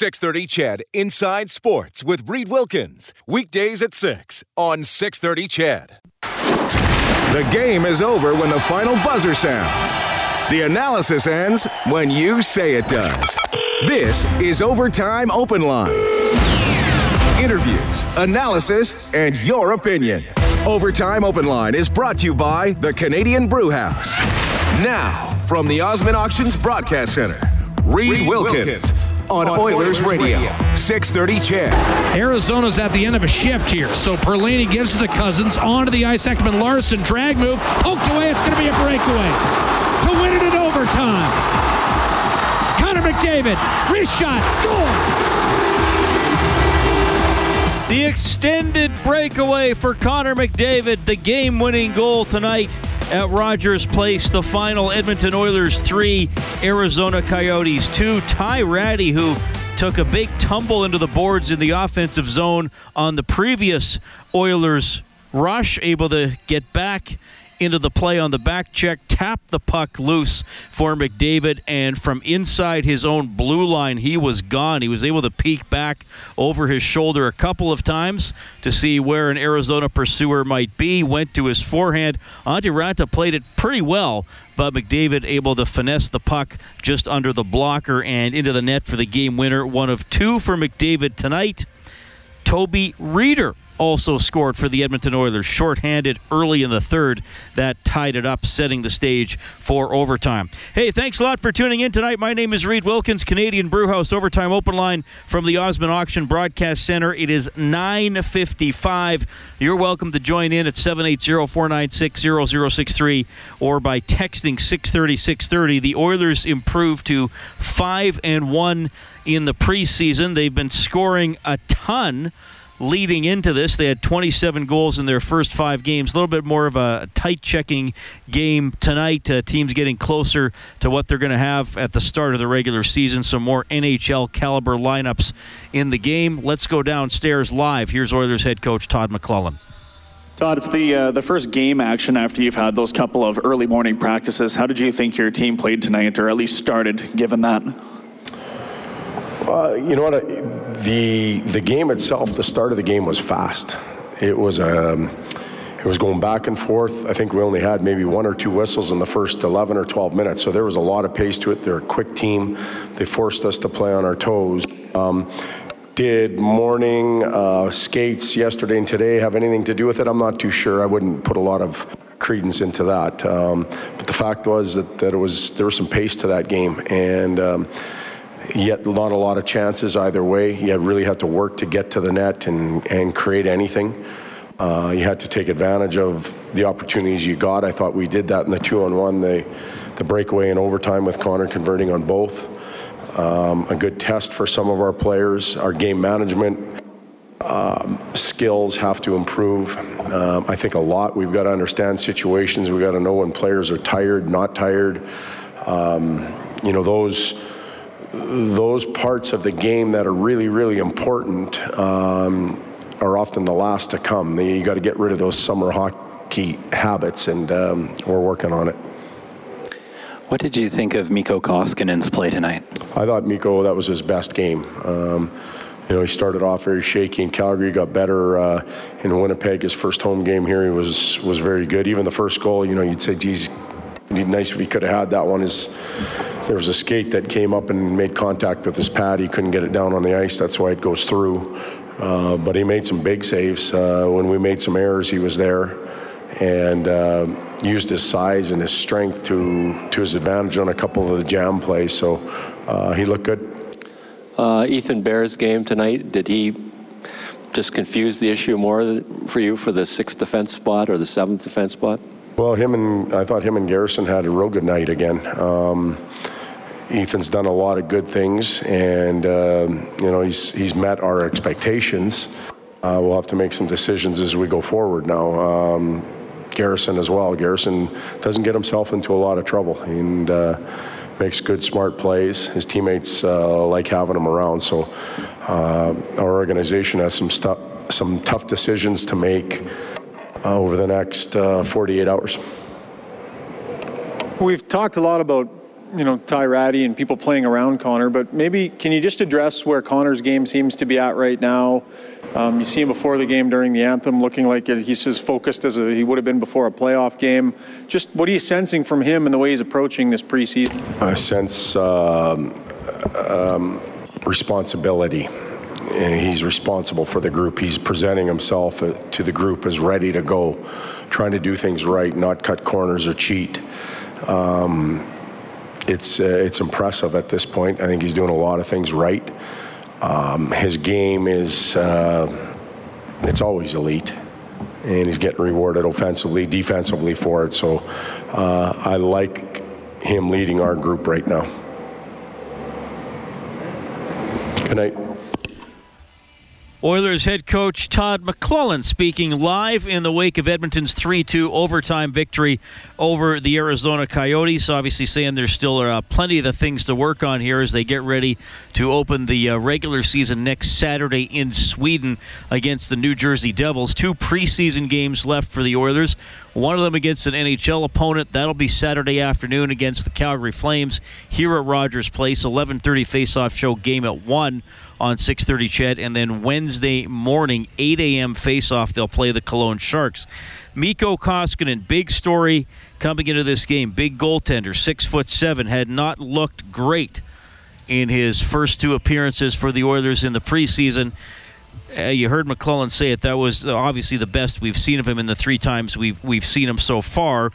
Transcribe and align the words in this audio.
630 0.00 0.46
CHED 0.46 0.82
Inside 0.94 1.50
Sports 1.50 2.02
with 2.02 2.26
Reed 2.26 2.48
Wilkins. 2.48 3.12
Weekdays 3.26 3.82
at 3.82 3.92
6 3.92 4.42
on 4.56 4.82
630 4.82 5.46
CHED. 5.46 5.98
The 7.34 7.46
game 7.52 7.84
is 7.84 8.00
over 8.00 8.32
when 8.32 8.48
the 8.48 8.60
final 8.60 8.94
buzzer 9.04 9.34
sounds. 9.34 9.90
The 10.48 10.62
analysis 10.62 11.26
ends 11.26 11.66
when 11.90 12.10
you 12.10 12.40
say 12.40 12.76
it 12.76 12.88
does. 12.88 13.36
This 13.86 14.24
is 14.40 14.62
Overtime 14.62 15.30
Open 15.30 15.60
Line. 15.60 15.92
Interviews, 17.38 18.02
analysis, 18.16 19.12
and 19.12 19.36
your 19.42 19.72
opinion. 19.72 20.24
Overtime 20.66 21.24
Open 21.24 21.44
Line 21.44 21.74
is 21.74 21.90
brought 21.90 22.16
to 22.20 22.24
you 22.24 22.34
by 22.34 22.70
the 22.72 22.94
Canadian 22.94 23.48
Brew 23.48 23.70
House. 23.70 24.16
Now, 24.80 25.38
from 25.46 25.68
the 25.68 25.82
Osmond 25.82 26.16
Auctions 26.16 26.56
Broadcast 26.56 27.12
Center, 27.12 27.38
Reed 27.90 28.28
Wilkins 28.28 29.20
on 29.28 29.48
Oilers 29.48 30.00
Radio, 30.00 30.38
630 30.76 31.40
CHED. 31.40 31.72
Arizona's 32.16 32.78
at 32.78 32.92
the 32.92 33.04
end 33.04 33.16
of 33.16 33.24
a 33.24 33.26
shift 33.26 33.68
here, 33.68 33.92
so 33.96 34.14
Perlini 34.14 34.70
gives 34.70 34.94
it 34.94 34.98
to 35.00 35.08
Cozens, 35.08 35.58
onto 35.58 35.90
the 35.90 36.04
ice, 36.04 36.24
Ekman 36.28 36.60
Larsson, 36.60 37.02
drag 37.02 37.36
move, 37.36 37.58
poked 37.82 38.08
away, 38.10 38.30
it's 38.30 38.42
going 38.42 38.52
to 38.52 38.58
be 38.58 38.68
a 38.68 38.76
breakaway. 38.78 39.30
To 40.06 40.10
win 40.22 40.32
it 40.32 40.42
in 40.42 40.54
overtime. 40.54 41.32
Connor 42.78 43.02
McDavid, 43.02 43.58
wrist 43.90 44.16
shot, 44.20 44.40
score! 44.52 45.50
The 47.88 48.04
extended 48.04 48.92
breakaway 49.02 49.74
for 49.74 49.94
Connor 49.94 50.36
McDavid, 50.36 51.06
the 51.06 51.16
game 51.16 51.58
winning 51.58 51.92
goal 51.94 52.24
tonight 52.24 52.70
at 53.10 53.28
Rogers 53.30 53.86
Place. 53.86 54.30
The 54.30 54.42
final 54.42 54.90
Edmonton 54.90 55.34
Oilers 55.34 55.80
3, 55.82 56.28
Arizona 56.62 57.22
Coyotes 57.22 57.88
2. 57.88 58.20
Ty 58.22 58.62
Rattie, 58.62 59.10
who 59.10 59.36
took 59.76 59.98
a 59.98 60.04
big 60.04 60.28
tumble 60.38 60.84
into 60.84 60.98
the 60.98 61.06
boards 61.08 61.50
in 61.50 61.58
the 61.58 61.70
offensive 61.70 62.28
zone 62.28 62.70
on 62.94 63.16
the 63.16 63.22
previous 63.22 63.98
Oilers 64.34 65.02
rush, 65.32 65.78
able 65.82 66.08
to 66.10 66.36
get 66.46 66.72
back 66.72 67.18
into 67.60 67.78
the 67.78 67.90
play 67.90 68.18
on 68.18 68.30
the 68.30 68.38
back 68.38 68.72
check, 68.72 69.00
tapped 69.06 69.48
the 69.48 69.60
puck 69.60 69.98
loose 69.98 70.42
for 70.70 70.96
McDavid, 70.96 71.60
and 71.68 72.00
from 72.00 72.22
inside 72.24 72.84
his 72.84 73.04
own 73.04 73.36
blue 73.36 73.64
line, 73.64 73.98
he 73.98 74.16
was 74.16 74.40
gone. 74.40 74.80
He 74.82 74.88
was 74.88 75.04
able 75.04 75.20
to 75.22 75.30
peek 75.30 75.68
back 75.68 76.06
over 76.38 76.68
his 76.68 76.82
shoulder 76.82 77.26
a 77.26 77.32
couple 77.32 77.70
of 77.70 77.82
times 77.82 78.32
to 78.62 78.72
see 78.72 78.98
where 78.98 79.30
an 79.30 79.36
Arizona 79.36 79.88
pursuer 79.88 80.44
might 80.44 80.76
be. 80.76 81.02
Went 81.02 81.34
to 81.34 81.44
his 81.46 81.62
forehand. 81.62 82.18
Antti 82.46 82.72
Raanta 82.72 83.10
played 83.10 83.34
it 83.34 83.42
pretty 83.56 83.82
well, 83.82 84.24
but 84.56 84.72
McDavid 84.72 85.24
able 85.24 85.54
to 85.54 85.66
finesse 85.66 86.08
the 86.08 86.20
puck 86.20 86.56
just 86.80 87.06
under 87.06 87.32
the 87.32 87.44
blocker 87.44 88.02
and 88.02 88.34
into 88.34 88.52
the 88.52 88.62
net 88.62 88.84
for 88.84 88.96
the 88.96 89.06
game 89.06 89.36
winner. 89.36 89.66
One 89.66 89.90
of 89.90 90.08
two 90.08 90.38
for 90.38 90.56
McDavid 90.56 91.16
tonight. 91.16 91.66
Toby 92.44 92.94
Rieder 92.98 93.54
also 93.80 94.18
scored 94.18 94.58
for 94.58 94.68
the 94.68 94.84
Edmonton 94.84 95.14
Oilers, 95.14 95.46
shorthanded 95.46 96.18
early 96.30 96.62
in 96.62 96.68
the 96.68 96.82
third. 96.82 97.22
That 97.56 97.82
tied 97.82 98.14
it 98.14 98.26
up, 98.26 98.44
setting 98.44 98.82
the 98.82 98.90
stage 98.90 99.38
for 99.58 99.94
overtime. 99.94 100.50
Hey, 100.74 100.90
thanks 100.90 101.18
a 101.18 101.22
lot 101.22 101.40
for 101.40 101.50
tuning 101.50 101.80
in 101.80 101.90
tonight. 101.90 102.18
My 102.18 102.34
name 102.34 102.52
is 102.52 102.66
Reed 102.66 102.84
Wilkins, 102.84 103.24
Canadian 103.24 103.70
Brewhouse 103.70 104.12
Overtime 104.12 104.52
Open 104.52 104.76
Line 104.76 105.02
from 105.26 105.46
the 105.46 105.56
Osmond 105.56 105.90
Auction 105.90 106.26
Broadcast 106.26 106.84
Center. 106.84 107.14
It 107.14 107.30
is 107.30 107.48
9.55. 107.56 109.24
You're 109.58 109.76
welcome 109.76 110.12
to 110.12 110.20
join 110.20 110.52
in 110.52 110.66
at 110.66 110.74
780-496-0063 110.74 113.24
or 113.60 113.80
by 113.80 114.00
texting 114.00 114.56
630-630. 114.56 115.80
The 115.80 115.96
Oilers 115.96 116.44
improved 116.44 117.06
to 117.06 117.28
5 117.56 118.20
and 118.22 118.52
1 118.52 118.90
in 119.24 119.44
the 119.44 119.54
preseason. 119.54 120.34
They've 120.34 120.54
been 120.54 120.68
scoring 120.68 121.38
a 121.46 121.56
ton 121.66 122.32
leading 122.80 123.24
into 123.24 123.52
this. 123.52 123.76
They 123.76 123.86
had 123.86 124.02
27 124.02 124.66
goals 124.66 124.98
in 124.98 125.06
their 125.06 125.20
first 125.20 125.52
five 125.52 125.82
games. 125.82 126.12
A 126.12 126.16
little 126.16 126.26
bit 126.26 126.44
more 126.44 126.66
of 126.66 126.76
a 126.76 127.08
tight 127.14 127.42
checking 127.42 127.92
game 128.28 128.72
tonight. 128.80 129.30
Uh, 129.30 129.42
teams 129.42 129.72
getting 129.72 129.96
closer 129.96 130.52
to 130.80 130.90
what 130.90 131.06
they're 131.06 131.18
going 131.18 131.30
to 131.30 131.38
have 131.38 131.76
at 131.76 131.92
the 131.92 132.00
start 132.00 132.34
of 132.34 132.40
the 132.40 132.48
regular 132.48 132.82
season. 132.82 133.22
Some 133.22 133.42
more 133.42 133.64
NHL 133.64 134.32
caliber 134.32 134.76
lineups 134.76 135.32
in 135.72 135.90
the 135.90 135.98
game. 135.98 136.40
Let's 136.42 136.66
go 136.66 136.82
downstairs 136.82 137.52
live. 137.52 137.90
Here's 137.90 138.12
Oilers 138.12 138.44
head 138.44 138.62
coach 138.62 138.88
Todd 138.88 139.10
McLellan. 139.10 139.56
Todd, 140.36 140.56
it's 140.56 140.68
the 140.68 140.94
uh, 140.94 141.10
the 141.10 141.20
first 141.20 141.50
game 141.50 141.82
action 141.82 142.16
after 142.16 142.42
you've 142.42 142.54
had 142.54 142.74
those 142.74 142.92
couple 142.92 143.22
of 143.22 143.38
early 143.44 143.66
morning 143.66 143.98
practices. 143.98 144.54
How 144.54 144.66
did 144.66 144.78
you 144.78 144.90
think 144.90 145.18
your 145.18 145.30
team 145.30 145.58
played 145.58 145.82
tonight, 145.82 146.18
or 146.18 146.30
at 146.30 146.36
least 146.36 146.56
started, 146.56 147.02
given 147.14 147.42
that? 147.42 147.62
Uh, 149.50 149.74
you 149.74 149.96
know 149.96 150.04
what? 150.04 150.28
The 150.84 151.40
the 151.40 151.60
game 151.60 151.90
itself, 151.90 152.34
the 152.34 152.44
start 152.44 152.70
of 152.70 152.76
the 152.76 152.84
game 152.84 153.04
was 153.04 153.18
fast. 153.18 153.76
It 154.20 154.38
was 154.38 154.60
um, 154.60 155.10
it 155.80 155.84
was 155.84 155.98
going 155.98 156.20
back 156.20 156.46
and 156.46 156.56
forth. 156.56 157.04
I 157.06 157.14
think 157.14 157.32
we 157.32 157.42
only 157.42 157.58
had 157.58 157.82
maybe 157.82 158.04
one 158.04 158.26
or 158.26 158.34
two 158.34 158.50
whistles 158.50 158.92
in 158.92 159.00
the 159.00 159.06
first 159.06 159.42
11 159.42 159.76
or 159.76 159.84
12 159.84 160.14
minutes, 160.14 160.42
so 160.42 160.52
there 160.52 160.64
was 160.64 160.76
a 160.76 160.80
lot 160.80 161.04
of 161.04 161.14
pace 161.14 161.36
to 161.40 161.50
it. 161.50 161.64
They're 161.64 161.78
a 161.78 161.80
quick 161.80 162.14
team. 162.14 162.56
They 162.94 163.04
forced 163.04 163.44
us 163.44 163.58
to 163.58 163.68
play 163.68 163.92
on 163.92 164.04
our 164.04 164.14
toes. 164.14 164.64
Um, 164.94 165.28
did 165.96 166.38
morning 166.38 167.24
uh, 167.24 167.72
skates 167.72 168.36
yesterday 168.36 168.78
and 168.78 168.86
today 168.86 169.16
have 169.16 169.34
anything 169.34 169.64
to 169.64 169.74
do 169.74 169.84
with 169.84 169.98
it? 169.98 170.06
I'm 170.06 170.18
not 170.18 170.38
too 170.38 170.52
sure. 170.52 170.80
I 170.80 170.86
wouldn't 170.86 171.24
put 171.24 171.36
a 171.36 171.40
lot 171.40 171.60
of 171.60 171.84
credence 172.20 172.60
into 172.60 172.84
that. 172.84 173.26
Um, 173.26 173.66
but 173.96 174.06
the 174.06 174.12
fact 174.12 174.46
was 174.46 174.74
that, 174.74 174.98
that 174.98 175.12
it 175.12 175.16
was 175.16 175.50
there 175.52 175.66
was 175.66 175.76
some 175.76 175.88
pace 175.88 176.14
to 176.16 176.28
that 176.28 176.46
game, 176.46 176.80
and 176.86 177.40
um, 177.40 177.68
yet 178.54 178.86
not 178.86 179.12
a 179.12 179.16
lot 179.16 179.38
of 179.38 179.44
chances 179.44 179.96
either 179.96 180.22
way. 180.22 180.52
You 180.54 180.78
really 180.78 181.04
had 181.04 181.20
to 181.20 181.26
work 181.26 181.56
to 181.58 181.66
get 181.66 181.90
to 181.92 182.00
the 182.00 182.12
net 182.12 182.46
and, 182.46 182.86
and 182.86 183.14
create 183.14 183.46
anything. 183.46 184.04
Uh, 184.58 184.90
you 184.90 185.04
had 185.04 185.18
to 185.20 185.28
take 185.28 185.48
advantage 185.48 185.96
of 185.96 186.38
the 186.54 186.64
opportunities 186.64 187.26
you 187.26 187.34
got. 187.34 187.64
I 187.64 187.72
thought 187.72 187.94
we 187.94 188.06
did 188.06 188.28
that 188.28 188.44
in 188.44 188.50
the 188.50 188.58
two 188.58 188.84
on 188.84 188.94
one, 188.94 189.20
the, 189.20 189.44
the 189.96 190.04
breakaway 190.04 190.50
in 190.50 190.58
overtime 190.58 191.04
with 191.04 191.18
Connor 191.18 191.46
converting 191.46 191.90
on 191.90 192.02
both. 192.02 192.48
Um, 193.18 193.66
a 193.70 193.74
good 193.74 193.98
test 193.98 194.34
for 194.34 194.46
some 194.46 194.68
of 194.68 194.80
our 194.80 194.92
players. 194.92 195.56
Our 195.56 195.72
game 195.72 196.00
management 196.00 196.82
um, 197.40 197.98
skills 198.14 198.76
have 198.76 199.00
to 199.02 199.16
improve. 199.16 199.76
Um, 200.12 200.44
I 200.46 200.56
think 200.56 200.74
a 200.74 200.78
lot. 200.78 201.16
We've 201.16 201.32
got 201.32 201.44
to 201.44 201.50
understand 201.50 201.98
situations. 201.98 202.70
We've 202.70 202.82
got 202.82 202.92
to 202.92 203.00
know 203.00 203.14
when 203.14 203.32
players 203.32 203.70
are 203.70 203.78
tired, 203.78 204.28
not 204.28 204.54
tired. 204.54 205.02
Um, 205.64 206.34
you 206.62 206.72
know, 206.72 206.82
those 206.82 207.32
those 208.12 208.84
parts 208.84 209.32
of 209.32 209.42
the 209.42 209.52
game 209.52 209.92
that 209.92 210.06
are 210.06 210.14
really, 210.14 210.48
really 210.48 210.78
important 210.78 211.58
um, 211.78 212.62
are 213.00 213.16
often 213.16 213.44
the 213.44 213.52
last 213.52 213.90
to 213.92 213.98
come. 213.98 214.38
You 214.38 214.62
got 214.64 214.74
to 214.74 214.80
get 214.80 214.98
rid 214.98 215.12
of 215.12 215.18
those 215.18 215.38
summer 215.38 215.70
hockey 215.70 216.58
habits, 216.72 217.28
and 217.28 217.50
um, 217.52 217.96
we're 218.06 218.20
working 218.20 218.52
on 218.52 218.68
it. 218.68 218.76
What 220.28 220.40
did 220.40 220.56
you 220.56 220.68
think 220.68 220.94
of 220.94 221.10
Mikko 221.10 221.40
Koskinen's 221.40 222.08
play 222.08 222.30
tonight? 222.30 222.62
I 222.96 223.04
thought 223.04 223.24
Mikko, 223.24 223.64
that 223.64 223.74
was 223.74 223.86
his 223.86 224.02
best 224.02 224.34
game. 224.34 224.64
Um, 224.84 225.30
you 225.88 225.96
know, 225.96 226.02
he 226.02 226.06
started 226.06 226.40
off 226.40 226.62
very 226.62 226.82
shaky 226.82 227.24
in 227.24 227.30
Calgary, 227.30 227.72
got 227.72 227.92
better 227.92 228.38
uh, 228.38 228.64
in 229.02 229.18
Winnipeg. 229.18 229.62
His 229.62 229.72
first 229.72 230.02
home 230.02 230.22
game 230.22 230.46
here, 230.46 230.62
he 230.62 230.70
was 230.70 231.20
was 231.20 231.38
very 231.38 231.66
good. 231.66 231.88
Even 231.88 232.04
the 232.04 232.12
first 232.12 232.40
goal, 232.40 232.64
you 232.64 232.76
know, 232.76 232.82
you'd 232.82 233.02
say, 233.02 233.16
geez, 233.16 233.48
it'd 234.06 234.16
be 234.16 234.24
nice 234.24 234.52
if 234.52 234.60
he 234.60 234.66
could 234.66 234.82
have 234.82 234.92
had 234.92 235.10
that 235.10 235.26
one. 235.26 235.42
Is 235.42 235.68
there 236.50 236.56
was 236.56 236.66
a 236.66 236.74
skate 236.74 237.12
that 237.12 237.28
came 237.28 237.54
up 237.54 237.70
and 237.70 237.96
made 237.96 238.12
contact 238.12 238.66
with 238.66 238.74
his 238.74 238.88
pad. 238.88 239.20
He 239.20 239.28
couldn't 239.28 239.52
get 239.52 239.62
it 239.62 239.70
down 239.70 239.94
on 239.94 240.02
the 240.02 240.16
ice. 240.16 240.36
That's 240.36 240.58
why 240.58 240.72
it 240.72 240.80
goes 240.80 241.04
through. 241.04 241.56
Uh, 242.00 242.36
but 242.38 242.56
he 242.56 242.64
made 242.64 242.84
some 242.84 243.04
big 243.04 243.22
saves. 243.22 243.72
Uh, 243.72 244.08
when 244.08 244.28
we 244.28 244.36
made 244.36 244.60
some 244.60 244.76
errors, 244.76 245.08
he 245.08 245.20
was 245.20 245.36
there 245.36 245.78
and 246.40 246.88
uh, 246.88 247.28
used 247.62 247.88
his 247.88 248.02
size 248.02 248.50
and 248.50 248.60
his 248.60 248.72
strength 248.72 249.22
to 249.22 249.88
to 249.90 250.00
his 250.00 250.16
advantage 250.16 250.58
on 250.58 250.70
a 250.70 250.74
couple 250.74 251.08
of 251.08 251.18
the 251.18 251.24
jam 251.24 251.60
plays. 251.60 251.92
So 251.92 252.16
uh, 252.66 252.94
he 252.94 253.04
looked 253.04 253.26
good. 253.26 253.40
Uh, 254.36 254.66
Ethan 254.68 255.02
Bear's 255.02 255.36
game 255.36 255.64
tonight, 255.64 256.10
did 256.10 256.26
he 256.26 256.56
just 257.52 257.74
confuse 257.74 258.18
the 258.18 258.28
issue 258.28 258.58
more 258.58 259.02
for 259.28 259.38
you 259.38 259.56
for 259.56 259.70
the 259.70 259.86
sixth 259.86 260.18
defense 260.18 260.50
spot 260.50 260.90
or 260.90 260.98
the 260.98 261.06
seventh 261.06 261.44
defense 261.44 261.74
spot? 261.74 262.00
Well, 262.36 262.54
him 262.54 262.74
and 262.74 263.14
I 263.14 263.24
thought 263.24 263.42
him 263.42 263.56
and 263.56 263.68
Garrison 263.68 264.06
had 264.06 264.24
a 264.24 264.30
real 264.30 264.48
good 264.48 264.64
night 264.64 264.88
again. 264.88 265.20
Um, 265.38 265.98
Ethan's 266.90 267.28
done 267.28 267.46
a 267.46 267.52
lot 267.52 267.78
of 267.78 267.86
good 267.86 268.08
things, 268.08 268.62
and 268.62 269.24
uh, 269.24 269.66
you 270.00 270.10
know 270.10 270.22
he's 270.22 270.50
he's 270.52 270.74
met 270.74 271.00
our 271.00 271.24
expectations. 271.24 272.28
uh, 272.82 272.98
we'll 273.00 273.14
have 273.14 273.26
to 273.28 273.36
make 273.36 273.52
some 273.52 273.66
decisions 273.66 274.20
as 274.20 274.34
we 274.34 274.46
go 274.46 274.60
forward 274.60 275.06
now. 275.06 275.38
Um, 275.38 276.04
Garrison 276.50 276.98
as 276.98 277.08
well. 277.08 277.34
Garrison 277.34 277.88
doesn't 278.20 278.42
get 278.42 278.54
himself 278.54 278.92
into 278.92 279.14
a 279.14 279.16
lot 279.16 279.38
of 279.38 279.44
trouble 279.44 279.80
and 279.82 280.30
uh, 280.30 280.58
makes 281.20 281.40
good, 281.40 281.62
smart 281.62 281.96
plays. 281.96 282.48
His 282.48 282.64
teammates 282.64 283.22
uh, 283.22 283.66
like 283.66 283.86
having 283.86 284.16
him 284.16 284.26
around. 284.26 284.60
So 284.60 284.82
uh, 285.48 285.94
our 286.18 286.32
organization 286.34 286.98
has 287.00 287.14
some 287.14 287.30
stuff, 287.30 287.58
some 287.90 288.20
tough 288.22 288.46
decisions 288.46 289.06
to 289.06 289.16
make 289.16 289.62
uh, 290.44 290.58
over 290.58 290.76
the 290.76 290.86
next 290.86 291.36
uh, 291.36 291.62
48 291.62 292.08
hours. 292.08 292.38
We've 294.40 294.66
talked 294.66 294.96
a 294.96 295.00
lot 295.00 295.20
about 295.20 295.59
you 295.96 296.04
know 296.04 296.18
Ty 296.18 296.46
Rattie 296.46 296.84
and 296.84 296.96
people 296.96 297.16
playing 297.16 297.44
around 297.44 297.78
Connor, 297.78 298.10
but 298.10 298.32
maybe 298.32 298.68
can 298.68 298.92
you 298.92 299.00
just 299.00 299.20
address 299.20 299.66
where 299.66 299.82
Connor's 299.82 300.20
game 300.20 300.46
seems 300.46 300.76
to 300.76 300.86
be 300.86 300.98
at 300.98 301.16
right 301.16 301.40
now? 301.40 301.82
Um, 302.34 302.60
you 302.60 302.64
see 302.64 302.82
him 302.82 302.88
before 302.88 303.18
the 303.18 303.26
game 303.26 303.50
during 303.50 303.72
the 303.72 303.82
anthem, 303.82 304.22
looking 304.22 304.46
like 304.46 304.68
he's 304.68 305.06
as 305.06 305.18
focused 305.18 305.64
as 305.64 305.76
a, 305.76 305.92
he 305.92 306.04
would 306.04 306.16
have 306.16 306.24
been 306.24 306.38
before 306.38 306.66
a 306.66 306.70
playoff 306.70 307.18
game. 307.18 307.54
Just 307.88 308.14
what 308.14 308.28
are 308.28 308.32
you 308.32 308.38
sensing 308.38 308.84
from 308.84 309.02
him 309.02 309.26
and 309.26 309.34
the 309.34 309.38
way 309.38 309.50
he's 309.50 309.60
approaching 309.60 310.10
this 310.10 310.22
preseason? 310.22 310.80
I 311.02 311.14
sense 311.14 311.74
um, 311.74 312.54
um, 313.16 313.80
responsibility. 314.24 315.28
He's 315.92 316.44
responsible 316.44 317.04
for 317.04 317.20
the 317.20 317.30
group. 317.30 317.58
He's 317.58 317.78
presenting 317.78 318.28
himself 318.28 318.80
uh, 318.80 318.92
to 319.10 319.24
the 319.24 319.32
group 319.32 319.66
as 319.66 319.80
ready 319.80 320.12
to 320.12 320.22
go, 320.22 320.64
trying 321.10 321.32
to 321.32 321.40
do 321.40 321.56
things 321.56 321.84
right, 321.84 322.16
not 322.16 322.44
cut 322.44 322.62
corners 322.62 323.08
or 323.08 323.14
cheat. 323.14 323.60
Um, 324.28 325.04
it's 325.88 326.20
uh, 326.20 326.24
it's 326.24 326.60
impressive 326.60 327.14
at 327.14 327.28
this 327.28 327.46
point. 327.46 327.80
I 327.80 327.86
think 327.86 328.02
he's 328.02 328.14
doing 328.14 328.30
a 328.30 328.34
lot 328.34 328.60
of 328.60 328.66
things 328.66 328.92
right. 328.92 329.26
Um, 330.00 330.50
his 330.50 330.76
game 330.76 331.28
is 331.28 331.76
uh, 331.76 332.56
it's 333.22 333.40
always 333.40 333.74
elite, 333.74 334.12
and 334.84 335.06
he's 335.06 335.18
getting 335.18 335.42
rewarded 335.42 335.84
offensively, 335.84 336.46
defensively 336.46 337.14
for 337.14 337.44
it. 337.44 337.52
So 337.52 337.78
uh, 338.32 338.72
I 338.76 338.96
like 338.96 339.62
him 340.02 340.30
leading 340.30 340.60
our 340.60 340.74
group 340.74 341.06
right 341.06 341.26
now. 341.26 341.42
Good 344.64 344.76
night. 344.76 345.09
Oilers 346.82 347.26
head 347.26 347.44
coach 347.44 347.90
Todd 347.90 348.22
McLellan 348.22 348.82
speaking 348.82 349.38
live 349.38 349.86
in 349.86 350.02
the 350.02 350.10
wake 350.10 350.38
of 350.38 350.48
Edmonton's 350.48 350.94
3 350.94 351.22
2 351.22 351.52
overtime 351.52 352.10
victory 352.10 352.58
over 352.98 353.38
the 353.38 353.58
Arizona 353.58 354.06
Coyotes. 354.06 354.70
Obviously, 354.70 355.04
saying 355.04 355.34
there's 355.34 355.52
still 355.52 355.76
uh, 355.76 356.00
plenty 356.00 356.38
of 356.38 356.44
the 356.44 356.54
things 356.54 356.84
to 356.84 356.94
work 356.94 357.22
on 357.22 357.42
here 357.42 357.60
as 357.60 357.72
they 357.72 357.84
get 357.84 358.00
ready 358.00 358.38
to 358.72 358.90
open 358.92 359.26
the 359.26 359.50
uh, 359.50 359.58
regular 359.58 360.02
season 360.02 360.42
next 360.42 360.78
Saturday 360.78 361.24
in 361.24 361.52
Sweden 361.52 362.16
against 362.50 362.88
the 362.88 362.96
New 362.96 363.14
Jersey 363.14 363.52
Devils. 363.52 363.92
Two 363.92 364.14
preseason 364.14 364.88
games 364.88 365.26
left 365.26 365.52
for 365.52 365.62
the 365.62 365.76
Oilers. 365.76 366.16
One 366.54 366.76
of 366.76 366.80
them 366.82 366.94
against 366.94 367.26
an 367.26 367.34
NHL 367.34 367.84
opponent. 367.84 368.32
That'll 368.32 368.54
be 368.54 368.68
Saturday 368.68 369.20
afternoon 369.20 369.70
against 369.70 370.04
the 370.04 370.10
Calgary 370.10 370.50
Flames 370.50 371.02
here 371.28 371.54
at 371.58 371.64
Rogers 371.66 372.08
Place. 372.08 372.42
11:30 372.42 373.06
face-off 373.06 373.54
show 373.54 373.74
game 373.74 374.06
at 374.06 374.22
one 374.22 374.62
on 375.00 375.16
6:30 375.16 375.68
CHED, 375.68 375.98
and 375.98 376.14
then 376.14 376.42
Wednesday 376.42 377.06
morning 377.06 377.66
8 377.78 377.98
a.m. 378.00 378.34
face-off. 378.34 378.92
They'll 378.92 379.08
play 379.08 379.32
the 379.32 379.40
Cologne 379.40 379.78
Sharks. 379.78 380.26
Mikko 380.74 381.16
Koskinen, 381.16 381.88
big 381.88 382.10
story 382.10 382.66
coming 382.98 383.26
into 383.26 383.42
this 383.42 383.66
game. 383.66 383.90
Big 383.90 384.18
goaltender, 384.18 384.76
six 384.76 385.04
foot 385.04 385.28
seven, 385.28 385.66
had 385.66 385.88
not 385.88 386.20
looked 386.20 386.70
great 386.70 387.22
in 387.88 388.08
his 388.08 388.40
first 388.40 388.80
two 388.80 388.94
appearances 388.94 389.54
for 389.54 389.72
the 389.72 389.82
Oilers 389.82 390.22
in 390.22 390.32
the 390.32 390.40
preseason. 390.40 391.12
Uh, 391.96 392.02
you 392.04 392.28
heard 392.28 392.46
McLellan 392.46 392.90
say 392.90 393.10
it. 393.10 393.22
That 393.22 393.36
was 393.36 393.66
obviously 393.66 394.16
the 394.16 394.26
best 394.26 394.60
we've 394.60 394.76
seen 394.76 395.00
of 395.00 395.08
him 395.08 395.18
in 395.18 395.26
the 395.26 395.34
three 395.34 395.58
times 395.58 395.96
we've 395.96 396.22
we've 396.22 396.44
seen 396.44 396.68
him 396.68 396.78
so 396.78 397.02
far. 397.02 397.50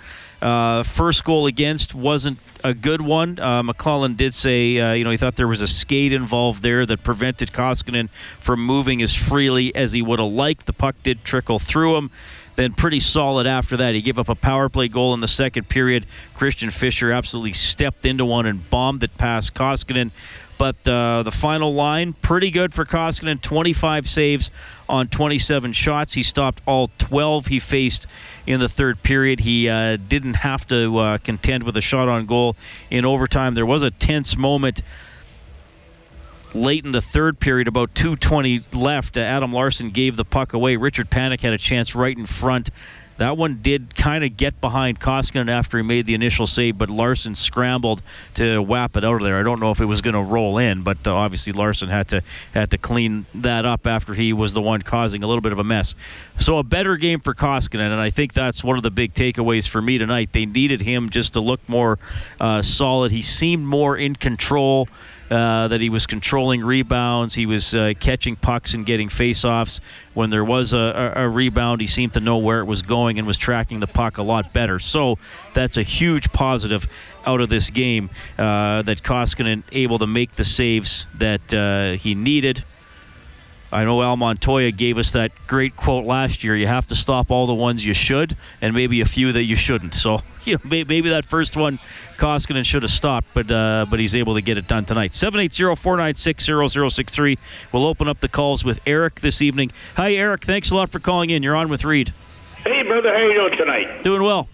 Uh, 0.46 0.84
first 0.84 1.24
goal 1.24 1.48
against 1.48 1.96
wasn't 1.96 2.38
a 2.64 2.72
good 2.72 3.02
one. 3.02 3.40
Uh, 3.40 3.64
McLellan 3.64 4.16
did 4.16 4.32
say, 4.32 4.78
uh, 4.78 4.94
you 4.94 5.04
know, 5.04 5.10
he 5.10 5.18
thought 5.18 5.36
there 5.38 5.48
was 5.48 5.60
a 5.60 5.68
skate 5.68 6.14
involved 6.14 6.62
there 6.62 6.86
that 6.86 7.02
prevented 7.02 7.52
Koskinen 7.52 8.10
from 8.40 8.64
moving 8.64 9.02
as 9.02 9.16
freely 9.16 9.74
as 9.74 9.92
he 9.92 10.04
would 10.04 10.20
have 10.20 10.32
liked. 10.32 10.68
The 10.68 10.74
puck 10.74 10.98
did 11.02 11.24
trickle 11.24 11.58
through 11.58 11.96
him. 11.96 12.12
Then 12.58 12.74
pretty 12.74 13.00
solid 13.00 13.48
after 13.48 13.76
that. 13.78 13.96
He 13.96 14.04
gave 14.04 14.20
up 14.20 14.30
a 14.30 14.36
power 14.36 14.70
play 14.70 14.88
goal 14.88 15.16
in 15.16 15.20
the 15.20 15.28
second 15.28 15.68
period. 15.68 16.06
Christian 16.36 16.70
Fischer 16.70 17.12
absolutely 17.12 17.54
stepped 17.54 18.06
into 18.06 18.24
one 18.24 18.46
and 18.46 18.70
bombed 18.70 19.02
it 19.02 19.18
past 19.18 19.56
Koskinen. 19.56 20.12
But 20.58 20.88
uh, 20.88 21.24
the 21.24 21.32
final 21.32 21.74
line, 21.74 22.14
pretty 22.14 22.50
good 22.50 22.74
for 22.74 22.86
Koskinen. 22.86 23.42
25 23.42 24.08
saves 24.08 24.52
on 24.88 25.08
27 25.08 25.74
shots. 25.74 26.14
He 26.14 26.24
stopped 26.24 26.62
all 26.66 26.92
12 26.98 27.48
he 27.48 27.60
faced 27.60 28.08
in 28.48 28.60
the 28.60 28.70
third 28.70 29.04
period. 29.04 29.42
He 29.42 29.68
uh, 29.68 29.98
didn't 29.98 30.36
have 30.36 30.66
to 30.68 30.98
uh, 30.98 31.18
contend 31.18 31.64
with 31.64 31.76
a 31.76 31.82
shot 31.82 32.08
on 32.08 32.26
goal 32.26 32.56
in 32.90 33.04
overtime. 33.04 33.54
There 33.54 33.66
was 33.66 33.84
a 33.84 33.92
tense 33.92 34.38
moment 34.38 34.82
late 36.54 36.86
in 36.86 36.92
the 36.92 37.02
third 37.02 37.40
period, 37.40 37.68
about 37.68 37.94
2:20 37.94 38.64
left. 38.74 39.18
Adam 39.18 39.52
Larsson 39.52 39.90
gave 39.90 40.16
the 40.16 40.26
puck 40.26 40.54
away. 40.54 40.78
Richard 40.78 41.10
Panik 41.10 41.42
had 41.42 41.54
a 41.54 41.58
chance 41.58 41.94
right 41.96 42.18
in 42.18 42.26
front 42.26 42.70
that 43.18 43.38
one 43.38 43.60
did 43.62 43.96
kind 43.96 44.24
of 44.24 44.36
get 44.36 44.60
behind 44.60 45.00
Koskinen 45.00 45.50
after 45.50 45.78
he 45.78 45.84
made 45.84 46.06
the 46.06 46.14
initial 46.14 46.48
save, 46.48 46.78
but 46.78 46.90
Larsson 46.90 47.36
scrambled 47.36 48.02
to 48.36 48.60
whap 48.60 48.98
it 48.98 49.06
out 49.06 49.16
of 49.16 49.22
there. 49.22 49.40
I 49.40 49.44
don't 49.44 49.60
know 49.60 49.72
if 49.72 49.80
it 49.80 49.86
was 49.86 50.02
going 50.02 50.16
to 50.16 50.22
roll 50.22 50.58
in, 50.58 50.84
but 50.84 50.98
uh, 51.06 51.16
obviously 51.16 51.54
Larsson 51.54 51.90
had 51.90 52.10
to 52.10 52.22
had 52.54 52.72
to 52.72 52.78
clean 52.78 53.26
that 53.36 53.66
up 53.66 53.88
after 53.88 54.14
he 54.14 54.34
was 54.34 54.54
the 54.54 54.62
one 54.62 54.82
causing 54.82 55.24
a 55.24 55.28
little 55.28 55.42
bit 55.42 55.54
of 55.54 55.60
a 55.60 55.64
mess. 55.64 55.96
So 56.40 56.58
a 56.58 56.64
better 56.64 56.98
game 56.98 57.22
for 57.22 57.34
Koskinen, 57.34 57.92
and 57.92 58.02
I 58.02 58.10
think 58.10 58.34
that's 58.34 58.64
one 58.64 58.78
of 58.78 58.84
the 58.84 58.92
big 58.92 59.14
takeaways 59.14 59.68
for 59.68 59.82
me 59.82 59.98
tonight. 59.98 60.34
They 60.34 60.46
needed 60.46 60.82
him 60.82 61.10
just 61.10 61.34
to 61.34 61.42
look 61.42 61.62
more 61.68 62.00
uh, 62.40 62.62
solid. 62.62 63.12
He 63.12 63.22
seemed 63.22 63.66
more 63.66 63.98
in 63.98 64.16
control. 64.16 64.90
Uh, 65.30 65.68
that 65.70 65.82
he 65.82 65.90
was 65.90 66.06
controlling 66.06 66.64
rebounds. 66.64 67.34
He 67.34 67.48
was 67.48 67.74
uh, 67.74 67.94
catching 68.00 68.36
pucks 68.36 68.76
and 68.76 68.86
getting 68.86 69.10
faceoffs. 69.10 69.82
When 70.14 70.30
there 70.30 70.44
was 70.44 70.72
a, 70.72 71.14
a, 71.16 71.24
a, 71.24 71.30
rebound, 71.30 71.82
he 71.82 71.88
seemed 71.88 72.14
to 72.14 72.20
know 72.20 72.38
where 72.38 72.60
it 72.60 72.66
was 72.66 72.84
going 72.84 73.18
and 73.18 73.26
was 73.26 73.40
tracking 73.40 73.80
the 73.80 73.88
puck 73.88 74.20
a 74.20 74.22
lot 74.22 74.54
better. 74.54 74.78
So 74.78 75.18
that's 75.56 75.78
a 75.78 75.82
huge 75.82 76.32
positive 76.32 76.88
out 77.26 77.42
of 77.42 77.50
this 77.50 77.72
game 77.72 78.12
uh, 78.38 78.84
that 78.84 79.02
Koskinen 79.02 79.64
able 79.72 79.98
to 79.98 80.06
make 80.06 80.34
the 80.34 80.44
saves 80.44 81.08
that 81.16 81.52
uh, 81.52 81.98
he 81.98 82.14
needed. 82.14 82.64
I 83.76 83.84
know 83.84 84.02
Al 84.02 84.16
Montoya 84.16 84.72
gave 84.72 84.98
us 84.98 85.12
that 85.12 85.34
great 85.48 85.76
quote 85.76 86.06
last 86.06 86.46
year. 86.46 86.56
You 86.56 86.66
have 86.66 86.88
to 86.88 86.96
stop 86.96 87.30
all 87.30 87.46
the 87.46 87.54
ones 87.54 87.86
you 87.86 87.94
should, 87.94 88.38
and 88.62 88.74
maybe 88.74 89.02
a 89.02 89.06
few 89.06 89.34
that 89.34 89.44
you 89.44 89.58
shouldn't. 89.58 89.96
So, 89.96 90.22
you 90.46 90.54
know, 90.54 90.62
maybe 90.64 91.10
that 91.10 91.26
first 91.26 91.58
one 91.58 91.80
Koskinen 92.16 92.64
should 92.64 92.84
have 92.84 92.92
stopped, 92.92 93.28
but 93.34 93.52
uh, 93.52 93.86
but 93.90 94.00
he's 94.00 94.16
able 94.16 94.36
to 94.36 94.42
get 94.42 94.58
it 94.58 94.66
done 94.66 94.86
tonight. 94.86 95.12
780-496-0063. 95.12 97.38
We'll 97.74 97.86
open 97.86 98.08
up 98.08 98.22
the 98.22 98.30
calls 98.30 98.64
with 98.64 98.80
Eric 98.88 99.20
this 99.20 99.42
evening. 99.42 99.74
Hi, 99.98 100.14
Eric. 100.14 100.46
Thanks 100.46 100.72
a 100.72 100.76
lot 100.78 100.88
for 100.88 101.02
calling 101.02 101.30
in. 101.30 101.44
You're 101.44 101.58
on 101.58 101.68
with 101.68 101.84
Reed. 101.84 102.14
Hey, 102.64 102.82
brother. 102.84 103.14
How 103.14 103.28
you 103.28 103.34
doing 103.34 103.58
tonight? 103.58 104.04
Doing 104.04 104.24
well. 104.24 104.48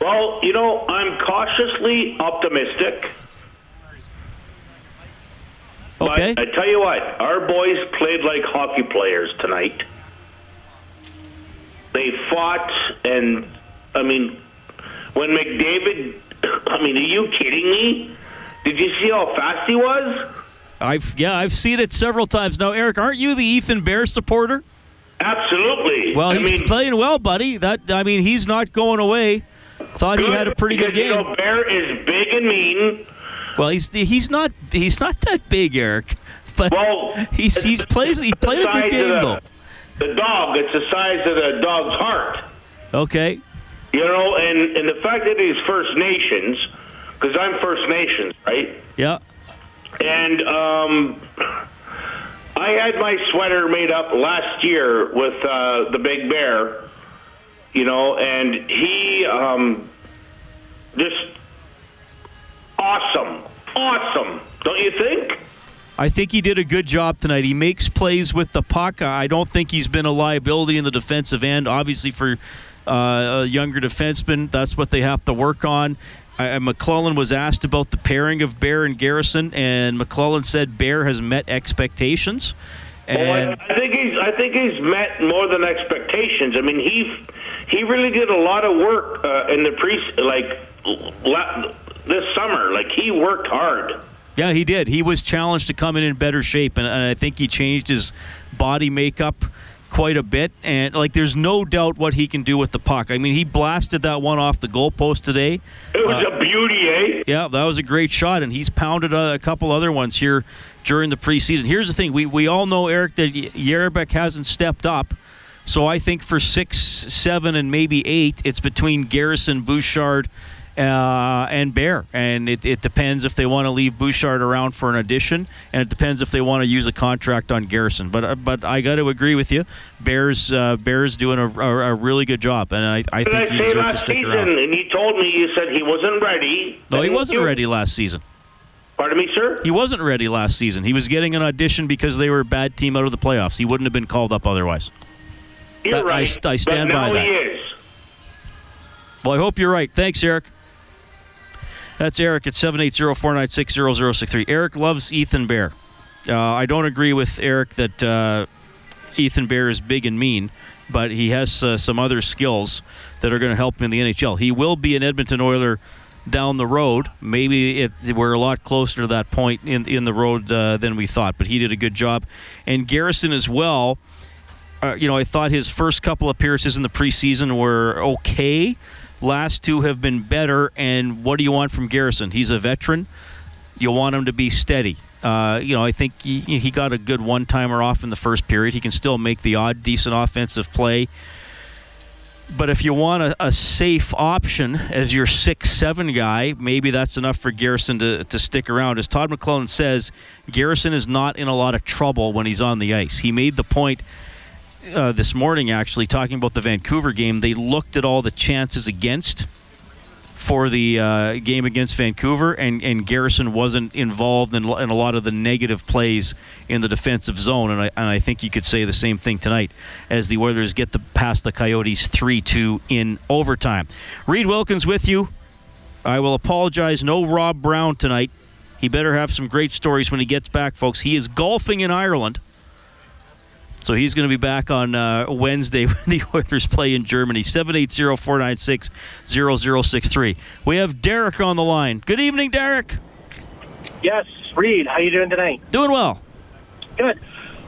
Well, 0.00 0.38
you 0.44 0.52
know, 0.52 0.86
I'm 0.86 1.18
cautiously 1.18 2.16
optimistic. 2.20 3.10
Okay. 6.00 6.34
But 6.34 6.48
I 6.48 6.50
tell 6.52 6.68
you 6.68 6.80
what, 6.80 6.98
our 7.20 7.46
boys 7.46 7.78
played 7.98 8.20
like 8.20 8.42
hockey 8.44 8.82
players 8.82 9.32
tonight. 9.40 9.82
They 11.92 12.10
fought, 12.30 12.70
and 13.04 13.46
I 13.94 14.02
mean, 14.02 14.38
when 15.14 15.30
McDavid, 15.30 16.20
I 16.66 16.82
mean, 16.82 16.96
are 16.96 17.00
you 17.00 17.28
kidding 17.38 17.70
me? 17.70 18.16
Did 18.64 18.78
you 18.78 18.88
see 19.00 19.10
how 19.10 19.34
fast 19.36 19.68
he 19.68 19.76
was? 19.76 20.32
I've 20.80 21.14
yeah, 21.18 21.34
I've 21.34 21.52
seen 21.52 21.80
it 21.80 21.92
several 21.92 22.26
times 22.26 22.58
now. 22.58 22.72
Eric, 22.72 22.98
aren't 22.98 23.16
you 23.16 23.34
the 23.34 23.44
Ethan 23.44 23.82
Bear 23.82 24.04
supporter? 24.06 24.62
Absolutely. 25.20 26.14
Well, 26.14 26.30
I 26.30 26.38
he's 26.38 26.50
mean, 26.50 26.66
playing 26.66 26.96
well, 26.96 27.18
buddy. 27.18 27.56
That 27.56 27.90
I 27.90 28.02
mean, 28.02 28.20
he's 28.20 28.46
not 28.46 28.72
going 28.72 29.00
away. 29.00 29.44
Thought 29.94 30.18
he 30.18 30.30
had 30.30 30.48
a 30.48 30.54
pretty 30.54 30.76
good 30.76 30.94
game. 30.94 31.12
You 31.12 31.22
know, 31.22 31.34
Bear 31.36 31.68
is 31.68 32.04
big 32.04 32.28
and 32.32 32.46
mean. 32.46 33.06
Well, 33.58 33.68
he's 33.70 33.92
he's 33.92 34.30
not 34.30 34.52
he's 34.72 35.00
not 35.00 35.20
that 35.22 35.48
big, 35.48 35.76
Eric. 35.76 36.14
But 36.56 36.72
Well, 36.72 37.14
he's 37.32 37.62
he's 37.62 37.84
plays 37.84 38.20
he 38.20 38.32
played 38.32 38.60
a 38.66 38.70
good 38.72 38.90
game 38.90 39.12
of 39.12 39.20
though. 39.22 39.38
the, 39.98 40.06
the 40.08 40.14
dog. 40.14 40.56
It's 40.56 40.72
the 40.72 40.82
size 40.90 41.20
of 41.26 41.34
the 41.36 41.60
dog's 41.62 41.94
heart. 41.96 42.38
Okay. 42.94 43.40
You 43.92 44.04
know, 44.04 44.36
and 44.36 44.76
and 44.76 44.88
the 44.88 45.00
fact 45.02 45.24
that 45.24 45.38
he's 45.38 45.56
First 45.66 45.96
Nations, 45.96 46.58
because 47.14 47.36
I'm 47.38 47.60
First 47.60 47.88
Nations, 47.88 48.34
right? 48.46 48.74
Yeah. 48.96 49.18
And 50.00 50.42
um, 50.42 51.20
I 52.56 52.70
had 52.72 52.96
my 53.00 53.16
sweater 53.30 53.68
made 53.68 53.90
up 53.90 54.12
last 54.12 54.64
year 54.64 55.12
with 55.14 55.42
uh, 55.44 55.90
the 55.90 55.98
Big 55.98 56.28
Bear, 56.28 56.84
you 57.72 57.84
know, 57.84 58.16
and 58.18 58.54
he 58.68 59.26
um, 59.30 59.88
just 60.96 61.16
awesome, 62.78 63.44
awesome, 63.74 64.40
don't 64.62 64.78
you 64.78 64.92
think? 64.98 65.40
I 65.98 66.10
think 66.10 66.32
he 66.32 66.42
did 66.42 66.58
a 66.58 66.64
good 66.64 66.86
job 66.86 67.18
tonight. 67.20 67.44
He 67.44 67.54
makes 67.54 67.88
plays 67.88 68.34
with 68.34 68.52
the 68.52 68.62
puck. 68.62 69.00
I 69.00 69.26
don't 69.26 69.48
think 69.48 69.70
he's 69.70 69.88
been 69.88 70.04
a 70.04 70.12
liability 70.12 70.76
in 70.76 70.84
the 70.84 70.90
defensive 70.90 71.42
end. 71.42 71.66
Obviously, 71.66 72.10
for 72.10 72.36
uh, 72.86 72.90
a 72.90 73.44
younger 73.46 73.80
defenseman, 73.80 74.50
that's 74.50 74.76
what 74.76 74.90
they 74.90 75.00
have 75.00 75.24
to 75.24 75.32
work 75.32 75.64
on. 75.64 75.96
I, 76.38 76.58
McLellan 76.58 77.16
was 77.16 77.32
asked 77.32 77.64
about 77.64 77.90
the 77.90 77.96
pairing 77.96 78.42
of 78.42 78.60
Bear 78.60 78.84
and 78.84 78.98
Garrison, 78.98 79.54
and 79.54 79.98
McLellan 79.98 80.44
said 80.44 80.76
Bear 80.76 81.06
has 81.06 81.22
met 81.22 81.48
expectations. 81.48 82.54
And 83.08 83.50
well, 83.50 83.56
I 83.58 83.74
think 83.78 83.94
he's 83.94 84.18
I 84.18 84.32
think 84.32 84.52
he's 84.52 84.82
met 84.82 85.22
more 85.22 85.48
than 85.48 85.64
expectations. 85.64 86.56
I 86.58 86.60
mean, 86.60 86.78
he 86.78 87.26
he 87.68 87.84
really 87.84 88.10
did 88.10 88.28
a 88.28 88.36
lot 88.36 88.64
of 88.64 88.76
work 88.76 89.24
uh, 89.24 89.46
in 89.48 89.62
the 89.62 89.72
pre 89.78 89.98
like 90.18 90.58
this 92.06 92.24
summer. 92.34 92.72
Like 92.72 92.86
he 92.94 93.10
worked 93.10 93.48
hard. 93.48 93.92
Yeah, 94.36 94.52
he 94.52 94.64
did. 94.64 94.86
He 94.88 95.02
was 95.02 95.22
challenged 95.22 95.68
to 95.68 95.74
come 95.74 95.96
in 95.96 96.02
in 96.02 96.14
better 96.14 96.42
shape, 96.42 96.76
and, 96.76 96.86
and 96.86 97.10
I 97.10 97.14
think 97.14 97.38
he 97.38 97.48
changed 97.48 97.88
his 97.88 98.12
body 98.52 98.90
makeup 98.90 99.46
quite 99.90 100.18
a 100.18 100.22
bit. 100.22 100.52
And 100.62 100.94
like, 100.94 101.14
there's 101.14 101.34
no 101.34 101.64
doubt 101.64 101.96
what 101.96 102.14
he 102.14 102.28
can 102.28 102.42
do 102.42 102.58
with 102.58 102.70
the 102.70 102.78
puck. 102.78 103.10
I 103.10 103.16
mean, 103.16 103.34
he 103.34 103.44
blasted 103.44 104.02
that 104.02 104.20
one 104.20 104.38
off 104.38 104.60
the 104.60 104.68
goalpost 104.68 105.22
today. 105.22 105.54
It 105.94 106.06
was 106.06 106.22
uh, 106.22 106.36
a 106.36 106.38
beauty, 106.38 106.88
eh? 106.88 107.22
Yeah, 107.26 107.48
that 107.48 107.64
was 107.64 107.78
a 107.78 107.82
great 107.82 108.10
shot, 108.10 108.42
and 108.42 108.52
he's 108.52 108.68
pounded 108.68 109.14
a, 109.14 109.34
a, 109.34 109.38
couple 109.38 109.72
other 109.72 109.90
ones 109.90 110.16
here 110.16 110.44
during 110.84 111.08
the 111.08 111.16
preseason. 111.16 111.64
Here's 111.64 111.88
the 111.88 111.94
thing: 111.94 112.12
we 112.12 112.26
we 112.26 112.46
all 112.46 112.66
know 112.66 112.88
Eric 112.88 113.14
that 113.16 113.32
Jerabek 113.32 114.12
hasn't 114.12 114.46
stepped 114.46 114.84
up. 114.84 115.14
So 115.64 115.86
I 115.86 115.98
think 115.98 116.22
for 116.22 116.38
six, 116.38 116.78
seven, 116.78 117.56
and 117.56 117.72
maybe 117.72 118.06
eight, 118.06 118.40
it's 118.44 118.60
between 118.60 119.02
Garrison, 119.02 119.62
Bouchard, 119.62 120.28
uh, 120.76 121.46
and 121.50 121.72
Bear. 121.72 122.06
And 122.12 122.48
it, 122.48 122.66
it 122.66 122.80
depends 122.82 123.24
if 123.24 123.34
they 123.34 123.46
want 123.46 123.66
to 123.66 123.70
leave 123.70 123.98
Bouchard 123.98 124.42
around 124.42 124.72
for 124.72 124.90
an 124.90 124.96
addition, 124.96 125.48
and 125.72 125.82
it 125.82 125.88
depends 125.88 126.22
if 126.22 126.30
they 126.30 126.40
want 126.40 126.62
to 126.62 126.66
use 126.66 126.86
a 126.86 126.92
contract 126.92 127.50
on 127.50 127.64
Garrison. 127.64 128.10
But 128.10 128.24
uh, 128.24 128.34
but 128.34 128.64
I 128.64 128.80
got 128.80 128.96
to 128.96 129.08
agree 129.08 129.34
with 129.34 129.50
you. 129.50 129.64
Bears 130.00 130.52
uh, 130.52 130.76
Bears 130.76 131.16
doing 131.16 131.38
a, 131.38 131.48
a, 131.48 131.92
a, 131.92 131.94
really 131.94 132.24
good 132.24 132.40
job, 132.40 132.72
and 132.72 132.84
I, 132.84 133.04
I 133.12 133.24
think 133.24 133.48
he 133.48 133.58
deserves 133.58 133.92
to 133.92 133.96
stick 133.98 134.16
season, 134.18 134.30
around. 134.30 134.58
And 134.58 134.72
he 134.72 134.88
told 134.92 135.16
me 135.18 135.30
you 135.30 135.48
said 135.54 135.72
he 135.72 135.82
wasn't 135.82 136.22
ready. 136.22 136.82
No, 136.90 137.02
he 137.02 137.10
wasn't 137.10 137.40
ready 137.40 137.66
last 137.66 137.94
season. 137.94 138.22
Pardon 138.96 139.18
me, 139.18 139.28
sir? 139.34 139.58
He 139.62 139.70
wasn't 139.70 140.00
ready 140.00 140.26
last 140.26 140.56
season. 140.56 140.82
He 140.82 140.94
was 140.94 141.06
getting 141.06 141.34
an 141.34 141.42
audition 141.42 141.86
because 141.86 142.16
they 142.16 142.30
were 142.30 142.40
a 142.40 142.44
bad 142.46 142.78
team 142.78 142.96
out 142.96 143.04
of 143.04 143.10
the 143.10 143.18
playoffs. 143.18 143.58
He 143.58 143.66
wouldn't 143.66 143.84
have 143.84 143.92
been 143.92 144.06
called 144.06 144.32
up 144.32 144.46
otherwise. 144.46 144.90
You're 145.84 145.98
that, 145.98 146.04
right. 146.06 146.46
I, 146.46 146.50
I 146.50 146.56
stand 146.56 146.90
by 146.90 147.12
that. 147.12 147.56
Well, 149.22 149.34
I 149.34 149.38
hope 149.38 149.58
you're 149.58 149.70
right. 149.70 149.90
Thanks, 149.92 150.22
Eric. 150.24 150.44
That's 151.98 152.20
Eric 152.20 152.46
at 152.46 152.52
780-496-0063. 152.52 154.44
Eric 154.48 154.76
loves 154.76 155.12
Ethan 155.12 155.46
Bear. 155.46 155.72
Uh, 156.28 156.36
I 156.36 156.66
don't 156.66 156.84
agree 156.84 157.12
with 157.12 157.38
Eric 157.40 157.70
that 157.76 158.02
uh, 158.02 158.46
Ethan 159.16 159.46
Bear 159.46 159.68
is 159.70 159.80
big 159.80 160.04
and 160.04 160.18
mean, 160.18 160.50
but 160.90 161.10
he 161.10 161.30
has 161.30 161.64
uh, 161.64 161.78
some 161.78 161.98
other 161.98 162.20
skills 162.20 162.82
that 163.20 163.32
are 163.32 163.38
going 163.38 163.52
to 163.52 163.56
help 163.56 163.80
him 163.80 163.86
in 163.86 163.90
the 163.90 164.00
NHL. 164.12 164.38
He 164.38 164.50
will 164.50 164.76
be 164.76 164.94
an 164.94 165.02
Edmonton 165.02 165.40
Oiler 165.40 165.78
down 166.28 166.58
the 166.58 166.66
road. 166.66 167.08
Maybe 167.20 167.82
it, 167.82 167.92
we're 168.14 168.32
a 168.32 168.38
lot 168.38 168.62
closer 168.64 169.02
to 169.02 169.06
that 169.08 169.30
point 169.30 169.62
in 169.64 169.88
in 169.88 170.04
the 170.04 170.12
road 170.12 170.50
uh, 170.50 170.76
than 170.76 170.96
we 170.96 171.06
thought, 171.06 171.36
but 171.38 171.46
he 171.46 171.58
did 171.58 171.72
a 171.72 171.76
good 171.76 171.94
job. 171.94 172.26
And 172.66 172.86
Garrison 172.86 173.32
as 173.32 173.48
well. 173.48 173.98
Uh, 174.82 174.94
you 174.94 175.08
know, 175.08 175.16
I 175.16 175.24
thought 175.24 175.50
his 175.50 175.70
first 175.70 176.02
couple 176.02 176.28
appearances 176.28 176.76
in 176.76 176.82
the 176.82 176.90
preseason 176.90 177.58
were 177.58 177.98
okay 178.02 178.76
Last 179.20 179.62
two 179.62 179.82
have 179.82 180.00
been 180.00 180.22
better. 180.22 180.72
And 180.76 181.24
what 181.24 181.38
do 181.38 181.44
you 181.44 181.52
want 181.52 181.72
from 181.72 181.88
Garrison? 181.88 182.30
He's 182.30 182.50
a 182.50 182.58
veteran. 182.58 183.06
You 183.78 183.90
want 183.90 184.14
him 184.14 184.26
to 184.26 184.32
be 184.32 184.50
steady. 184.50 184.96
Uh, 185.22 185.58
you 185.62 185.74
know, 185.74 185.84
I 185.84 185.92
think 185.92 186.22
he, 186.22 186.40
he 186.40 186.70
got 186.70 186.92
a 186.92 186.98
good 186.98 187.20
one 187.20 187.46
timer 187.46 187.82
off 187.82 188.04
in 188.04 188.10
the 188.10 188.16
first 188.16 188.46
period. 188.46 188.74
He 188.74 188.80
can 188.80 188.90
still 188.92 189.18
make 189.18 189.42
the 189.42 189.56
odd 189.56 189.82
decent 189.82 190.14
offensive 190.14 190.70
play. 190.72 191.08
But 192.54 192.70
if 192.70 192.84
you 192.84 192.94
want 192.94 193.24
a, 193.24 193.36
a, 193.40 193.50
safe 193.50 194.14
option 194.14 194.76
as 194.76 195.12
your 195.12 195.26
six 195.26 195.70
seven 195.70 196.12
guy, 196.12 196.54
maybe 196.56 196.92
that's 196.92 197.16
enough 197.16 197.36
for 197.36 197.50
Garrison 197.50 197.98
to, 197.98 198.22
to 198.22 198.38
stick 198.38 198.70
around. 198.70 198.98
As 198.98 199.08
Todd 199.08 199.30
McLellan 199.30 199.68
says, 199.68 200.12
Garrison 200.48 200.92
is 200.92 201.08
not 201.08 201.36
in 201.36 201.48
a 201.48 201.56
lot 201.56 201.74
of 201.74 201.84
trouble 201.84 202.32
when 202.32 202.46
he's 202.46 202.60
on 202.60 202.78
the 202.78 202.94
ice. 202.94 203.18
He 203.18 203.32
made 203.32 203.56
the 203.56 203.64
point 203.64 204.00
uh, 204.94 205.12
this 205.12 205.34
morning, 205.34 205.70
actually, 205.70 206.06
talking 206.06 206.36
about 206.36 206.54
the 206.54 206.60
Vancouver 206.60 207.12
game. 207.12 207.40
They 207.40 207.54
looked 207.54 207.96
at 207.96 208.04
all 208.04 208.22
the 208.22 208.30
chances 208.30 208.86
against 208.86 209.46
for 210.34 210.68
the 210.68 211.00
uh, 211.00 211.32
game 211.34 211.64
against 211.64 211.94
Vancouver, 211.96 212.52
and, 212.52 212.82
and 212.82 213.06
Garrison 213.06 213.52
wasn't 213.52 213.94
involved 213.94 214.54
in, 214.54 214.64
in, 214.64 214.90
a 214.90 214.94
lot 214.94 215.14
of 215.14 215.24
the 215.24 215.32
negative 215.32 215.86
plays 215.86 216.34
in 216.68 216.82
the 216.82 216.88
defensive 216.88 217.38
zone. 217.38 217.70
And 217.70 217.80
I, 217.80 217.90
and 217.96 218.06
I 218.06 218.18
think 218.18 218.42
you 218.42 218.50
could 218.50 218.64
say 218.64 218.84
the 218.84 218.92
same 218.92 219.18
thing 219.18 219.38
tonight 219.38 219.72
as 220.10 220.28
the 220.28 220.36
Oilers 220.36 220.72
get 220.72 220.92
the, 220.92 221.00
past 221.14 221.42
the 221.42 221.52
Coyotes 221.52 222.06
3 222.06 222.40
2 222.40 222.80
in 222.88 223.18
overtime. 223.28 223.88
Reed 224.26 224.46
Wilkins 224.46 224.86
with 224.86 225.08
you. 225.08 225.30
I 226.04 226.20
will 226.20 226.34
apologize. 226.34 227.02
No 227.02 227.24
Rob 227.24 227.60
Brown 227.60 227.96
tonight. 227.96 228.30
He 228.78 228.88
better 228.88 229.16
have 229.16 229.32
some 229.32 229.48
great 229.48 229.72
stories 229.72 230.10
when 230.10 230.20
he 230.20 230.26
gets 230.26 230.48
back, 230.48 230.76
folks. 230.76 231.00
He 231.00 231.16
is 231.16 231.26
golfing 231.26 231.80
in 231.80 231.90
Ireland. 231.90 232.38
So 233.86 233.94
he's 233.94 234.12
going 234.14 234.28
to 234.28 234.28
be 234.28 234.36
back 234.36 234.72
on 234.72 234.96
uh, 234.96 235.26
Wednesday 235.28 235.86
when 235.86 235.96
the 236.08 236.22
Oilers 236.34 236.66
play 236.66 236.96
in 236.96 237.04
Germany. 237.04 237.42
780-496-0063. 237.42 240.36
We 240.64 240.78
have 240.78 241.00
Derek 241.00 241.40
on 241.40 241.54
the 241.54 241.62
line. 241.62 242.02
Good 242.04 242.18
evening, 242.18 242.50
Derek. 242.50 242.96
Yes, 244.02 244.26
Reed. 244.56 244.88
How 244.88 244.98
you 244.98 245.12
doing 245.12 245.30
tonight? 245.30 245.62
Doing 245.70 245.92
well. 245.92 246.20
Good. 246.98 247.20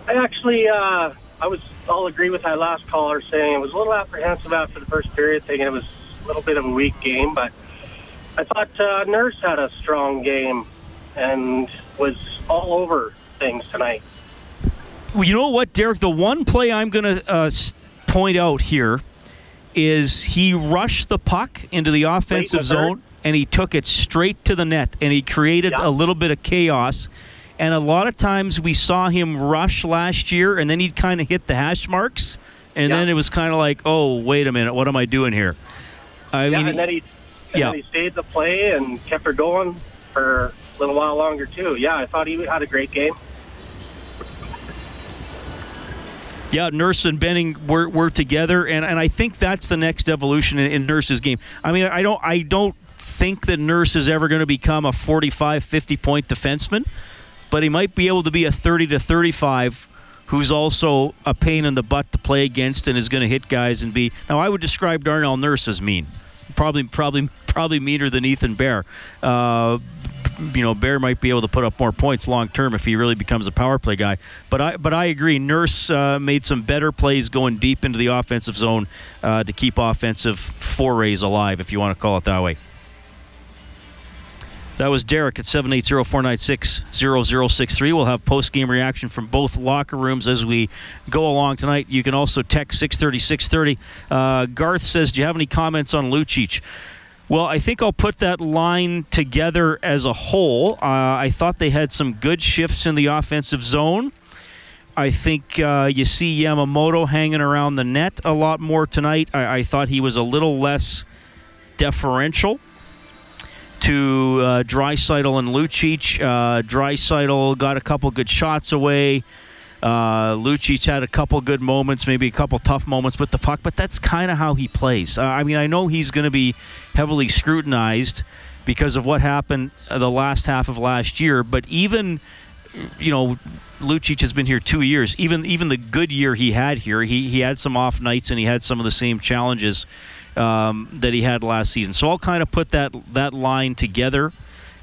I 0.09 0.15
actually, 0.15 0.67
uh, 0.67 1.15
I 1.41 1.47
was. 1.47 1.61
I'll 1.89 2.07
agree 2.07 2.31
with 2.31 2.43
that 2.43 2.59
last 2.59 2.89
caller 2.89 3.21
saying 3.21 3.55
it 3.55 3.61
was 3.61 3.73
a 3.73 3.77
little 3.77 3.95
apprehensive 3.95 4.53
after 4.53 4.81
the 4.81 4.87
first 4.87 5.15
period, 5.15 5.45
thinking 5.45 5.69
it 5.69 5.73
was 5.73 5.85
a 6.25 6.27
little 6.27 6.43
bit 6.43 6.57
of 6.57 6.65
a 6.65 6.71
weak 6.71 6.99
game, 6.99 7.33
but 7.33 7.53
I 8.37 8.43
thought 8.43 8.81
uh, 8.81 9.05
Nurse 9.05 9.41
had 9.41 9.61
a 9.61 9.71
strong 9.79 10.25
game 10.25 10.67
and 11.15 11.71
was 11.97 12.17
all 12.49 12.75
over 12.75 13.15
things 13.39 13.63
tonight 13.71 14.03
you 15.17 15.35
know 15.35 15.49
what, 15.51 15.73
Derek? 15.73 15.99
The 15.99 16.11
one 16.11 16.45
play 16.45 16.73
I'm 16.73 16.91
going 16.91 17.05
to 17.05 17.31
uh, 17.31 17.51
point 18.07 18.37
out 18.37 18.63
here 18.63 19.01
is 19.75 20.23
he 20.23 20.55
rushed 20.55 21.09
the 21.09 21.19
puck 21.19 21.61
into 21.71 21.91
the 21.91 22.05
offensive 22.05 22.65
zone 22.65 23.03
and 23.25 23.37
he 23.37 23.45
took 23.45 23.75
it 23.75 23.87
straight 23.87 24.45
to 24.45 24.57
the 24.57 24.65
net 24.65 24.97
and 25.01 25.13
he 25.13 25.23
created 25.23 25.73
a 25.73 25.91
little 25.91 26.15
bit 26.15 26.31
of 26.31 26.43
chaos. 26.43 27.09
And 27.59 27.75
a 27.75 27.81
lot 27.81 28.07
of 28.07 28.17
times 28.17 28.61
we 28.61 28.73
saw 28.73 29.09
him 29.09 29.37
rush 29.37 29.85
last 29.85 30.33
year 30.33 30.59
and 30.59 30.69
then 30.69 30.81
he'd 30.81 30.97
kind 30.97 31.21
of 31.21 31.29
hit 31.29 31.47
the 31.47 31.55
hash 31.55 31.89
marks. 31.89 32.37
And 32.75 32.93
then 32.93 33.09
it 33.09 33.15
was 33.15 33.29
kind 33.29 33.53
of 33.53 33.59
like, 33.59 33.83
oh, 33.85 34.21
wait 34.21 34.47
a 34.47 34.53
minute, 34.53 34.73
what 34.73 34.87
am 34.87 34.97
I 34.97 35.05
doing 35.05 35.33
here? 35.33 35.57
I 36.33 36.47
yeah, 36.47 36.59
mean, 36.59 36.69
and 36.69 36.79
then 36.79 36.89
he, 36.89 37.03
and 37.53 37.61
yeah. 37.61 37.67
Then 37.67 37.75
he 37.75 37.83
stayed 37.83 38.15
the 38.15 38.23
play 38.23 38.73
and 38.73 39.05
kept 39.07 39.25
her 39.25 39.33
going 39.33 39.77
for 40.13 40.53
a 40.77 40.79
little 40.79 40.95
while 40.95 41.17
longer 41.17 41.47
too. 41.47 41.77
Yeah, 41.77 41.97
I 41.97 42.07
thought 42.07 42.27
he 42.27 42.45
had 42.45 42.63
a 42.63 42.67
great 42.67 42.91
game. 42.91 43.15
Yeah, 46.51 46.71
Nurse 46.73 47.05
and 47.05 47.21
Benning 47.21 47.67
were, 47.67 47.89
were 47.89 48.09
together, 48.09 48.67
and, 48.67 48.85
and 48.85 48.99
I 48.99 49.09
think 49.09 49.39
that's 49.39 49.69
the 49.69 49.77
next 49.77 50.09
evolution 50.09 50.59
in, 50.59 50.73
in 50.73 50.87
Nurse's 50.87 51.21
game. 51.21 51.39
I 51.63 51.73
mean, 51.73 51.85
I 51.85 52.01
don't 52.03 52.21
I 52.23 52.41
don't 52.41 52.75
think 52.87 53.47
that 53.47 53.59
Nurse 53.59 53.97
is 53.97 54.09
ever 54.09 54.29
going 54.29 54.41
to 54.41 54.47
become 54.47 54.87
a 54.87 54.93
45, 54.93 55.63
50 55.63 55.97
point 55.99 56.29
defenseman, 56.29 56.87
but 57.51 57.63
he 57.63 57.69
might 57.69 57.95
be 57.95 58.07
able 58.07 58.23
to 58.23 58.31
be 58.31 58.45
a 58.45 58.53
30 58.53 58.87
to 58.89 58.99
35 58.99 59.89
who's 60.29 60.53
also 60.53 61.15
a 61.25 61.35
pain 61.35 61.65
in 61.65 61.75
the 61.75 61.83
butt 61.83 62.11
to 62.13 62.19
play 62.19 62.45
against 62.45 62.87
and 62.87 62.99
is 62.99 63.09
going 63.09 63.23
to 63.23 63.29
hit 63.29 63.49
guys 63.49 63.83
and 63.83 63.93
be. 63.93 64.13
Now, 64.29 64.39
I 64.39 64.49
would 64.49 64.61
describe 64.61 65.05
Darnell 65.05 65.37
Nurse 65.37 65.69
as 65.69 65.83
mean, 65.83 66.07
probably 66.55 66.85
probably 66.85 67.29
probably 67.47 67.81
meaner 67.81 68.09
than 68.09 68.25
Ethan 68.25 68.55
Bear. 68.55 68.85
Uh, 69.23 69.79
you 70.39 70.63
know 70.63 70.75
Bear 70.75 70.99
might 70.99 71.21
be 71.21 71.31
able 71.31 71.43
to 71.43 71.49
put 71.49 71.65
up 71.65 71.79
more 71.79 71.93
points 71.93 72.29
long 72.29 72.49
term 72.49 72.75
if 72.75 72.85
he 72.85 72.97
really 72.97 73.15
becomes 73.15 73.47
a 73.47 73.53
power 73.53 73.79
play 73.79 73.97
guy. 73.97 74.19
But 74.51 74.61
I 74.61 74.77
but 74.77 74.95
I 74.95 75.07
agree. 75.07 75.39
Nurse 75.39 75.91
uh, 75.91 76.19
made 76.19 76.45
some 76.45 76.63
better 76.63 76.93
plays 76.93 77.29
going 77.29 77.59
deep 77.59 77.85
into 77.85 77.99
the 77.99 78.09
offensive 78.09 78.57
zone 78.57 78.87
uh, 79.23 79.45
to 79.45 79.53
keep 79.53 79.79
offensive 79.79 80.39
forays 80.39 81.23
alive, 81.23 81.61
if 81.61 81.73
you 81.73 81.81
want 81.81 81.97
to 81.97 82.01
call 82.01 82.17
it 82.17 82.25
that 82.25 82.43
way. 82.43 82.57
That 84.79 84.89
was 84.89 85.03
Derek 85.03 85.41
at 85.41 85.45
780-496-0063. 85.45 87.93
We'll 87.93 88.05
have 88.05 88.25
post-game 88.25 88.71
reaction 88.71 89.09
from 89.09 89.27
both 89.27 89.57
locker 89.57 89.97
rooms 89.97 90.29
as 90.29 90.47
we 90.47 90.71
go 91.11 91.29
along 91.29 91.57
tonight. 91.57 91.89
You 91.89 92.05
can 92.05 92.15
also 92.15 92.43
text 92.43 92.81
630-630. 92.81 93.77
Uh, 94.09 94.47
Garth 94.47 94.83
says, 94.83 95.11
do 95.11 95.21
you 95.21 95.27
have 95.27 95.35
any 95.35 95.47
comments 95.47 95.95
on 95.95 96.13
Lucic? 96.13 96.61
Well, 97.29 97.45
I 97.45 97.59
think 97.59 97.83
I'll 97.83 97.93
put 97.93 98.19
that 98.19 98.41
line 98.41 99.05
together 99.11 99.79
as 99.83 100.07
a 100.07 100.15
whole. 100.15 100.75
Uh, 100.75 100.79
I 100.81 101.31
thought 101.31 101.59
they 101.59 101.69
had 101.69 101.93
some 101.93 102.15
good 102.15 102.41
shifts 102.41 102.87
in 102.87 102.95
the 102.95 103.07
offensive 103.07 103.63
zone. 103.63 104.13
I 104.97 105.11
think 105.11 105.61
uh, 105.61 105.91
you 105.95 106.07
see 106.07 106.43
Yamamoto 106.43 107.07
hanging 107.07 107.43
around 107.43 107.75
the 107.75 107.85
net 107.85 108.21
a 108.25 108.33
lot 108.33 108.61
more 108.61 108.87
tonight. 108.87 109.29
I, 109.35 109.59
I 109.59 109.63
thought 109.63 109.91
he 109.91 110.01
was 110.01 110.17
a 110.17 110.23
little 110.23 110.59
less 110.59 111.05
deferential. 111.77 112.59
to 113.81 114.41
uh, 114.43 114.63
and 115.39 115.49
Lucic. 115.49 116.21
Uh, 116.21 117.55
got 117.55 117.77
a 117.77 117.81
couple 117.81 118.11
good 118.11 118.29
shots 118.29 118.73
away. 118.73 119.23
Uh, 119.83 120.35
Lucic 120.35 120.85
had 120.87 121.03
a 121.03 121.07
couple 121.07 121.41
good 121.41 121.61
moments, 121.61 122.07
maybe 122.07 122.27
a 122.27 122.33
couple 122.33 122.59
tough 122.59 122.87
moments 122.87 123.19
with 123.19 123.31
the 123.31 123.39
puck, 123.39 123.61
but 123.63 123.77
that's 123.77 123.99
kind 123.99 124.31
of 124.31 124.39
how 124.39 124.55
he 124.55 124.67
plays. 124.67 125.19
Uh, 125.19 125.23
I 125.23 125.45
mean, 125.45 125.57
I 125.57 125.67
know 125.67 125.87
he's 125.87 126.11
going 126.11 126.25
to 126.25 126.31
be 126.31 126.55
heavily 126.95 127.29
scrutinized 127.29 128.23
because 128.65 128.97
of 128.97 129.07
what 129.07 129.21
happened 129.21 129.71
uh, 129.89 129.99
the 129.99 130.11
last 130.11 130.47
half 130.47 130.69
of 130.69 130.79
last 130.79 131.21
year, 131.21 131.43
but 131.43 131.67
even 131.69 132.21
you 132.99 133.11
know, 133.11 133.39
Lucic 133.81 134.21
has 134.21 134.33
been 134.33 134.47
here 134.47 134.61
two 134.61 134.83
years. 134.83 135.17
Even 135.19 135.45
even 135.47 135.69
the 135.69 135.77
good 135.77 136.13
year 136.13 136.35
he 136.35 136.53
had 136.53 136.79
here, 136.81 137.03
he 137.03 137.29
he 137.29 137.41
had 137.41 137.59
some 137.59 137.77
off 137.77 138.01
nights 138.01 138.31
and 138.31 138.39
he 138.39 138.45
had 138.45 138.63
some 138.63 138.79
of 138.81 138.85
the 138.85 138.91
same 138.91 139.19
challenges 139.19 139.87
um, 140.37 140.89
that 140.93 141.13
he 141.13 141.23
had 141.23 141.43
last 141.43 141.73
season. 141.73 141.93
So 141.93 142.09
I'll 142.09 142.19
kind 142.19 142.43
of 142.43 142.51
put 142.51 142.71
that 142.73 142.93
that 143.13 143.33
line 143.33 143.75
together 143.75 144.33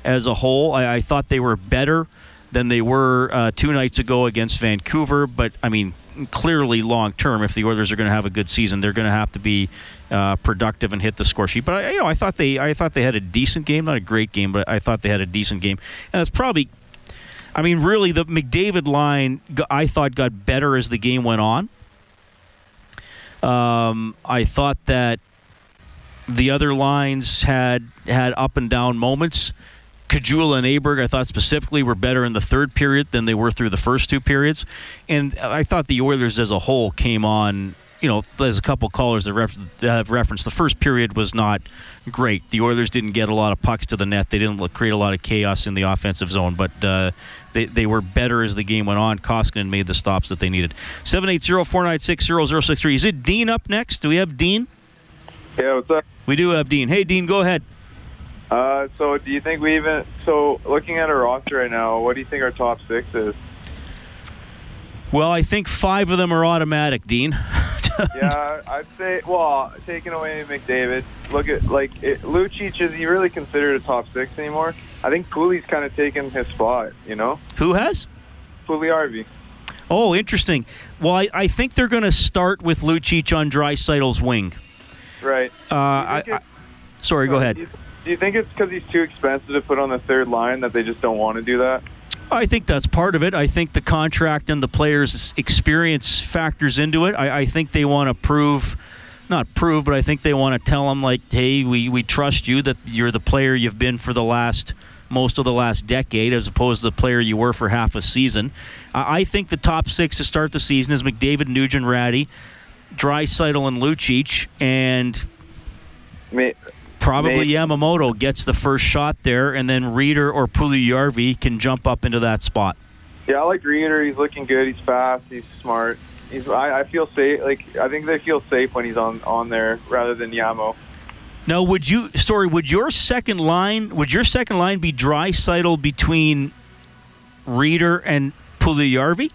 as 0.03 0.27
a 0.27 0.33
whole. 0.33 0.73
I, 0.73 0.95
I 0.95 1.01
thought 1.01 1.29
they 1.29 1.39
were 1.39 1.55
better 1.55 2.07
than 2.55 2.69
they 2.69 2.81
were 2.81 3.29
uh, 3.31 3.51
two 3.55 3.71
nights 3.71 3.99
ago 3.99 4.25
against 4.25 4.59
Vancouver, 4.59 5.27
but 5.27 5.53
I 5.61 5.69
mean. 5.69 5.93
Clearly, 6.31 6.81
long 6.81 7.11
term, 7.11 7.43
if 7.43 7.53
the 7.55 7.65
Oilers 7.65 7.91
are 7.91 7.97
going 7.97 8.07
to 8.07 8.13
have 8.13 8.25
a 8.25 8.29
good 8.29 8.49
season, 8.49 8.79
they're 8.79 8.93
going 8.93 9.05
to 9.05 9.11
have 9.11 9.33
to 9.33 9.39
be 9.39 9.67
uh, 10.09 10.37
productive 10.37 10.93
and 10.93 11.01
hit 11.01 11.17
the 11.17 11.25
score 11.25 11.45
sheet. 11.45 11.65
But 11.65 11.75
I, 11.75 11.91
you 11.91 11.97
know, 11.97 12.05
I 12.05 12.13
thought 12.13 12.37
they, 12.37 12.57
I 12.57 12.73
thought 12.73 12.93
they 12.93 13.01
had 13.01 13.17
a 13.17 13.19
decent 13.19 13.65
game, 13.65 13.83
not 13.83 13.97
a 13.97 13.99
great 13.99 14.31
game, 14.31 14.53
but 14.53 14.63
I 14.65 14.79
thought 14.79 15.01
they 15.01 15.09
had 15.09 15.19
a 15.19 15.25
decent 15.25 15.59
game, 15.59 15.77
and 16.13 16.19
that's 16.21 16.29
probably 16.29 16.69
I 17.55 17.61
mean, 17.61 17.79
really, 17.79 18.11
the 18.11 18.25
McDavid 18.25 18.85
line 18.85 19.39
I 19.69 19.87
thought 19.87 20.13
got 20.13 20.45
better 20.45 20.75
as 20.75 20.89
the 20.89 20.97
game 20.97 21.23
went 21.23 21.39
on. 21.39 21.69
Um, 23.41 24.15
I 24.25 24.43
thought 24.43 24.77
that 24.87 25.19
the 26.27 26.49
other 26.49 26.73
lines 26.73 27.43
had 27.43 27.87
had 28.05 28.33
up 28.35 28.57
and 28.57 28.69
down 28.69 28.97
moments. 28.97 29.53
Caggiula 30.09 30.57
and 30.57 30.67
Aberg, 30.67 31.01
I 31.01 31.07
thought 31.07 31.27
specifically, 31.27 31.83
were 31.83 31.95
better 31.95 32.23
in 32.23 32.33
the 32.33 32.41
third 32.41 32.75
period 32.75 33.07
than 33.11 33.25
they 33.25 33.33
were 33.33 33.51
through 33.51 33.69
the 33.69 33.77
first 33.77 34.09
two 34.09 34.19
periods, 34.21 34.65
and 35.09 35.37
I 35.39 35.63
thought 35.63 35.87
the 35.87 36.01
Oilers 36.01 36.39
as 36.39 36.51
a 36.51 36.59
whole 36.59 36.91
came 36.91 37.25
on. 37.25 37.75
You 38.01 38.09
know, 38.09 38.23
there's 38.37 38.59
a 38.59 38.61
couple 38.61 38.87
callers 38.89 39.23
that, 39.25 39.33
ref- 39.33 39.57
have 39.81 40.11
referenced 40.11 40.45
the 40.45 40.51
first 40.51 40.79
period 40.79 41.17
was 41.17 41.33
not 41.33 41.61
great. 42.11 42.47
The 42.51 42.61
Oilers 42.61 42.91
didn't 42.91 43.13
get 43.13 43.29
a 43.29 43.33
lot 43.33 43.51
of 43.51 43.61
pucks 43.61 43.87
to 43.87 43.97
the 43.97 44.05
net. 44.05 44.29
They 44.29 44.37
didn't 44.37 44.59
create 44.73 44.91
a 44.91 44.97
lot 44.97 45.15
of 45.15 45.23
chaos 45.23 45.65
in 45.65 45.73
the 45.73 45.83
offensive 45.83 46.29
zone, 46.29 46.53
but 46.53 46.83
uh, 46.83 47.11
they, 47.53 47.65
they 47.65 47.87
were 47.87 48.01
better 48.01 48.43
as 48.43 48.53
the 48.53 48.63
game 48.63 48.85
went 48.85 48.99
on. 48.99 49.17
Koskinen 49.17 49.69
made 49.69 49.87
the 49.87 49.95
stops 49.95 50.29
that 50.29 50.39
they 50.39 50.49
needed. 50.49 50.75
780-496-0063. 51.05 52.95
Is 52.95 53.05
it 53.05 53.23
Dean 53.23 53.49
up 53.49 53.69
next? 53.69 54.01
Do 54.01 54.09
we 54.09 54.17
have 54.17 54.37
Dean? 54.37 54.67
Yeah, 55.57 55.75
what's 55.75 55.89
up? 55.89 56.05
We 56.25 56.35
do 56.35 56.49
have 56.49 56.69
Dean. 56.69 56.89
Hey, 56.89 57.05
Dean, 57.05 57.25
go 57.25 57.41
ahead. 57.41 57.63
Uh, 58.49 58.87
so 58.97 59.17
do 59.17 59.31
you 59.31 59.41
think 59.41 59.61
we 59.61 59.75
even 59.75 60.05
so 60.23 60.61
looking 60.65 60.97
at 60.99 61.09
our 61.09 61.17
roster 61.17 61.57
right 61.57 61.71
now, 61.71 61.99
what 61.99 62.13
do 62.13 62.19
you 62.19 62.25
think 62.25 62.43
our 62.43 62.51
top 62.51 62.79
six 62.87 63.13
is? 63.15 63.35
Well, 65.11 65.31
I 65.31 65.41
think 65.43 65.67
five 65.67 66.11
of 66.11 66.17
them 66.17 66.33
are 66.33 66.45
automatic, 66.45 67.07
Dean. 67.07 67.31
yeah, 68.15 68.61
I'd 68.67 68.87
say. 68.97 69.21
Well, 69.25 69.73
taking 69.85 70.11
away 70.11 70.43
McDavid, 70.43 71.03
look 71.31 71.47
at 71.47 71.63
like 71.65 72.03
it, 72.03 72.21
Lucic. 72.21 72.81
Is 72.81 72.91
he 72.91 73.05
really 73.05 73.29
considered 73.29 73.81
a 73.81 73.83
top 73.83 74.11
six 74.13 74.37
anymore? 74.37 74.75
I 75.03 75.09
think 75.09 75.29
Pooley's 75.29 75.65
kind 75.65 75.85
of 75.85 75.95
taken 75.95 76.31
his 76.31 76.47
spot. 76.47 76.93
You 77.07 77.15
know, 77.15 77.39
who 77.55 77.73
has? 77.73 78.07
Puljujarvi. 78.67 79.25
Oh, 79.89 80.15
interesting. 80.15 80.65
Well, 80.99 81.13
I, 81.13 81.29
I 81.33 81.47
think 81.47 81.75
they're 81.75 81.87
going 81.87 82.03
to 82.03 82.11
start 82.11 82.61
with 82.61 82.81
Lucic 82.81 83.35
on 83.35 83.51
Draisaitl's 83.51 84.21
wing. 84.21 84.53
Right. 85.21 85.51
Uh, 85.71 85.75
I, 85.75 86.23
I, 86.27 86.39
sorry, 87.01 87.27
go 87.27 87.35
ahead. 87.35 87.67
Do 88.05 88.11
you, 88.11 88.17
think 88.17 88.35
it's 88.35 88.47
because 88.49 88.69
he's 88.69 88.85
too 88.87 89.01
expensive 89.01 89.47
to 89.47 89.61
put 89.61 89.79
on 89.79 89.89
the 89.89 89.97
third 89.97 90.27
line 90.27 90.59
that 90.59 90.73
they 90.73 90.83
just 90.83 91.01
don't 91.01 91.17
want 91.17 91.37
to 91.37 91.41
do 91.41 91.57
that? 91.57 91.81
I 92.31 92.45
think 92.45 92.67
that's 92.67 92.85
part 92.85 93.15
of 93.15 93.23
it. 93.23 93.33
I 93.33 93.47
think 93.47 93.73
the 93.73 93.81
contract 93.81 94.49
and 94.49 94.61
the 94.61 94.67
player's 94.67 95.33
experience 95.37 96.21
factors 96.21 96.77
into 96.77 97.05
it. 97.05 97.13
I, 97.13 97.39
I 97.39 97.45
think 97.45 97.71
they 97.71 97.83
want 97.83 98.09
to 98.09 98.13
prove, 98.13 98.77
not 99.27 99.51
prove, 99.55 99.85
but 99.85 99.95
I 99.95 100.03
think 100.03 100.21
they 100.21 100.35
want 100.35 100.53
to 100.53 100.71
tell 100.71 100.89
him 100.91 101.01
like, 101.01 101.21
hey, 101.31 101.63
we, 101.63 101.89
we 101.89 102.03
trust 102.03 102.47
you 102.47 102.61
that 102.61 102.77
you're 102.85 103.11
the 103.11 103.19
player 103.19 103.55
you've 103.55 103.79
been 103.79 103.97
for 103.97 104.13
the 104.13 104.23
last 104.23 104.73
most 105.09 105.37
of 105.37 105.45
the 105.45 105.53
last 105.53 105.87
decade, 105.87 106.33
as 106.33 106.47
opposed 106.47 106.81
to 106.81 106.89
the 106.89 106.95
player 106.95 107.19
you 107.19 107.37
were 107.37 107.53
for 107.53 107.69
half 107.69 107.95
a 107.95 108.01
season. 108.01 108.51
I, 108.93 109.19
I 109.19 109.23
think 109.23 109.49
the 109.49 109.57
top 109.57 109.89
six 109.89 110.17
to 110.17 110.23
start 110.23 110.51
the 110.51 110.59
season 110.59 110.93
is 110.93 111.03
McDavid, 111.03 111.47
Nugent, 111.47 111.85
Rattie, 111.85 112.27
Draisaitl, 112.95 113.67
and 113.67 113.77
Lucic, 113.77 114.47
and. 114.59 115.23
May, 116.31 116.53
Probably 117.05 117.37
Maybe. 117.37 117.49
Yamamoto 117.51 118.17
gets 118.17 118.45
the 118.45 118.53
first 118.55 118.83
shot 118.83 119.15
there, 119.21 119.53
and 119.53 119.69
then 119.69 119.83
Rieder 119.83 120.33
or 120.33 120.47
Puljujarvi 120.47 121.39
can 121.39 121.59
jump 121.59 121.85
up 121.85 122.03
into 122.03 122.19
that 122.21 122.41
spot. 122.41 122.75
Yeah, 123.27 123.41
I 123.41 123.43
like 123.43 123.61
Rieder. 123.61 124.03
He's 124.03 124.17
looking 124.17 124.45
good. 124.45 124.67
He's 124.73 124.83
fast. 124.83 125.23
He's 125.29 125.45
smart. 125.61 125.99
He's. 126.31 126.49
I, 126.49 126.79
I 126.79 126.83
feel 126.83 127.05
safe. 127.15 127.41
Like 127.43 127.75
I 127.77 127.89
think 127.89 128.07
they 128.07 128.17
feel 128.17 128.41
safe 128.49 128.73
when 128.73 128.85
he's 128.85 128.97
on 128.97 129.21
on 129.23 129.49
there 129.49 129.79
rather 129.87 130.15
than 130.15 130.31
Yamo. 130.31 130.75
Now, 131.45 131.61
would 131.61 131.87
you? 131.87 132.09
Sorry, 132.15 132.47
would 132.47 132.71
your 132.71 132.89
second 132.89 133.39
line? 133.39 133.95
Would 133.95 134.11
your 134.11 134.23
second 134.23 134.57
line 134.57 134.79
be 134.79 134.91
Draisaitl 134.91 135.79
between 135.83 136.53
Rieder 137.47 138.01
and 138.03 138.33
Puljujarvi? 138.59 139.29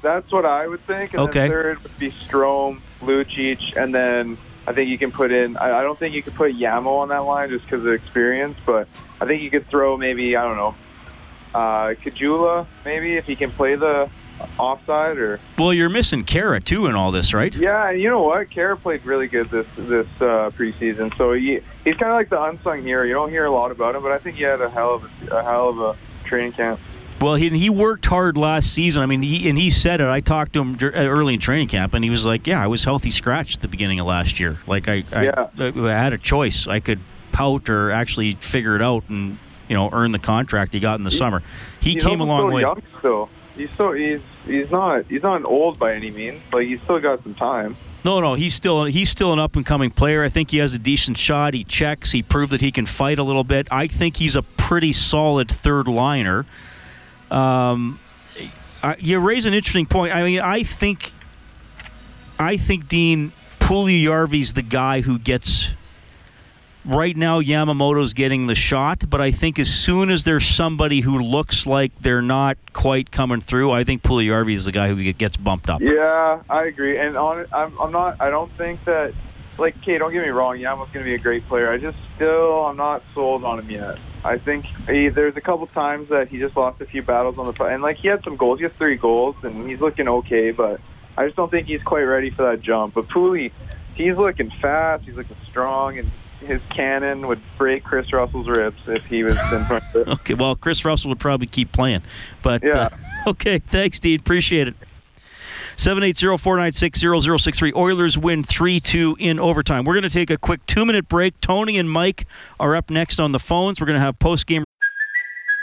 That's 0.00 0.30
what 0.30 0.46
I 0.46 0.68
would 0.68 0.86
think. 0.86 1.12
And 1.14 1.22
Okay. 1.22 1.48
third 1.48 1.82
would 1.82 1.98
be 1.98 2.12
Strome, 2.12 2.78
Lucic, 3.02 3.76
and 3.76 3.92
then 3.92 4.38
I 4.66 4.72
think 4.72 4.90
you 4.90 4.98
can 4.98 5.12
put 5.12 5.30
in. 5.30 5.56
I, 5.56 5.78
I 5.78 5.82
don't 5.82 5.98
think 5.98 6.14
you 6.14 6.22
could 6.22 6.34
put 6.34 6.52
Yamo 6.52 6.98
on 6.98 7.08
that 7.08 7.24
line 7.24 7.50
just 7.50 7.64
because 7.64 7.84
of 7.84 7.92
experience, 7.92 8.58
but 8.66 8.88
I 9.20 9.26
think 9.26 9.42
you 9.42 9.50
could 9.50 9.66
throw 9.68 9.96
maybe 9.96 10.36
I 10.36 10.42
don't 10.42 10.56
know, 10.56 10.74
uh, 11.54 11.94
Caggiula 11.94 12.66
maybe 12.84 13.14
if 13.16 13.26
he 13.26 13.36
can 13.36 13.50
play 13.50 13.76
the 13.76 14.10
offside 14.58 15.16
or 15.18 15.40
Well, 15.56 15.72
you're 15.72 15.88
missing 15.88 16.24
Khaira 16.24 16.62
too 16.62 16.86
in 16.88 16.94
all 16.94 17.10
this, 17.10 17.32
right? 17.32 17.54
yeah. 17.54 17.88
And 17.90 18.00
you 18.00 18.10
know 18.10 18.22
what? 18.22 18.50
Khaira 18.50 18.80
played 18.80 19.04
really 19.06 19.28
good 19.28 19.48
this 19.50 19.66
this 19.76 20.06
uh, 20.20 20.50
preseason, 20.50 21.16
so 21.16 21.32
he 21.32 21.60
he's 21.84 21.96
kind 21.96 22.10
of 22.10 22.16
like 22.16 22.28
the 22.28 22.42
unsung 22.42 22.82
hero. 22.82 23.04
You 23.04 23.14
don't 23.14 23.30
hear 23.30 23.44
a 23.44 23.50
lot 23.50 23.70
about 23.70 23.94
him, 23.94 24.02
but 24.02 24.12
I 24.12 24.18
think 24.18 24.36
he 24.36 24.42
had 24.42 24.60
a 24.60 24.68
hell 24.68 24.94
of 24.94 25.04
a, 25.30 25.36
a 25.36 25.42
hell 25.42 25.68
of 25.68 25.78
a 25.80 25.96
training 26.24 26.52
camp. 26.52 26.80
Well, 27.20 27.34
he 27.36 27.48
he 27.50 27.70
worked 27.70 28.04
hard 28.06 28.36
last 28.36 28.72
season. 28.72 29.02
I 29.02 29.06
mean, 29.06 29.22
he 29.22 29.48
and 29.48 29.58
he 29.58 29.70
said 29.70 30.00
it. 30.00 30.08
I 30.08 30.20
talked 30.20 30.52
to 30.52 30.60
him 30.60 30.76
uh, 30.80 30.86
early 30.94 31.34
in 31.34 31.40
training 31.40 31.68
camp, 31.68 31.94
and 31.94 32.04
he 32.04 32.10
was 32.10 32.26
like, 32.26 32.46
"Yeah, 32.46 32.62
I 32.62 32.66
was 32.66 32.84
healthy 32.84 33.10
scratch 33.10 33.54
at 33.54 33.62
the 33.62 33.68
beginning 33.68 34.00
of 34.00 34.06
last 34.06 34.38
year. 34.38 34.58
Like 34.66 34.86
I, 34.86 35.04
I, 35.12 35.24
Yeah. 35.24 35.48
I 35.58 35.70
had 35.90 36.12
a 36.12 36.18
choice. 36.18 36.66
I 36.66 36.80
could 36.80 37.00
pout 37.32 37.68
or 37.70 37.90
actually 37.90 38.32
figure 38.34 38.76
it 38.76 38.82
out 38.82 39.04
and 39.08 39.38
you 39.68 39.74
know 39.74 39.88
earn 39.92 40.12
the 40.12 40.18
contract 40.18 40.74
he 40.74 40.80
got 40.80 40.98
in 40.98 41.04
the 41.04 41.10
summer. 41.10 41.42
He 41.80 41.96
came 41.96 42.20
a 42.20 42.24
long 42.24 42.50
so 42.50 42.54
way. 42.54 42.62
Young 42.62 42.82
still. 42.98 43.28
He's 43.56 43.70
so 43.76 43.92
he's 43.92 44.20
he's 44.46 44.70
not 44.70 45.06
he's 45.06 45.22
not 45.22 45.44
old 45.46 45.78
by 45.78 45.94
any 45.94 46.10
means. 46.10 46.42
Like 46.52 46.66
he's 46.66 46.82
still 46.82 47.00
got 47.00 47.22
some 47.22 47.34
time. 47.34 47.76
No, 48.04 48.20
no, 48.20 48.34
he's 48.34 48.54
still 48.54 48.84
he's 48.84 49.08
still 49.08 49.32
an 49.32 49.38
up 49.38 49.56
and 49.56 49.64
coming 49.64 49.90
player. 49.90 50.22
I 50.22 50.28
think 50.28 50.50
he 50.50 50.58
has 50.58 50.74
a 50.74 50.78
decent 50.78 51.16
shot. 51.18 51.54
He 51.54 51.64
checks. 51.64 52.12
He 52.12 52.22
proved 52.22 52.52
that 52.52 52.60
he 52.60 52.70
can 52.70 52.86
fight 52.86 53.18
a 53.18 53.22
little 53.22 53.42
bit. 53.42 53.68
I 53.70 53.86
think 53.86 54.18
he's 54.18 54.36
a 54.36 54.42
pretty 54.42 54.92
solid 54.92 55.50
third 55.50 55.88
liner. 55.88 56.44
Um, 57.30 57.98
you 58.98 59.18
raise 59.18 59.46
an 59.46 59.54
interesting 59.54 59.86
point. 59.86 60.14
I 60.14 60.22
mean, 60.22 60.40
I 60.40 60.62
think 60.62 61.12
I 62.38 62.56
think 62.56 62.88
Dean 62.88 63.32
Puljujarvi's 63.60 64.54
the 64.54 64.62
guy 64.62 65.00
who 65.00 65.18
gets. 65.18 65.70
Right 66.84 67.16
now, 67.16 67.40
Yamamoto's 67.40 68.12
getting 68.12 68.46
the 68.46 68.54
shot, 68.54 69.10
but 69.10 69.20
I 69.20 69.32
think 69.32 69.58
as 69.58 69.68
soon 69.68 70.08
as 70.08 70.22
there's 70.22 70.46
somebody 70.46 71.00
who 71.00 71.20
looks 71.20 71.66
like 71.66 71.90
they're 72.00 72.22
not 72.22 72.58
quite 72.72 73.10
coming 73.10 73.40
through, 73.40 73.72
I 73.72 73.82
think 73.82 74.04
Puljujarvi 74.04 74.54
is 74.54 74.66
the 74.66 74.72
guy 74.72 74.86
who 74.86 75.12
gets 75.12 75.36
bumped 75.36 75.68
up. 75.68 75.80
Yeah, 75.80 76.42
I 76.48 76.66
agree. 76.66 76.96
And 76.96 77.16
on 77.16 77.44
I'm 77.52 77.76
I'm 77.80 77.90
not. 77.90 78.20
I 78.20 78.30
don't 78.30 78.52
think 78.52 78.84
that. 78.84 79.14
Like, 79.58 79.76
okay, 79.78 79.98
don't 79.98 80.12
get 80.12 80.22
me 80.22 80.30
wrong. 80.30 80.58
Yamo's 80.58 80.90
going 80.90 81.04
to 81.04 81.10
be 81.10 81.14
a 81.14 81.18
great 81.18 81.46
player. 81.48 81.70
I 81.70 81.78
just 81.78 81.98
still 82.14 82.66
I'm 82.66 82.76
not 82.76 83.02
sold 83.14 83.44
on 83.44 83.58
him 83.60 83.70
yet. 83.70 83.98
I 84.24 84.38
think 84.38 84.66
he, 84.88 85.08
there's 85.08 85.36
a 85.36 85.40
couple 85.40 85.66
times 85.68 86.08
that 86.08 86.28
he 86.28 86.38
just 86.38 86.56
lost 86.56 86.80
a 86.80 86.86
few 86.86 87.02
battles 87.02 87.38
on 87.38 87.52
the 87.52 87.64
and 87.64 87.82
like 87.82 87.96
he 87.96 88.08
had 88.08 88.24
some 88.24 88.36
goals. 88.36 88.58
He 88.58 88.64
has 88.64 88.72
three 88.72 88.96
goals 88.96 89.36
and 89.42 89.68
he's 89.68 89.80
looking 89.80 90.08
okay, 90.08 90.50
but 90.50 90.80
I 91.16 91.26
just 91.26 91.36
don't 91.36 91.50
think 91.50 91.66
he's 91.66 91.82
quite 91.82 92.02
ready 92.02 92.30
for 92.30 92.50
that 92.50 92.60
jump. 92.60 92.94
But 92.94 93.08
Pooley, 93.08 93.52
he's 93.94 94.16
looking 94.16 94.50
fast. 94.50 95.04
He's 95.04 95.16
looking 95.16 95.36
strong, 95.48 95.98
and 95.98 96.10
his 96.40 96.60
cannon 96.68 97.26
would 97.28 97.40
break 97.56 97.84
Chris 97.84 98.12
Russell's 98.12 98.48
ribs 98.48 98.80
if 98.86 99.06
he 99.06 99.24
was 99.24 99.36
in 99.52 99.64
front 99.64 99.84
of 99.94 99.96
it. 99.96 100.08
Okay, 100.16 100.34
well, 100.34 100.54
Chris 100.56 100.84
Russell 100.84 101.08
would 101.10 101.18
probably 101.20 101.46
keep 101.46 101.72
playing. 101.72 102.02
But 102.42 102.62
Yeah. 102.62 102.90
uh, 103.26 103.28
okay, 103.30 103.58
thanks, 103.58 103.98
Dean. 103.98 104.20
Appreciate 104.20 104.68
it. 104.68 104.74
780-496-0063. 105.76 107.74
Oilers 107.74 108.18
win 108.18 108.42
3-2 108.42 109.16
in 109.18 109.38
overtime. 109.38 109.84
We're 109.84 109.94
going 109.94 110.02
to 110.04 110.10
take 110.10 110.30
a 110.30 110.38
quick 110.38 110.64
two-minute 110.66 111.08
break. 111.08 111.40
Tony 111.40 111.78
and 111.78 111.90
Mike 111.90 112.26
are 112.58 112.74
up 112.74 112.90
next 112.90 113.20
on 113.20 113.32
the 113.32 113.38
phones. 113.38 113.80
We're 113.80 113.86
going 113.86 113.98
to 113.98 114.04
have 114.04 114.18
post-game 114.18 114.64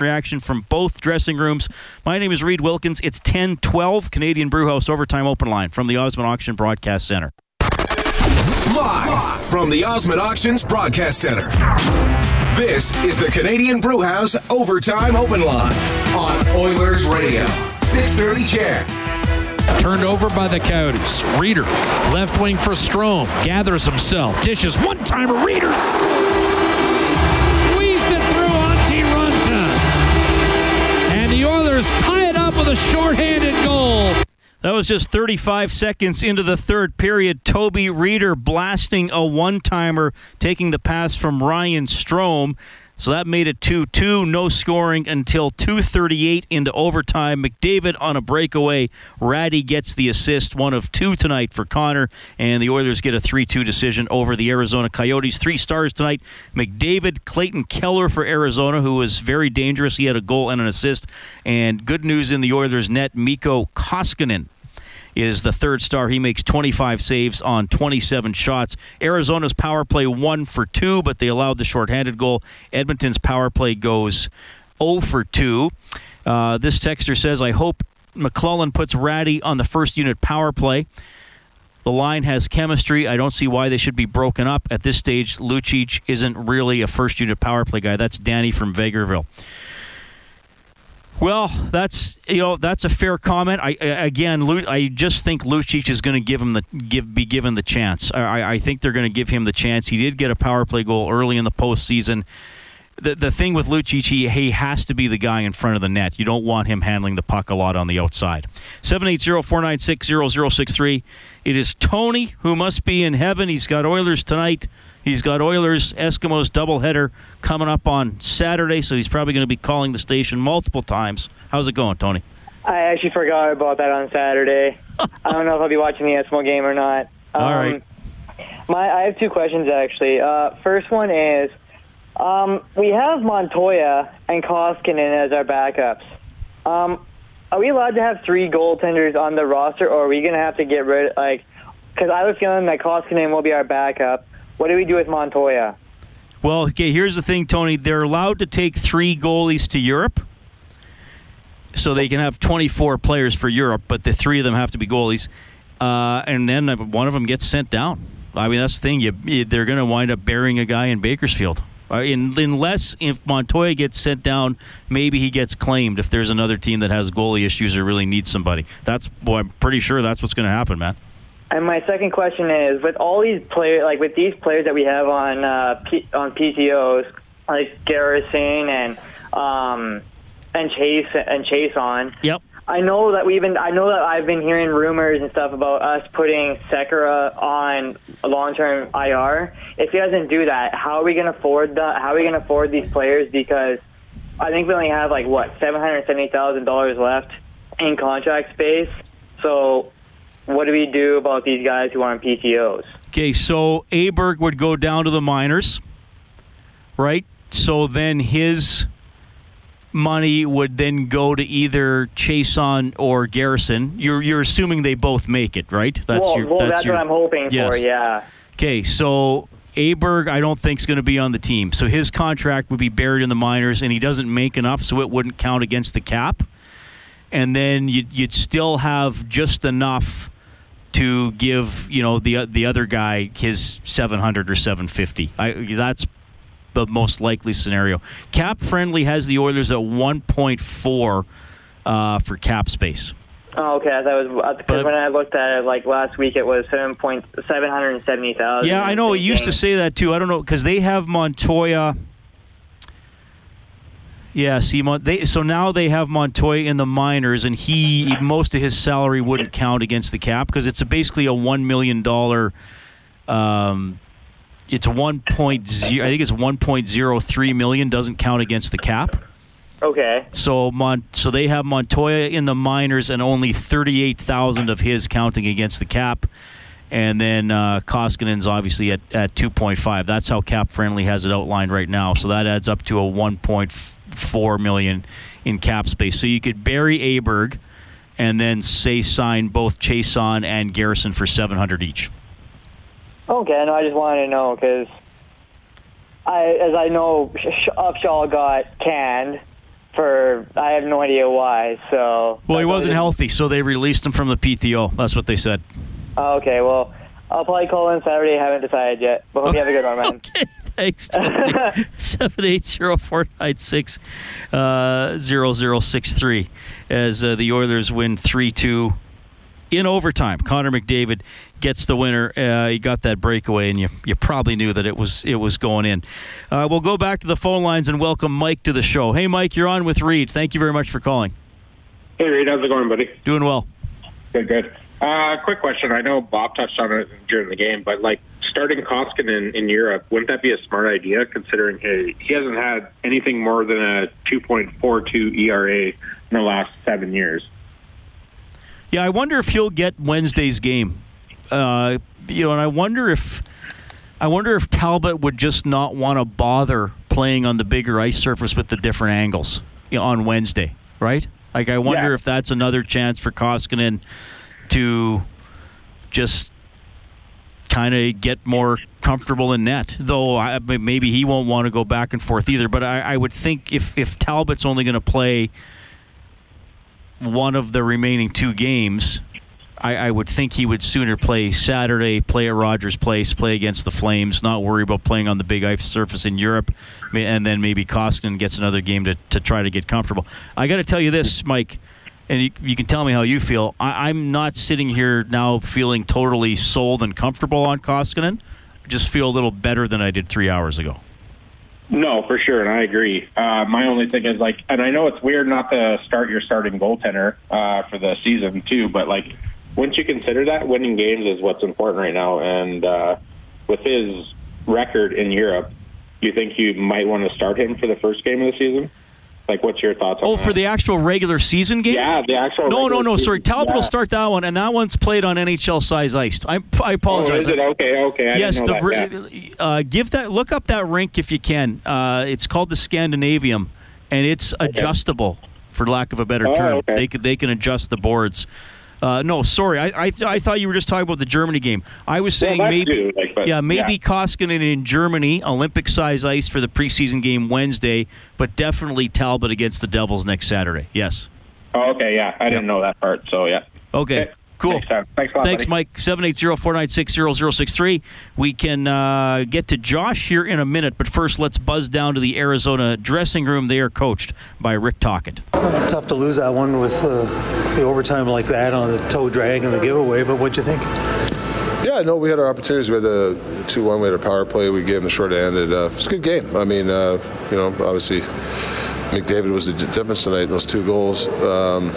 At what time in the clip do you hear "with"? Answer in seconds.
103.52-103.66, 144.94-145.08, 172.82-172.96, 174.00-174.14, 329.84-330.02, 358.54-358.68, 413.66-413.80, 466.78-467.02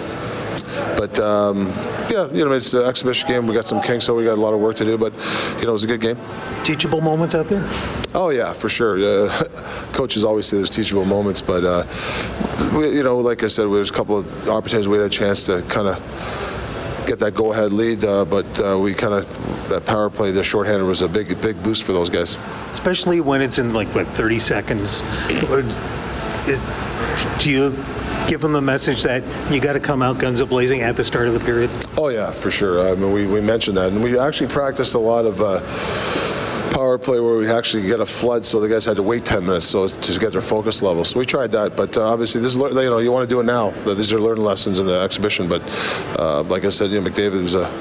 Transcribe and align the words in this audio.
but, 0.97 1.19
um, 1.19 1.67
yeah, 2.09 2.27
you 2.31 2.45
know, 2.45 2.51
it's 2.51 2.73
an 2.73 2.83
exhibition 2.83 3.27
game. 3.27 3.47
We 3.47 3.53
got 3.53 3.65
some 3.65 3.81
kinks, 3.81 4.05
so 4.05 4.15
we 4.15 4.25
got 4.25 4.38
a 4.38 4.41
lot 4.41 4.53
of 4.53 4.59
work 4.59 4.75
to 4.77 4.85
do. 4.85 4.97
But, 4.97 5.13
you 5.59 5.63
know, 5.63 5.69
it 5.69 5.73
was 5.73 5.83
a 5.83 5.88
good 5.88 6.01
game. 6.01 6.17
Teachable 6.63 7.01
moments 7.01 7.35
out 7.35 7.47
there? 7.47 7.67
Oh 8.13 8.29
yeah, 8.29 8.53
for 8.53 8.69
sure. 8.69 8.97
Uh, 8.97 9.29
coaches 9.91 10.23
always 10.23 10.45
say 10.47 10.57
there's 10.57 10.69
teachable 10.69 11.05
moments, 11.05 11.41
but 11.41 11.63
uh, 11.63 11.85
we, 12.77 12.95
you 12.95 13.03
know, 13.03 13.17
like 13.17 13.43
I 13.43 13.47
said, 13.47 13.65
there's 13.71 13.89
a 13.89 13.93
couple 13.93 14.19
of 14.19 14.47
opportunities 14.47 14.88
we 14.88 14.97
had 14.97 15.07
a 15.07 15.09
chance 15.09 15.43
to 15.45 15.61
kind 15.63 15.88
of 15.88 15.97
get 17.05 17.19
that 17.19 17.35
go-ahead 17.35 17.71
lead, 17.71 18.03
uh, 18.03 18.25
but 18.25 18.47
uh, 18.59 18.79
we 18.79 18.93
kind 18.93 19.13
of 19.13 19.27
that 19.69 19.85
power 19.85 20.09
play, 20.09 20.31
the 20.31 20.43
shorthanded 20.43 20.88
was 20.88 21.01
a 21.01 21.07
big, 21.07 21.39
big 21.41 21.61
boost 21.63 21.83
for 21.83 21.93
those 21.93 22.09
guys. 22.09 22.38
Especially 22.71 23.19
when 23.21 23.41
it's 23.41 23.57
in 23.57 23.73
like, 23.73 23.88
what, 23.89 24.07
30 24.09 24.39
seconds? 24.39 25.01
Is, 26.47 26.62
do 27.39 27.49
you 27.49 27.71
give 28.27 28.41
them 28.41 28.53
the 28.53 28.62
message 28.62 29.03
that 29.03 29.23
you 29.51 29.60
got 29.60 29.73
to 29.73 29.79
come 29.79 30.01
out 30.01 30.17
guns 30.19 30.39
a-blazing 30.39 30.81
at 30.81 30.95
the 30.95 31.03
start 31.03 31.27
of 31.27 31.34
the 31.34 31.39
period? 31.39 31.69
Oh 31.97 32.10
yeah, 32.10 32.31
for 32.31 32.51
sure. 32.51 32.88
I 32.88 32.95
mean, 32.95 33.12
we, 33.12 33.25
we 33.27 33.41
mentioned 33.41 33.77
that, 33.77 33.91
and 33.91 34.03
we 34.03 34.17
actually 34.17 34.49
practiced 34.49 34.93
a 34.93 34.99
lot 34.99 35.25
of. 35.25 35.41
Uh, 35.41 35.62
Power 36.75 36.97
play 36.97 37.21
where 37.21 37.38
we 37.38 37.49
actually 37.49 37.84
get 37.84 38.01
a 38.01 38.05
flood, 38.05 38.43
so 38.43 38.60
the 38.60 38.67
guys 38.67 38.84
had 38.84 38.97
to 38.97 39.01
wait 39.01 39.23
10 39.23 39.45
minutes 39.45 39.65
so 39.65 39.88
to 39.88 40.19
get 40.19 40.34
their 40.34 40.41
focus 40.41 40.81
level. 40.81 41.05
So 41.05 41.17
we 41.17 41.25
tried 41.25 41.51
that, 41.51 41.77
but 41.77 41.95
uh, 41.95 42.03
obviously 42.03 42.41
this 42.41 42.53
is 42.53 42.62
you 42.62 42.73
know 42.73 42.97
you 42.97 43.13
want 43.13 43.29
to 43.29 43.34
do 43.34 43.39
it 43.39 43.45
now. 43.45 43.69
These 43.69 44.12
are 44.12 44.19
learning 44.19 44.43
lessons 44.43 44.77
in 44.77 44.86
the 44.86 44.99
exhibition, 44.99 45.47
but 45.47 45.62
uh, 46.19 46.43
like 46.43 46.65
I 46.65 46.69
said, 46.69 46.91
you 46.91 46.99
know, 46.99 47.10
McDavid 47.10 47.41
was 47.41 47.55
a 47.55 47.71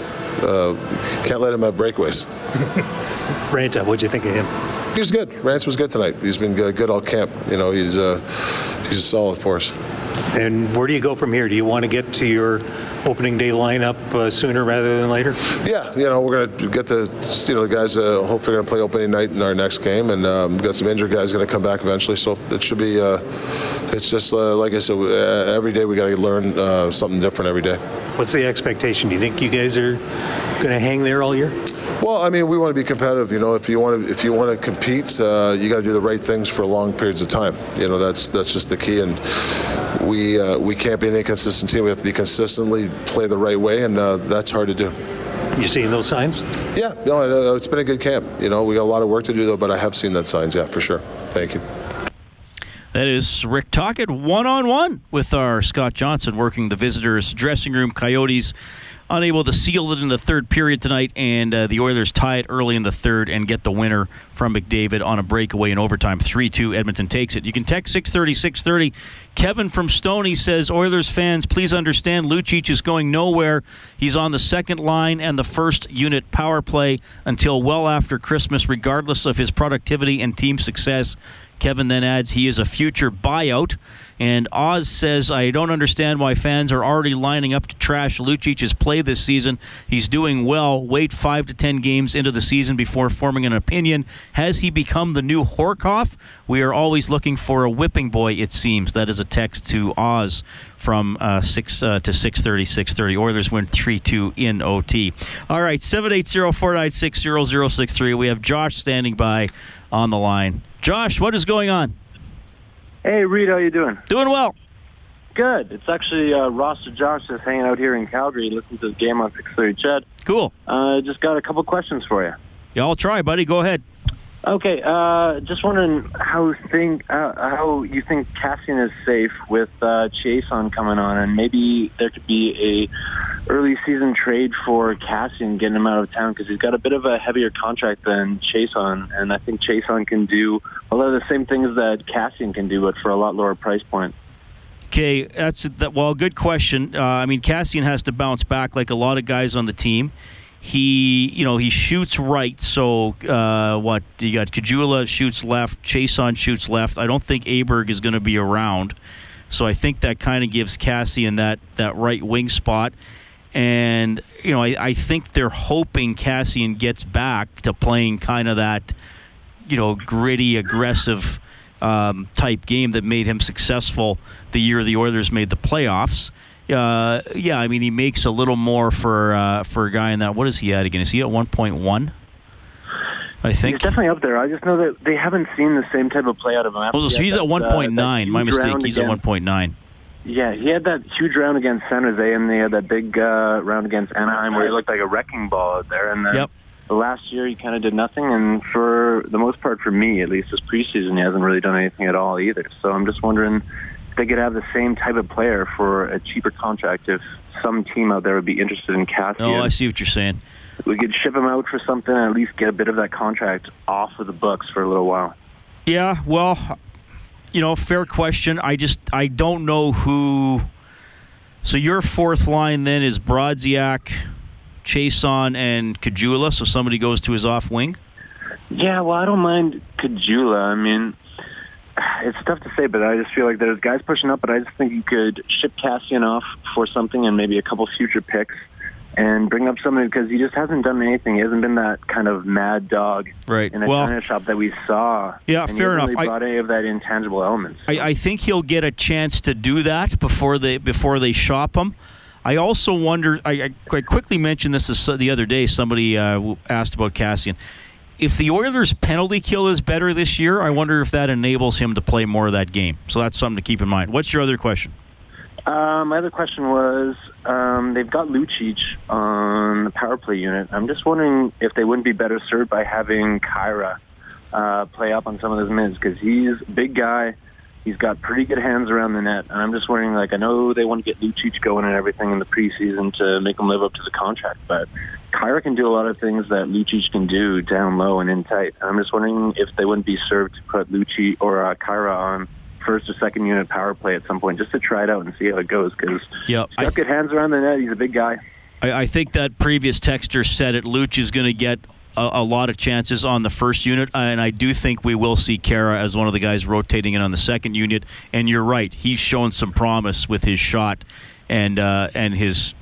uh, 0.42 0.76
can't 1.24 1.40
let 1.40 1.52
him 1.52 1.62
have 1.62 1.74
breakaways. 1.74 2.24
Raanta, 3.50 3.84
what'd 3.84 4.02
you 4.02 4.08
think 4.08 4.26
of 4.26 4.34
him? 4.34 4.46
He 4.94 5.00
was 5.00 5.10
good. 5.10 5.34
Rance 5.44 5.66
was 5.66 5.74
good 5.74 5.90
tonight. 5.90 6.14
He's 6.22 6.38
been 6.38 6.54
good, 6.54 6.76
good 6.76 6.88
all 6.88 7.00
camp. 7.00 7.28
You 7.50 7.56
know, 7.56 7.72
he's 7.72 7.98
uh, 7.98 8.18
he's 8.88 8.98
a 8.98 9.02
solid 9.02 9.40
for 9.40 9.56
us. 9.56 9.72
And 10.36 10.74
where 10.76 10.86
do 10.86 10.92
you 10.92 11.00
go 11.00 11.16
from 11.16 11.32
here? 11.32 11.48
Do 11.48 11.56
you 11.56 11.64
want 11.64 11.82
to 11.82 11.88
get 11.88 12.12
to 12.14 12.26
your 12.26 12.60
opening 13.04 13.36
day 13.36 13.50
lineup 13.50 13.96
uh, 14.14 14.30
sooner 14.30 14.64
rather 14.64 15.00
than 15.00 15.10
later? 15.10 15.34
Yeah, 15.64 15.92
you 15.96 16.04
know, 16.04 16.20
we're 16.20 16.46
going 16.46 16.58
to 16.58 16.70
get 16.70 16.86
the, 16.86 17.10
you 17.48 17.54
know, 17.54 17.66
the 17.66 17.74
guys 17.74 17.96
uh, 17.96 18.22
hopefully 18.22 18.56
going 18.56 18.66
to 18.66 18.70
play 18.70 18.80
opening 18.80 19.10
night 19.10 19.30
in 19.30 19.42
our 19.42 19.54
next 19.54 19.78
game, 19.78 20.10
and 20.10 20.24
um, 20.24 20.52
we've 20.52 20.62
got 20.62 20.76
some 20.76 20.86
injured 20.86 21.10
guys 21.10 21.32
going 21.32 21.44
to 21.44 21.52
come 21.52 21.62
back 21.62 21.80
eventually. 21.82 22.16
So 22.16 22.38
it 22.50 22.62
should 22.62 22.78
be, 22.78 23.00
uh, 23.00 23.18
it's 23.92 24.10
just 24.10 24.32
uh, 24.32 24.54
like 24.56 24.74
I 24.74 24.78
said, 24.78 24.96
uh, 24.96 25.52
every 25.52 25.72
day 25.72 25.84
we 25.84 25.96
got 25.96 26.06
to 26.06 26.16
learn 26.16 26.56
uh, 26.56 26.92
something 26.92 27.20
different 27.20 27.48
every 27.48 27.62
day. 27.62 27.76
What's 28.16 28.32
the 28.32 28.46
expectation? 28.46 29.08
Do 29.08 29.16
you 29.16 29.20
think 29.20 29.42
you 29.42 29.50
guys 29.50 29.76
are 29.76 29.96
going 29.96 30.70
to 30.70 30.78
hang 30.78 31.02
there 31.02 31.22
all 31.22 31.34
year? 31.34 31.50
Well, 32.02 32.22
I 32.22 32.28
mean, 32.28 32.48
we 32.48 32.58
want 32.58 32.70
to 32.70 32.74
be 32.74 32.84
competitive. 32.84 33.32
You 33.32 33.38
know, 33.38 33.54
if 33.54 33.68
you 33.68 33.80
want 33.80 34.04
to, 34.04 34.10
if 34.10 34.24
you 34.24 34.32
want 34.32 34.50
to 34.50 34.56
compete, 34.70 35.18
uh, 35.20 35.56
you 35.58 35.68
got 35.68 35.76
to 35.76 35.82
do 35.82 35.92
the 35.92 36.00
right 36.00 36.20
things 36.20 36.48
for 36.48 36.66
long 36.66 36.92
periods 36.92 37.22
of 37.22 37.28
time. 37.28 37.56
You 37.76 37.88
know, 37.88 37.98
that's 37.98 38.28
that's 38.28 38.52
just 38.52 38.68
the 38.68 38.76
key. 38.76 39.00
And 39.00 39.18
we 40.06 40.40
uh, 40.40 40.58
we 40.58 40.74
can't 40.74 41.00
be 41.00 41.08
an 41.08 41.14
inconsistent 41.14 41.70
team. 41.70 41.84
We 41.84 41.90
have 41.90 41.98
to 41.98 42.04
be 42.04 42.12
consistently 42.12 42.90
play 43.06 43.26
the 43.26 43.38
right 43.38 43.58
way, 43.58 43.84
and 43.84 43.98
uh, 43.98 44.18
that's 44.18 44.50
hard 44.50 44.68
to 44.68 44.74
do. 44.74 44.92
You 45.60 45.68
seeing 45.68 45.90
those 45.90 46.06
signs? 46.06 46.40
Yeah, 46.76 46.94
no, 47.06 47.52
uh, 47.52 47.54
it's 47.54 47.68
been 47.68 47.78
a 47.78 47.84
good 47.84 48.00
camp. 48.00 48.26
You 48.40 48.48
know, 48.48 48.64
we 48.64 48.74
got 48.74 48.82
a 48.82 48.84
lot 48.84 49.02
of 49.02 49.08
work 49.08 49.24
to 49.24 49.32
do 49.32 49.46
though, 49.46 49.56
but 49.56 49.70
I 49.70 49.78
have 49.78 49.94
seen 49.94 50.12
that 50.14 50.26
signs. 50.26 50.54
Yeah, 50.54 50.66
for 50.66 50.80
sure. 50.80 50.98
Thank 51.30 51.54
you. 51.54 51.60
That 52.92 53.08
is 53.08 53.44
Rick 53.44 53.70
Tocchet 53.72 54.08
one 54.08 54.46
on 54.46 54.68
one 54.68 55.02
with 55.10 55.34
our 55.34 55.62
Scott 55.62 55.94
Johnson 55.94 56.36
working 56.36 56.68
the 56.68 56.76
visitors' 56.76 57.32
dressing 57.32 57.72
room. 57.72 57.90
Coyotes 57.90 58.54
unable 59.10 59.44
to 59.44 59.52
seal 59.52 59.92
it 59.92 60.00
in 60.00 60.08
the 60.08 60.18
third 60.18 60.48
period 60.48 60.80
tonight, 60.80 61.12
and 61.14 61.54
uh, 61.54 61.66
the 61.66 61.80
Oilers 61.80 62.10
tie 62.12 62.38
it 62.38 62.46
early 62.48 62.76
in 62.76 62.82
the 62.82 62.92
third 62.92 63.28
and 63.28 63.46
get 63.46 63.62
the 63.62 63.70
winner 63.70 64.08
from 64.32 64.54
McDavid 64.54 65.04
on 65.04 65.18
a 65.18 65.22
breakaway 65.22 65.70
in 65.70 65.78
overtime. 65.78 66.18
3 66.18 66.48
2, 66.48 66.74
Edmonton 66.74 67.06
takes 67.06 67.36
it. 67.36 67.44
You 67.44 67.52
can 67.52 67.64
text 67.64 67.92
630 67.92 68.34
630. 68.34 68.92
Kevin 69.34 69.68
from 69.68 69.88
Stony 69.88 70.34
says, 70.34 70.70
Oilers 70.70 71.08
fans, 71.08 71.46
please 71.46 71.74
understand 71.74 72.26
Lucic 72.26 72.70
is 72.70 72.80
going 72.80 73.10
nowhere. 73.10 73.62
He's 73.96 74.16
on 74.16 74.32
the 74.32 74.38
second 74.38 74.78
line 74.78 75.20
and 75.20 75.38
the 75.38 75.44
first 75.44 75.90
unit 75.90 76.30
power 76.30 76.62
play 76.62 77.00
until 77.24 77.62
well 77.62 77.88
after 77.88 78.18
Christmas, 78.18 78.68
regardless 78.68 79.26
of 79.26 79.36
his 79.36 79.50
productivity 79.50 80.22
and 80.22 80.36
team 80.36 80.58
success. 80.58 81.16
Kevin 81.58 81.88
then 81.88 82.04
adds 82.04 82.32
he 82.32 82.46
is 82.46 82.58
a 82.58 82.64
future 82.64 83.10
buyout. 83.10 83.76
And 84.18 84.48
Oz 84.52 84.88
says, 84.88 85.30
I 85.30 85.50
don't 85.50 85.70
understand 85.70 86.20
why 86.20 86.34
fans 86.34 86.72
are 86.72 86.84
already 86.84 87.14
lining 87.14 87.52
up 87.52 87.66
to 87.66 87.76
trash 87.76 88.20
Lucic's 88.20 88.72
play 88.72 89.02
this 89.02 89.22
season. 89.22 89.58
He's 89.88 90.08
doing 90.08 90.44
well. 90.44 90.84
Wait 90.84 91.12
five 91.12 91.46
to 91.46 91.54
ten 91.54 91.78
games 91.78 92.14
into 92.14 92.30
the 92.30 92.40
season 92.40 92.76
before 92.76 93.10
forming 93.10 93.44
an 93.44 93.52
opinion. 93.52 94.04
Has 94.34 94.60
he 94.60 94.70
become 94.70 95.14
the 95.14 95.22
new 95.22 95.44
Horcoff? 95.44 96.16
We 96.46 96.62
are 96.62 96.72
always 96.72 97.10
looking 97.10 97.36
for 97.36 97.64
a 97.64 97.70
whipping 97.70 98.10
boy, 98.10 98.34
it 98.34 98.52
seems. 98.52 98.92
That 98.92 99.08
is 99.08 99.18
a 99.18 99.24
text 99.24 99.66
to 99.68 99.92
Oz 99.96 100.44
from 100.76 101.16
uh, 101.20 101.40
6 101.40 101.82
uh, 101.82 101.98
to 102.00 102.10
6.30, 102.10 102.62
6.30. 102.62 103.18
Oilers 103.18 103.50
win 103.50 103.66
3-2 103.66 104.34
in 104.36 104.60
OT. 104.62 105.14
All 105.48 105.62
right, 105.62 105.80
780-496-0063. 105.80 108.14
We 108.16 108.28
have 108.28 108.42
Josh 108.42 108.76
standing 108.76 109.14
by 109.14 109.48
on 109.90 110.10
the 110.10 110.18
line. 110.18 110.60
Josh, 110.82 111.18
what 111.20 111.34
is 111.34 111.46
going 111.46 111.70
on? 111.70 111.94
Hey, 113.04 113.26
Reed, 113.26 113.50
how 113.50 113.58
you 113.58 113.70
doing? 113.70 113.98
Doing 114.06 114.30
well. 114.30 114.54
Good. 115.34 115.72
It's 115.72 115.88
actually 115.90 116.32
uh, 116.32 116.48
Josh 116.94 117.26
just 117.26 117.44
hanging 117.44 117.66
out 117.66 117.78
here 117.78 117.94
in 117.94 118.06
Calgary, 118.06 118.48
listening 118.48 118.78
to 118.78 118.88
the 118.88 118.94
game 118.94 119.20
on 119.20 119.30
630 119.32 119.74
CHED. 119.82 120.06
Cool. 120.24 120.54
Uh, 120.66 121.02
just 121.02 121.20
got 121.20 121.36
a 121.36 121.42
couple 121.42 121.62
questions 121.64 122.02
for 122.06 122.24
you. 122.24 122.32
Yeah, 122.72 122.84
I'll 122.84 122.96
try, 122.96 123.20
buddy. 123.20 123.44
Go 123.44 123.60
ahead. 123.60 123.82
Okay, 124.46 124.82
uh, 124.84 125.40
just 125.40 125.64
wondering 125.64 126.10
how 126.20 126.52
think 126.70 127.08
uh, 127.08 127.32
how 127.34 127.82
you 127.82 128.02
think 128.02 128.28
Kassian 128.34 128.84
is 128.84 128.92
safe 129.06 129.32
with 129.48 129.70
uh, 129.80 130.08
Chiasson 130.08 130.70
coming 130.70 130.98
on, 130.98 131.16
and 131.16 131.34
maybe 131.34 131.90
there 131.98 132.10
could 132.10 132.26
be 132.26 132.88
a 132.90 133.50
early 133.50 133.78
season 133.86 134.14
trade 134.14 134.52
for 134.66 134.94
Kassian, 134.96 135.58
getting 135.58 135.76
him 135.76 135.86
out 135.86 135.98
of 135.98 136.12
town 136.12 136.34
because 136.34 136.46
he's 136.46 136.58
got 136.58 136.74
a 136.74 136.78
bit 136.78 136.92
of 136.92 137.06
a 137.06 137.18
heavier 137.18 137.50
contract 137.50 138.04
than 138.04 138.38
Chiasson, 138.40 139.08
and 139.18 139.32
I 139.32 139.38
think 139.38 139.62
Chiasson 139.62 140.06
can 140.06 140.26
do 140.26 140.60
a 140.90 140.96
lot 140.96 141.14
of 141.14 141.22
the 141.22 141.26
same 141.26 141.46
things 141.46 141.74
that 141.76 142.04
Kassian 142.06 142.52
can 142.52 142.68
do, 142.68 142.82
but 142.82 142.98
for 142.98 143.10
a 143.10 143.16
lot 143.16 143.34
lower 143.34 143.54
price 143.54 143.82
point. 143.82 144.14
Okay, 144.86 145.24
that's 145.24 145.62
that. 145.62 145.94
Well, 145.94 146.14
good 146.14 146.36
question. 146.36 146.94
Uh, 146.94 147.02
I 147.02 147.24
mean, 147.24 147.40
Kassian 147.40 147.82
has 147.84 148.02
to 148.04 148.12
bounce 148.12 148.44
back 148.44 148.76
like 148.76 148.90
a 148.90 148.94
lot 148.94 149.16
of 149.16 149.24
guys 149.24 149.56
on 149.56 149.64
the 149.64 149.72
team. 149.72 150.12
He, 150.64 151.28
you 151.28 151.44
know, 151.44 151.58
he 151.58 151.68
shoots 151.68 152.18
right. 152.18 152.58
So 152.58 153.14
uh, 153.28 153.78
what? 153.78 154.02
You 154.18 154.32
got 154.32 154.50
Caggiula 154.50 155.06
shoots 155.06 155.44
left. 155.44 155.82
Chiasson 155.82 156.38
shoots 156.38 156.70
left. 156.70 156.96
I 156.96 157.06
don't 157.06 157.22
think 157.22 157.44
Aberg 157.44 157.90
is 157.90 158.00
going 158.00 158.14
to 158.14 158.20
be 158.20 158.38
around. 158.38 158.94
So 159.50 159.66
I 159.66 159.74
think 159.74 160.00
that 160.00 160.18
kind 160.18 160.42
of 160.42 160.50
gives 160.50 160.78
Kassian 160.78 161.36
that 161.36 161.58
that 161.76 161.94
right 161.96 162.22
wing 162.22 162.48
spot. 162.48 162.94
And 163.52 164.22
you 164.42 164.52
know, 164.52 164.62
I, 164.62 164.74
I 164.78 164.94
think 164.94 165.34
they're 165.34 165.50
hoping 165.50 166.14
Kassian 166.14 166.78
gets 166.78 167.04
back 167.04 167.60
to 167.60 167.74
playing 167.74 168.20
kind 168.20 168.48
of 168.48 168.56
that, 168.56 168.94
you 169.68 169.76
know, 169.76 169.94
gritty, 169.96 170.56
aggressive 170.56 171.40
um, 171.82 172.26
type 172.36 172.64
game 172.64 172.92
that 172.92 173.04
made 173.04 173.26
him 173.26 173.38
successful 173.38 174.18
the 174.52 174.62
year 174.62 174.82
the 174.82 174.96
Oilers 174.96 175.30
made 175.30 175.50
the 175.50 175.58
playoffs. 175.58 176.30
Uh, 176.70 177.20
yeah, 177.34 177.58
I 177.58 177.68
mean 177.68 177.82
he 177.82 177.90
makes 177.90 178.24
a 178.24 178.30
little 178.30 178.56
more 178.56 178.90
for 178.90 179.34
uh, 179.34 179.62
for 179.64 179.86
a 179.86 179.90
guy 179.90 180.12
in 180.12 180.20
that. 180.20 180.34
What 180.34 180.46
is 180.46 180.58
he 180.58 180.72
at 180.72 180.86
again? 180.86 181.00
Is 181.02 181.10
he 181.10 181.20
at 181.20 181.30
one 181.30 181.46
point 181.46 181.76
one? 181.76 182.12
I 183.42 183.52
think 183.52 183.74
he's 183.76 183.82
definitely 183.82 184.08
up 184.08 184.22
there. 184.22 184.38
I 184.38 184.48
just 184.48 184.64
know 184.64 184.78
that 184.78 185.04
they 185.04 185.14
haven't 185.14 185.48
seen 185.56 185.74
the 185.74 185.86
same 185.92 186.08
type 186.08 186.24
of 186.24 186.38
play 186.38 186.56
out 186.56 186.64
of 186.64 186.74
him. 186.74 186.80
Well, 186.94 187.08
so 187.10 187.22
he's 187.22 187.34
He 187.34 187.38
had 187.38 187.40
at 187.40 187.40
that, 187.40 187.42
uh, 187.42 187.44
one 187.44 187.70
point 187.70 187.92
nine. 187.92 188.30
My 188.30 188.42
mistake. 188.42 188.76
He's 188.82 188.96
at 188.96 189.06
one 189.06 189.20
point 189.20 189.44
nine. 189.44 189.76
Yeah, 190.24 190.54
he 190.54 190.68
had 190.70 190.84
that 190.84 191.02
huge 191.18 191.36
round 191.36 191.58
against 191.58 191.86
San 191.90 192.04
Jose, 192.04 192.32
and 192.32 192.48
they 192.48 192.56
had 192.56 192.70
that 192.70 192.88
big 192.88 193.18
uh, 193.18 193.60
round 193.62 193.84
against 193.84 194.14
Anaheim 194.16 194.54
where 194.54 194.64
he 194.64 194.70
looked 194.72 194.88
like 194.88 195.00
a 195.00 195.06
wrecking 195.06 195.50
ball 195.50 195.76
out 195.80 195.90
there. 195.90 196.10
And 196.12 196.24
then 196.24 196.34
Yep. 196.34 196.50
the 196.88 196.94
last 196.94 197.30
year, 197.30 197.46
he 197.46 197.54
kind 197.54 197.74
of 197.76 197.82
did 197.82 197.92
nothing. 197.92 198.24
And 198.32 198.64
for 198.64 199.22
the 199.28 199.36
most 199.36 199.60
part, 199.60 199.80
for 199.80 199.90
me 199.90 200.22
at 200.22 200.30
least, 200.30 200.50
this 200.50 200.60
preseason, 200.60 201.18
he 201.18 201.20
hasn't 201.20 201.44
really 201.44 201.60
done 201.60 201.76
anything 201.76 202.06
at 202.06 202.14
all 202.14 202.40
either. 202.40 202.64
So 202.80 202.90
I'm 202.90 203.04
just 203.04 203.22
wondering 203.22 203.60
they 204.16 204.26
could 204.26 204.38
have 204.38 204.54
the 204.54 204.64
same 204.72 204.96
type 204.96 205.16
of 205.16 205.28
player 205.28 205.66
for 205.76 206.06
a 206.06 206.20
cheaper 206.20 206.50
contract. 206.50 207.08
If 207.08 207.22
some 207.62 207.84
team 207.84 208.12
out 208.12 208.22
there 208.22 208.34
would 208.36 208.44
be 208.44 208.60
interested 208.60 208.94
in 208.94 209.06
Kassian, 209.06 209.40
Oh, 209.40 209.62
I 209.62 209.68
see 209.68 209.86
what 209.86 209.98
you're 210.00 210.06
saying. 210.06 210.40
we 210.84 210.96
could 210.98 211.14
ship 211.14 211.34
him 211.34 211.44
out 211.46 211.66
for 211.68 211.78
something 211.80 212.14
and 212.14 212.30
at 212.30 212.32
least 212.34 212.56
get 212.56 212.68
a 212.68 212.72
bit 212.72 212.88
of 212.88 212.96
that 212.96 213.10
contract 213.12 213.68
off 213.88 214.18
of 214.18 214.26
the 214.26 214.32
books 214.32 214.68
for 214.70 214.82
a 214.82 214.88
little 214.88 215.06
while. 215.06 215.34
Yeah, 215.86 216.16
well, 216.26 216.78
you 217.52 217.60
know, 217.60 217.76
fair 217.76 218.04
question. 218.06 218.58
I 218.58 218.76
just 218.76 219.00
I 219.12 219.26
don't 219.28 219.64
know 219.64 219.92
who. 219.92 220.62
So 221.62 221.76
your 221.76 222.02
fourth 222.02 222.46
line 222.46 222.84
then 222.84 223.02
is 223.02 223.18
Brodziak, 223.18 224.12
Chiasson, 224.84 225.56
and 225.56 226.00
Caggiula. 226.00 226.52
So 226.52 226.64
somebody 226.64 226.98
goes 226.98 227.20
to 227.22 227.32
his 227.32 227.46
off 227.46 227.70
wing. 227.70 227.96
Yeah, 228.70 229.00
well, 229.02 229.16
I 229.16 229.24
don't 229.24 229.38
mind 229.40 229.80
Caggiula. 229.98 230.58
I 230.58 230.74
mean, 230.74 231.14
it's 232.22 232.38
tough 232.46 232.60
to 232.60 232.70
say, 232.76 232.86
but 232.86 233.02
I 233.02 233.16
just 233.16 233.34
feel 233.34 233.46
like 233.46 233.58
there's 233.58 233.80
guys 233.80 234.00
pushing 234.02 234.30
up, 234.30 234.40
but 234.40 234.50
I 234.50 234.60
just 234.60 234.76
think 234.76 234.92
you 234.92 235.02
could 235.02 235.44
ship 235.48 235.72
Kassian 235.76 236.22
off 236.26 236.44
for 236.74 236.86
something 236.86 237.26
and 237.26 237.36
maybe 237.36 237.58
a 237.58 237.62
couple 237.62 237.86
future 237.96 238.20
picks 238.20 238.54
and 239.16 239.48
bring 239.48 239.68
up 239.68 239.76
somebody 239.78 240.08
because 240.08 240.28
he 240.28 240.38
just 240.38 240.54
hasn't 240.54 240.84
done 240.84 241.00
anything. 241.00 241.36
He 241.36 241.40
hasn't 241.40 241.62
been 241.62 241.76
that 241.76 242.04
kind 242.08 242.26
of 242.26 242.44
mad 242.46 242.88
dog 242.88 243.28
Right. 243.46 243.72
in 243.72 243.82
a 243.82 243.86
Well- 243.88 244.06
China 244.06 244.20
shop 244.20 244.46
that 244.46 244.56
we 244.56 244.72
saw. 244.88 245.34
Yeah, 245.46 245.66
fair 245.66 245.92
enough. 245.94 246.08
Really 246.08 246.22
I- 246.22 246.24
brought 246.26 246.42
any 246.42 246.56
of 246.56 246.66
that 246.66 246.84
intangible 246.84 247.44
elements. 247.44 247.80
I, 247.86 248.00
I 248.00 248.14
think 248.14 248.40
he'll 248.40 248.62
get 248.62 248.82
a 248.82 248.90
chance 248.90 249.40
to 249.42 249.54
do 249.54 249.84
that 249.84 250.18
before 250.18 250.58
they 250.58 250.78
before 250.78 251.20
they 251.20 251.30
shop 251.32 251.76
him. 251.76 251.94
I 252.44 252.56
also 252.56 252.92
wonder. 252.92 253.40
I, 253.44 253.52
I, 253.52 253.70
I 253.92 254.00
quickly 254.00 254.36
mentioned 254.36 254.74
this 254.74 254.88
this- 254.88 255.06
the 255.06 255.30
other 255.30 255.46
day. 255.46 255.66
Somebody 255.66 256.18
uh, 256.18 256.56
asked 256.68 256.94
about 256.96 257.14
Kassian. 257.14 257.54
If 258.18 258.36
the 258.38 258.50
Oilers' 258.50 258.92
penalty 258.92 259.40
kill 259.40 259.68
is 259.68 259.80
better 259.80 260.14
this 260.14 260.38
year, 260.38 260.62
I 260.62 260.70
wonder 260.70 261.00
if 261.00 261.10
that 261.10 261.30
enables 261.30 261.78
him 261.78 261.94
to 261.94 262.00
play 262.00 262.24
more 262.24 262.46
of 262.46 262.52
that 262.52 262.70
game. 262.70 262.98
So 263.08 263.20
that's 263.20 263.36
something 263.36 263.56
to 263.56 263.62
keep 263.62 263.80
in 263.80 263.88
mind. 263.88 264.12
What's 264.12 264.32
your 264.32 264.42
other 264.42 264.56
question? 264.56 264.92
Uh, 265.66 266.04
my 266.04 266.18
other 266.18 266.30
question 266.30 266.68
was 266.70 267.16
um, 267.44 267.94
they've 267.94 268.10
got 268.10 268.28
Lucic 268.28 268.78
on 269.08 269.84
the 269.84 269.90
power 269.90 270.16
play 270.16 270.36
unit. 270.36 270.68
I'm 270.72 270.86
just 270.86 271.04
wondering 271.06 271.52
if 271.60 271.74
they 271.74 271.84
wouldn't 271.84 272.04
be 272.04 272.12
better 272.12 272.38
served 272.48 272.70
by 272.70 272.84
having 272.84 273.40
Khaira 273.40 273.98
uh, 274.52 274.84
play 274.86 275.12
up 275.12 275.26
on 275.26 275.40
some 275.40 275.52
of 275.52 275.58
those 275.58 275.70
minutes 275.70 275.98
because 275.98 276.18
he's 276.18 276.60
a 276.60 276.70
big 276.70 276.94
guy. 276.94 277.34
He's 277.84 277.96
got 277.96 278.20
pretty 278.22 278.44
good 278.44 278.58
hands 278.58 278.88
around 278.90 279.12
the 279.12 279.20
net, 279.20 279.46
and 279.50 279.60
I'm 279.60 279.72
just 279.72 279.90
wondering. 279.90 280.14
Like, 280.14 280.32
I 280.32 280.36
know 280.36 280.72
they 280.72 280.86
want 280.86 281.04
to 281.04 281.12
get 281.12 281.20
Lucic 281.20 281.60
going 281.60 281.84
and 281.84 281.94
everything 281.94 282.30
in 282.30 282.38
the 282.38 282.46
preseason 282.46 283.12
to 283.16 283.40
make 283.40 283.58
him 283.58 283.68
live 283.68 283.82
up 283.82 283.92
to 283.94 284.02
the 284.02 284.10
contract, 284.10 284.60
but 284.66 284.88
Khaira 285.34 285.62
can 285.62 285.74
do 285.74 285.86
a 285.86 285.92
lot 285.92 286.06
of 286.06 286.18
things 286.18 286.48
that 286.48 286.66
Lucic 286.66 287.10
can 287.10 287.26
do 287.26 287.60
down 287.60 287.98
low 287.98 288.20
and 288.20 288.30
in 288.30 288.44
tight. 288.44 288.74
I'm 288.80 288.96
just 288.98 289.12
wondering 289.12 289.54
if 289.56 289.74
they 289.76 289.84
wouldn't 289.84 290.06
be 290.06 290.16
served 290.28 290.54
to 290.54 290.62
put 290.62 290.92
Lucic 290.92 291.38
or 291.40 291.64
uh, 291.66 291.74
Khaira 291.74 292.16
on 292.16 292.48
first 292.84 293.08
or 293.08 293.14
second 293.14 293.46
unit 293.46 293.68
power 293.68 293.94
play 293.94 294.14
at 294.14 294.26
some 294.26 294.38
point 294.38 294.58
just 294.58 294.70
to 294.70 294.78
try 294.78 295.02
it 295.02 295.10
out 295.10 295.24
and 295.24 295.34
see 295.38 295.50
how 295.50 295.56
it 295.56 295.66
goes 295.66 295.92
because 295.94 296.20
Yeah, 296.46 296.66
he's 296.78 296.86
got 296.86 296.94
good 296.94 297.06
hands 297.06 297.32
around 297.32 297.50
the 297.50 297.60
net. 297.60 297.80
He's 297.80 297.90
a 297.90 297.96
big 297.96 298.12
guy. 298.12 298.36
I, 298.80 298.92
I 298.92 299.06
think 299.06 299.32
that 299.32 299.58
previous 299.58 299.98
texter 299.98 300.46
said 300.46 300.74
it. 300.74 300.84
Luch 300.84 301.18
is 301.18 301.30
going 301.30 301.46
to 301.46 301.54
get 301.54 301.80
a, 302.16 302.30
a 302.34 302.44
lot 302.44 302.70
of 302.70 302.76
chances 302.76 303.24
on 303.24 303.42
the 303.42 303.50
first 303.50 303.86
unit, 303.86 304.10
and 304.14 304.40
I 304.40 304.50
do 304.50 304.72
think 304.72 305.04
we 305.04 305.14
will 305.14 305.36
see 305.36 305.58
Khaira 305.58 305.98
as 305.98 306.16
one 306.16 306.28
of 306.28 306.32
the 306.32 306.38
guys 306.38 306.66
rotating 306.66 307.14
in 307.14 307.22
on 307.22 307.32
the 307.32 307.36
second 307.36 307.74
unit. 307.74 308.04
And 308.32 308.48
you're 308.48 308.62
right; 308.62 308.92
he's 308.94 309.18
shown 309.18 309.50
some 309.50 309.72
promise 309.72 310.28
with 310.28 310.44
his 310.44 310.60
shot 310.60 311.04
and 311.48 311.78
uh, 311.78 312.10
and 312.14 312.34
his 312.34 312.74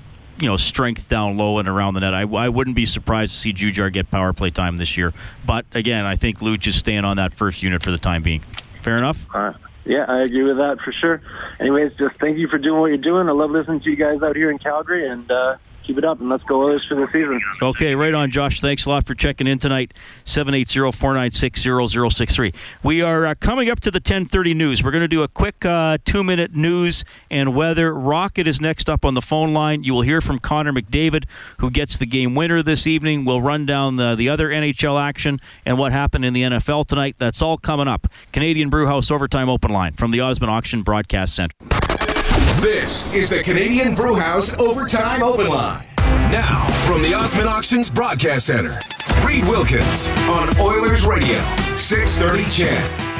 you 0.42 0.48
know 0.48 0.56
strength 0.56 1.08
down 1.08 1.36
low 1.36 1.58
and 1.58 1.68
around 1.68 1.94
the 1.94 2.00
net. 2.00 2.14
I, 2.14 2.22
I 2.22 2.48
wouldn't 2.48 2.74
be 2.74 2.84
surprised 2.84 3.32
to 3.34 3.38
see 3.38 3.52
Jujhar 3.52 3.92
get 3.92 4.10
power 4.10 4.32
play 4.32 4.50
time 4.50 4.76
this 4.76 4.96
year. 4.96 5.12
But 5.46 5.64
again, 5.72 6.04
I 6.04 6.16
think 6.16 6.40
Luch 6.40 6.66
is 6.66 6.74
staying 6.74 7.04
on 7.04 7.16
that 7.16 7.32
first 7.32 7.62
unit 7.62 7.82
for 7.82 7.92
the 7.92 7.98
time 7.98 8.22
being. 8.22 8.40
Fair 8.82 8.98
enough. 8.98 9.26
Uh, 9.32 9.52
yeah, 9.84 10.04
I 10.08 10.22
agree 10.22 10.42
with 10.42 10.56
that 10.56 10.80
for 10.80 10.92
sure. 10.92 11.22
Anyways, 11.60 11.94
just 11.94 12.16
thank 12.16 12.38
you 12.38 12.48
for 12.48 12.58
doing 12.58 12.80
what 12.80 12.88
you're 12.88 12.98
doing. 12.98 13.28
I 13.28 13.32
love 13.32 13.50
listening 13.50 13.80
to 13.80 13.90
you 13.90 13.96
guys 13.96 14.22
out 14.22 14.34
here 14.34 14.50
in 14.50 14.58
Calgary, 14.58 15.08
and 15.08 15.30
uh, 15.30 15.56
keep 15.82 15.98
it 15.98 16.04
up, 16.04 16.20
and 16.20 16.28
let's 16.28 16.44
go 16.44 16.62
Oilers 16.62 16.84
for 16.88 16.94
the 16.94 17.06
season. 17.12 17.40
Okay, 17.60 17.94
right 17.94 18.14
on, 18.14 18.30
Josh. 18.30 18.60
Thanks 18.60 18.86
a 18.86 18.90
lot 18.90 19.06
for 19.06 19.14
checking 19.14 19.46
in 19.46 19.58
tonight. 19.58 19.92
780-496-0063. 20.24 22.54
We 22.82 23.02
are 23.02 23.26
uh, 23.26 23.34
coming 23.34 23.70
up 23.70 23.80
to 23.80 23.90
the 23.90 24.00
10:30 24.00 24.56
news. 24.56 24.82
We're 24.82 24.90
going 24.90 25.02
to 25.02 25.08
do 25.08 25.22
a 25.22 25.28
quick 25.28 25.64
uh, 25.64 25.98
two-minute 26.04 26.54
news 26.54 27.04
and 27.30 27.54
weather. 27.54 27.94
Rocket 27.94 28.46
is 28.46 28.60
next 28.60 28.88
up 28.88 29.04
on 29.04 29.14
the 29.14 29.20
phone 29.20 29.52
line. 29.52 29.84
You 29.84 29.94
will 29.94 30.02
hear 30.02 30.20
from 30.20 30.38
Connor 30.38 30.72
McDavid, 30.72 31.24
who 31.58 31.70
gets 31.70 31.98
the 31.98 32.06
game 32.06 32.34
winner 32.34 32.62
this 32.62 32.86
evening. 32.86 33.24
We'll 33.24 33.42
run 33.42 33.66
down 33.66 33.96
the, 33.96 34.14
the 34.14 34.28
other 34.28 34.50
NHL 34.50 35.00
action 35.00 35.40
and 35.66 35.78
what 35.78 35.92
happened 35.92 36.24
in 36.24 36.32
the 36.32 36.42
NFL 36.42 36.86
tonight. 36.86 37.16
That's 37.18 37.42
all 37.42 37.58
coming 37.58 37.88
up. 37.88 38.06
Canadian 38.32 38.70
Brewhouse 38.70 39.10
Overtime 39.10 39.50
Open 39.50 39.70
Line 39.70 39.94
from 39.94 40.10
the 40.10 40.20
Osmond 40.20 40.50
Auction 40.50 40.82
Broadcast 40.82 41.34
Center. 41.34 41.54
This 42.62 43.04
is 43.12 43.28
the 43.28 43.42
Canadian 43.42 43.96
Brewhouse 43.96 44.54
Overtime 44.54 45.20
Open 45.20 45.48
Line. 45.48 45.84
Now, 46.30 46.64
from 46.86 47.02
the 47.02 47.12
Osmond 47.12 47.48
Auctions 47.48 47.90
Broadcast 47.90 48.46
Center, 48.46 48.78
Reed 49.26 49.42
Wilkins 49.48 50.06
on 50.28 50.56
Oilers 50.60 51.04
Radio, 51.04 51.40
630 51.76 52.48
CHED. 52.48 53.11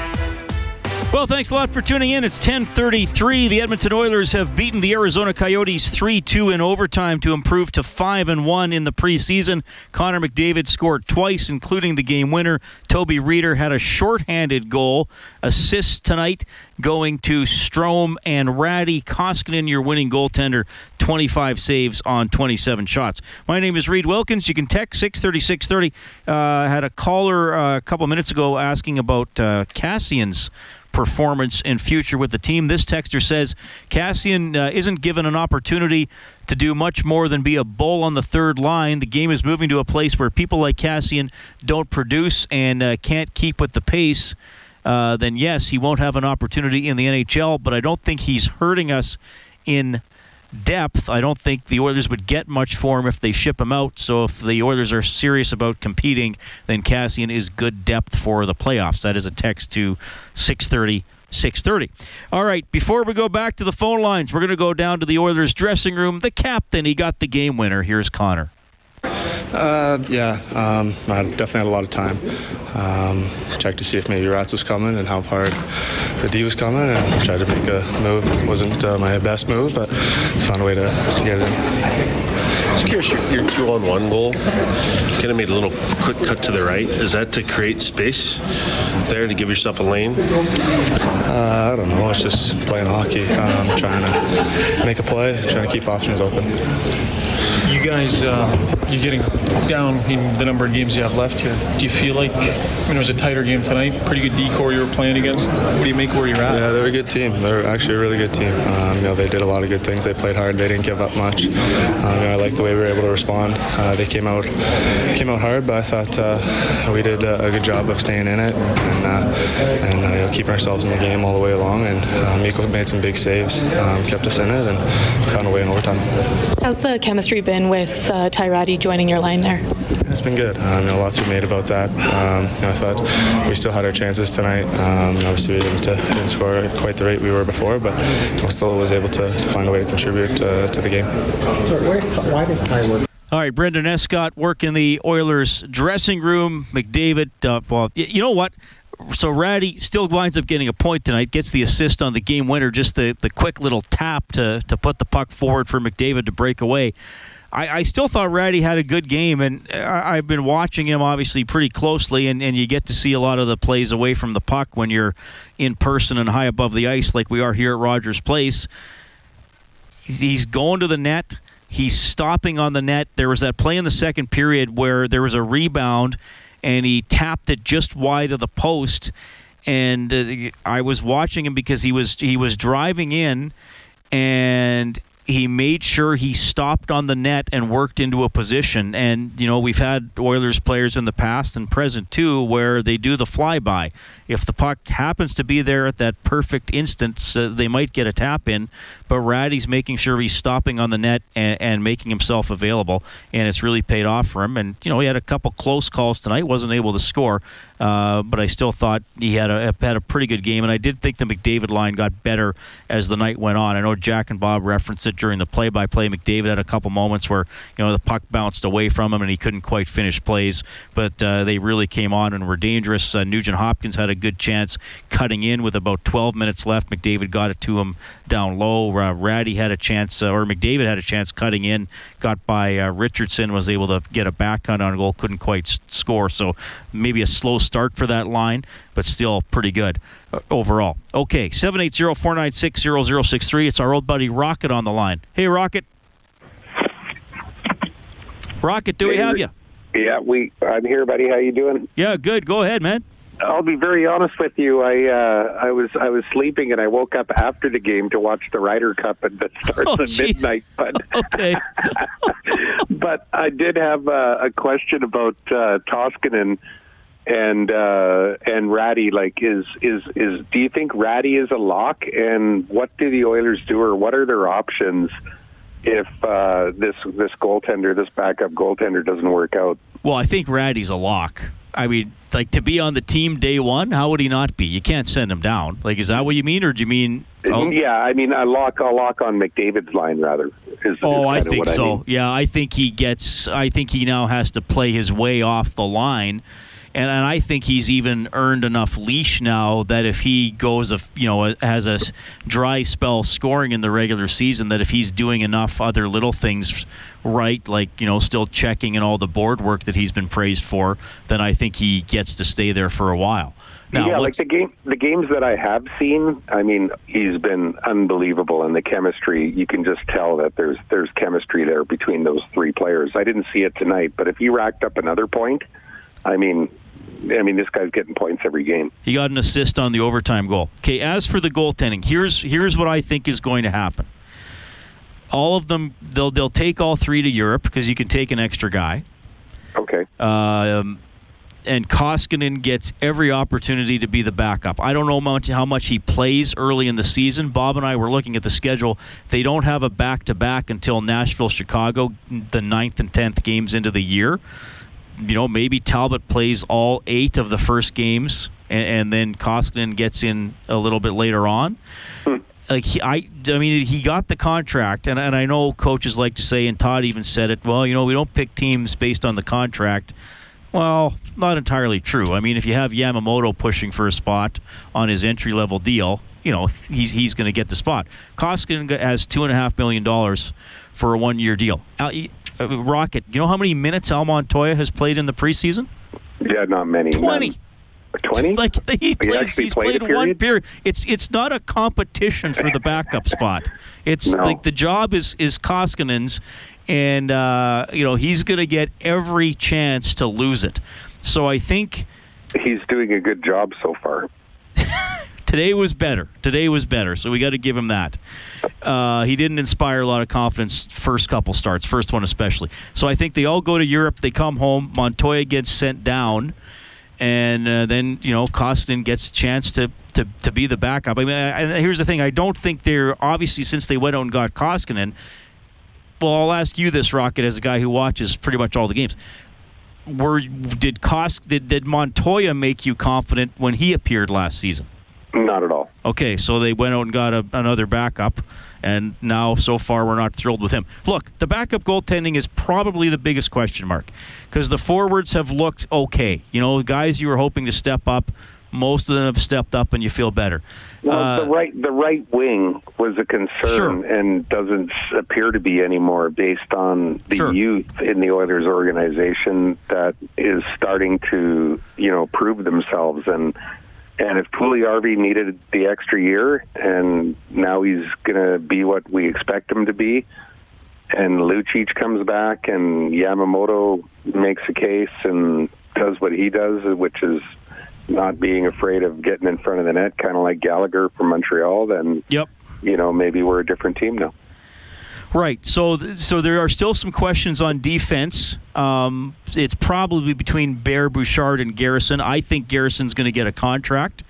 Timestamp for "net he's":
170.97-171.99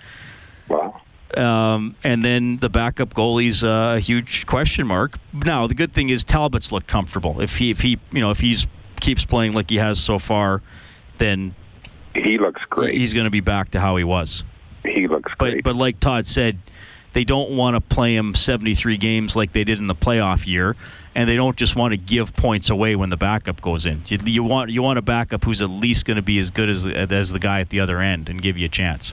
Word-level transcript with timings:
Wow. 0.69 1.01
Um, 1.37 1.97
and 2.05 2.23
then 2.23 2.59
the 2.59 2.69
backup 2.69 3.15
goalie's 3.15 3.63
a 3.63 3.99
huge 3.99 4.47
question 4.47 4.87
mark. 4.87 5.19
Now, 5.33 5.67
the 5.67 5.75
good 5.75 5.93
thing 5.93 6.11
is 6.11 6.25
Talbot's 6.25 6.71
looked 6.71 6.89
comfortable. 6.89 7.41
If 7.41 7.57
he, 7.57 7.71
if 7.71 7.81
he, 7.81 7.99
you 8.13 8.21
know, 8.21 8.31
if 8.31 8.41
he's 8.41 8.67
keeps 9.01 9.25
playing 9.25 9.53
like 9.53 9.69
he 9.69 9.77
has 9.77 9.99
so 10.01 10.19
far, 10.19 10.63
then 11.19 11.55
he 12.15 12.39
looks 12.39 12.63
great. 12.71 12.95
He's 12.95 13.13
going 13.13 13.25
to 13.25 13.31
be 13.31 13.41
back 13.41 13.71
to 13.73 13.81
how 13.81 13.97
he 13.97 14.05
was. 14.05 14.45
He 14.85 15.09
looks 15.09 15.33
great. 15.35 15.65
But, 15.65 15.73
but 15.73 15.77
like 15.77 15.99
Todd 16.01 16.27
said, 16.27 16.59
they 17.13 17.25
don't 17.25 17.51
want 17.51 17.75
to 17.77 17.81
play 17.81 18.17
him 18.17 18.35
73 18.35 18.97
games 18.97 19.37
like 19.37 19.53
they 19.53 19.65
did 19.65 19.79
in 19.79 19.87
the 19.87 19.95
playoff 19.95 20.47
year, 20.47 20.77
and 21.15 21.29
they 21.29 21.37
don't 21.37 21.57
just 21.57 21.77
want 21.77 21.93
to 21.93 21.97
give 21.97 22.35
points 22.35 22.71
away 22.71 22.97
when 22.97 23.11
the 23.11 23.17
backup 23.17 23.61
goes 23.61 23.85
in. 23.87 24.03
You, 24.07 24.19
you 24.25 24.43
want 24.45 24.71
you 24.71 24.83
want 24.83 24.99
a 24.99 25.03
backup 25.03 25.45
who's 25.45 25.61
at 25.63 25.71
least 25.71 26.05
going 26.07 26.17
to 26.17 26.23
be 26.23 26.39
as 26.39 26.51
good 26.51 26.69
as 26.69 26.87
as 26.87 27.33
the 27.33 27.39
guy 27.39 27.61
at 27.61 27.69
the 27.69 27.81
other 27.81 28.01
end 28.01 28.29
and 28.29 28.41
give 28.41 28.57
you 28.57 28.67
a 28.67 28.71
chance. 28.71 29.13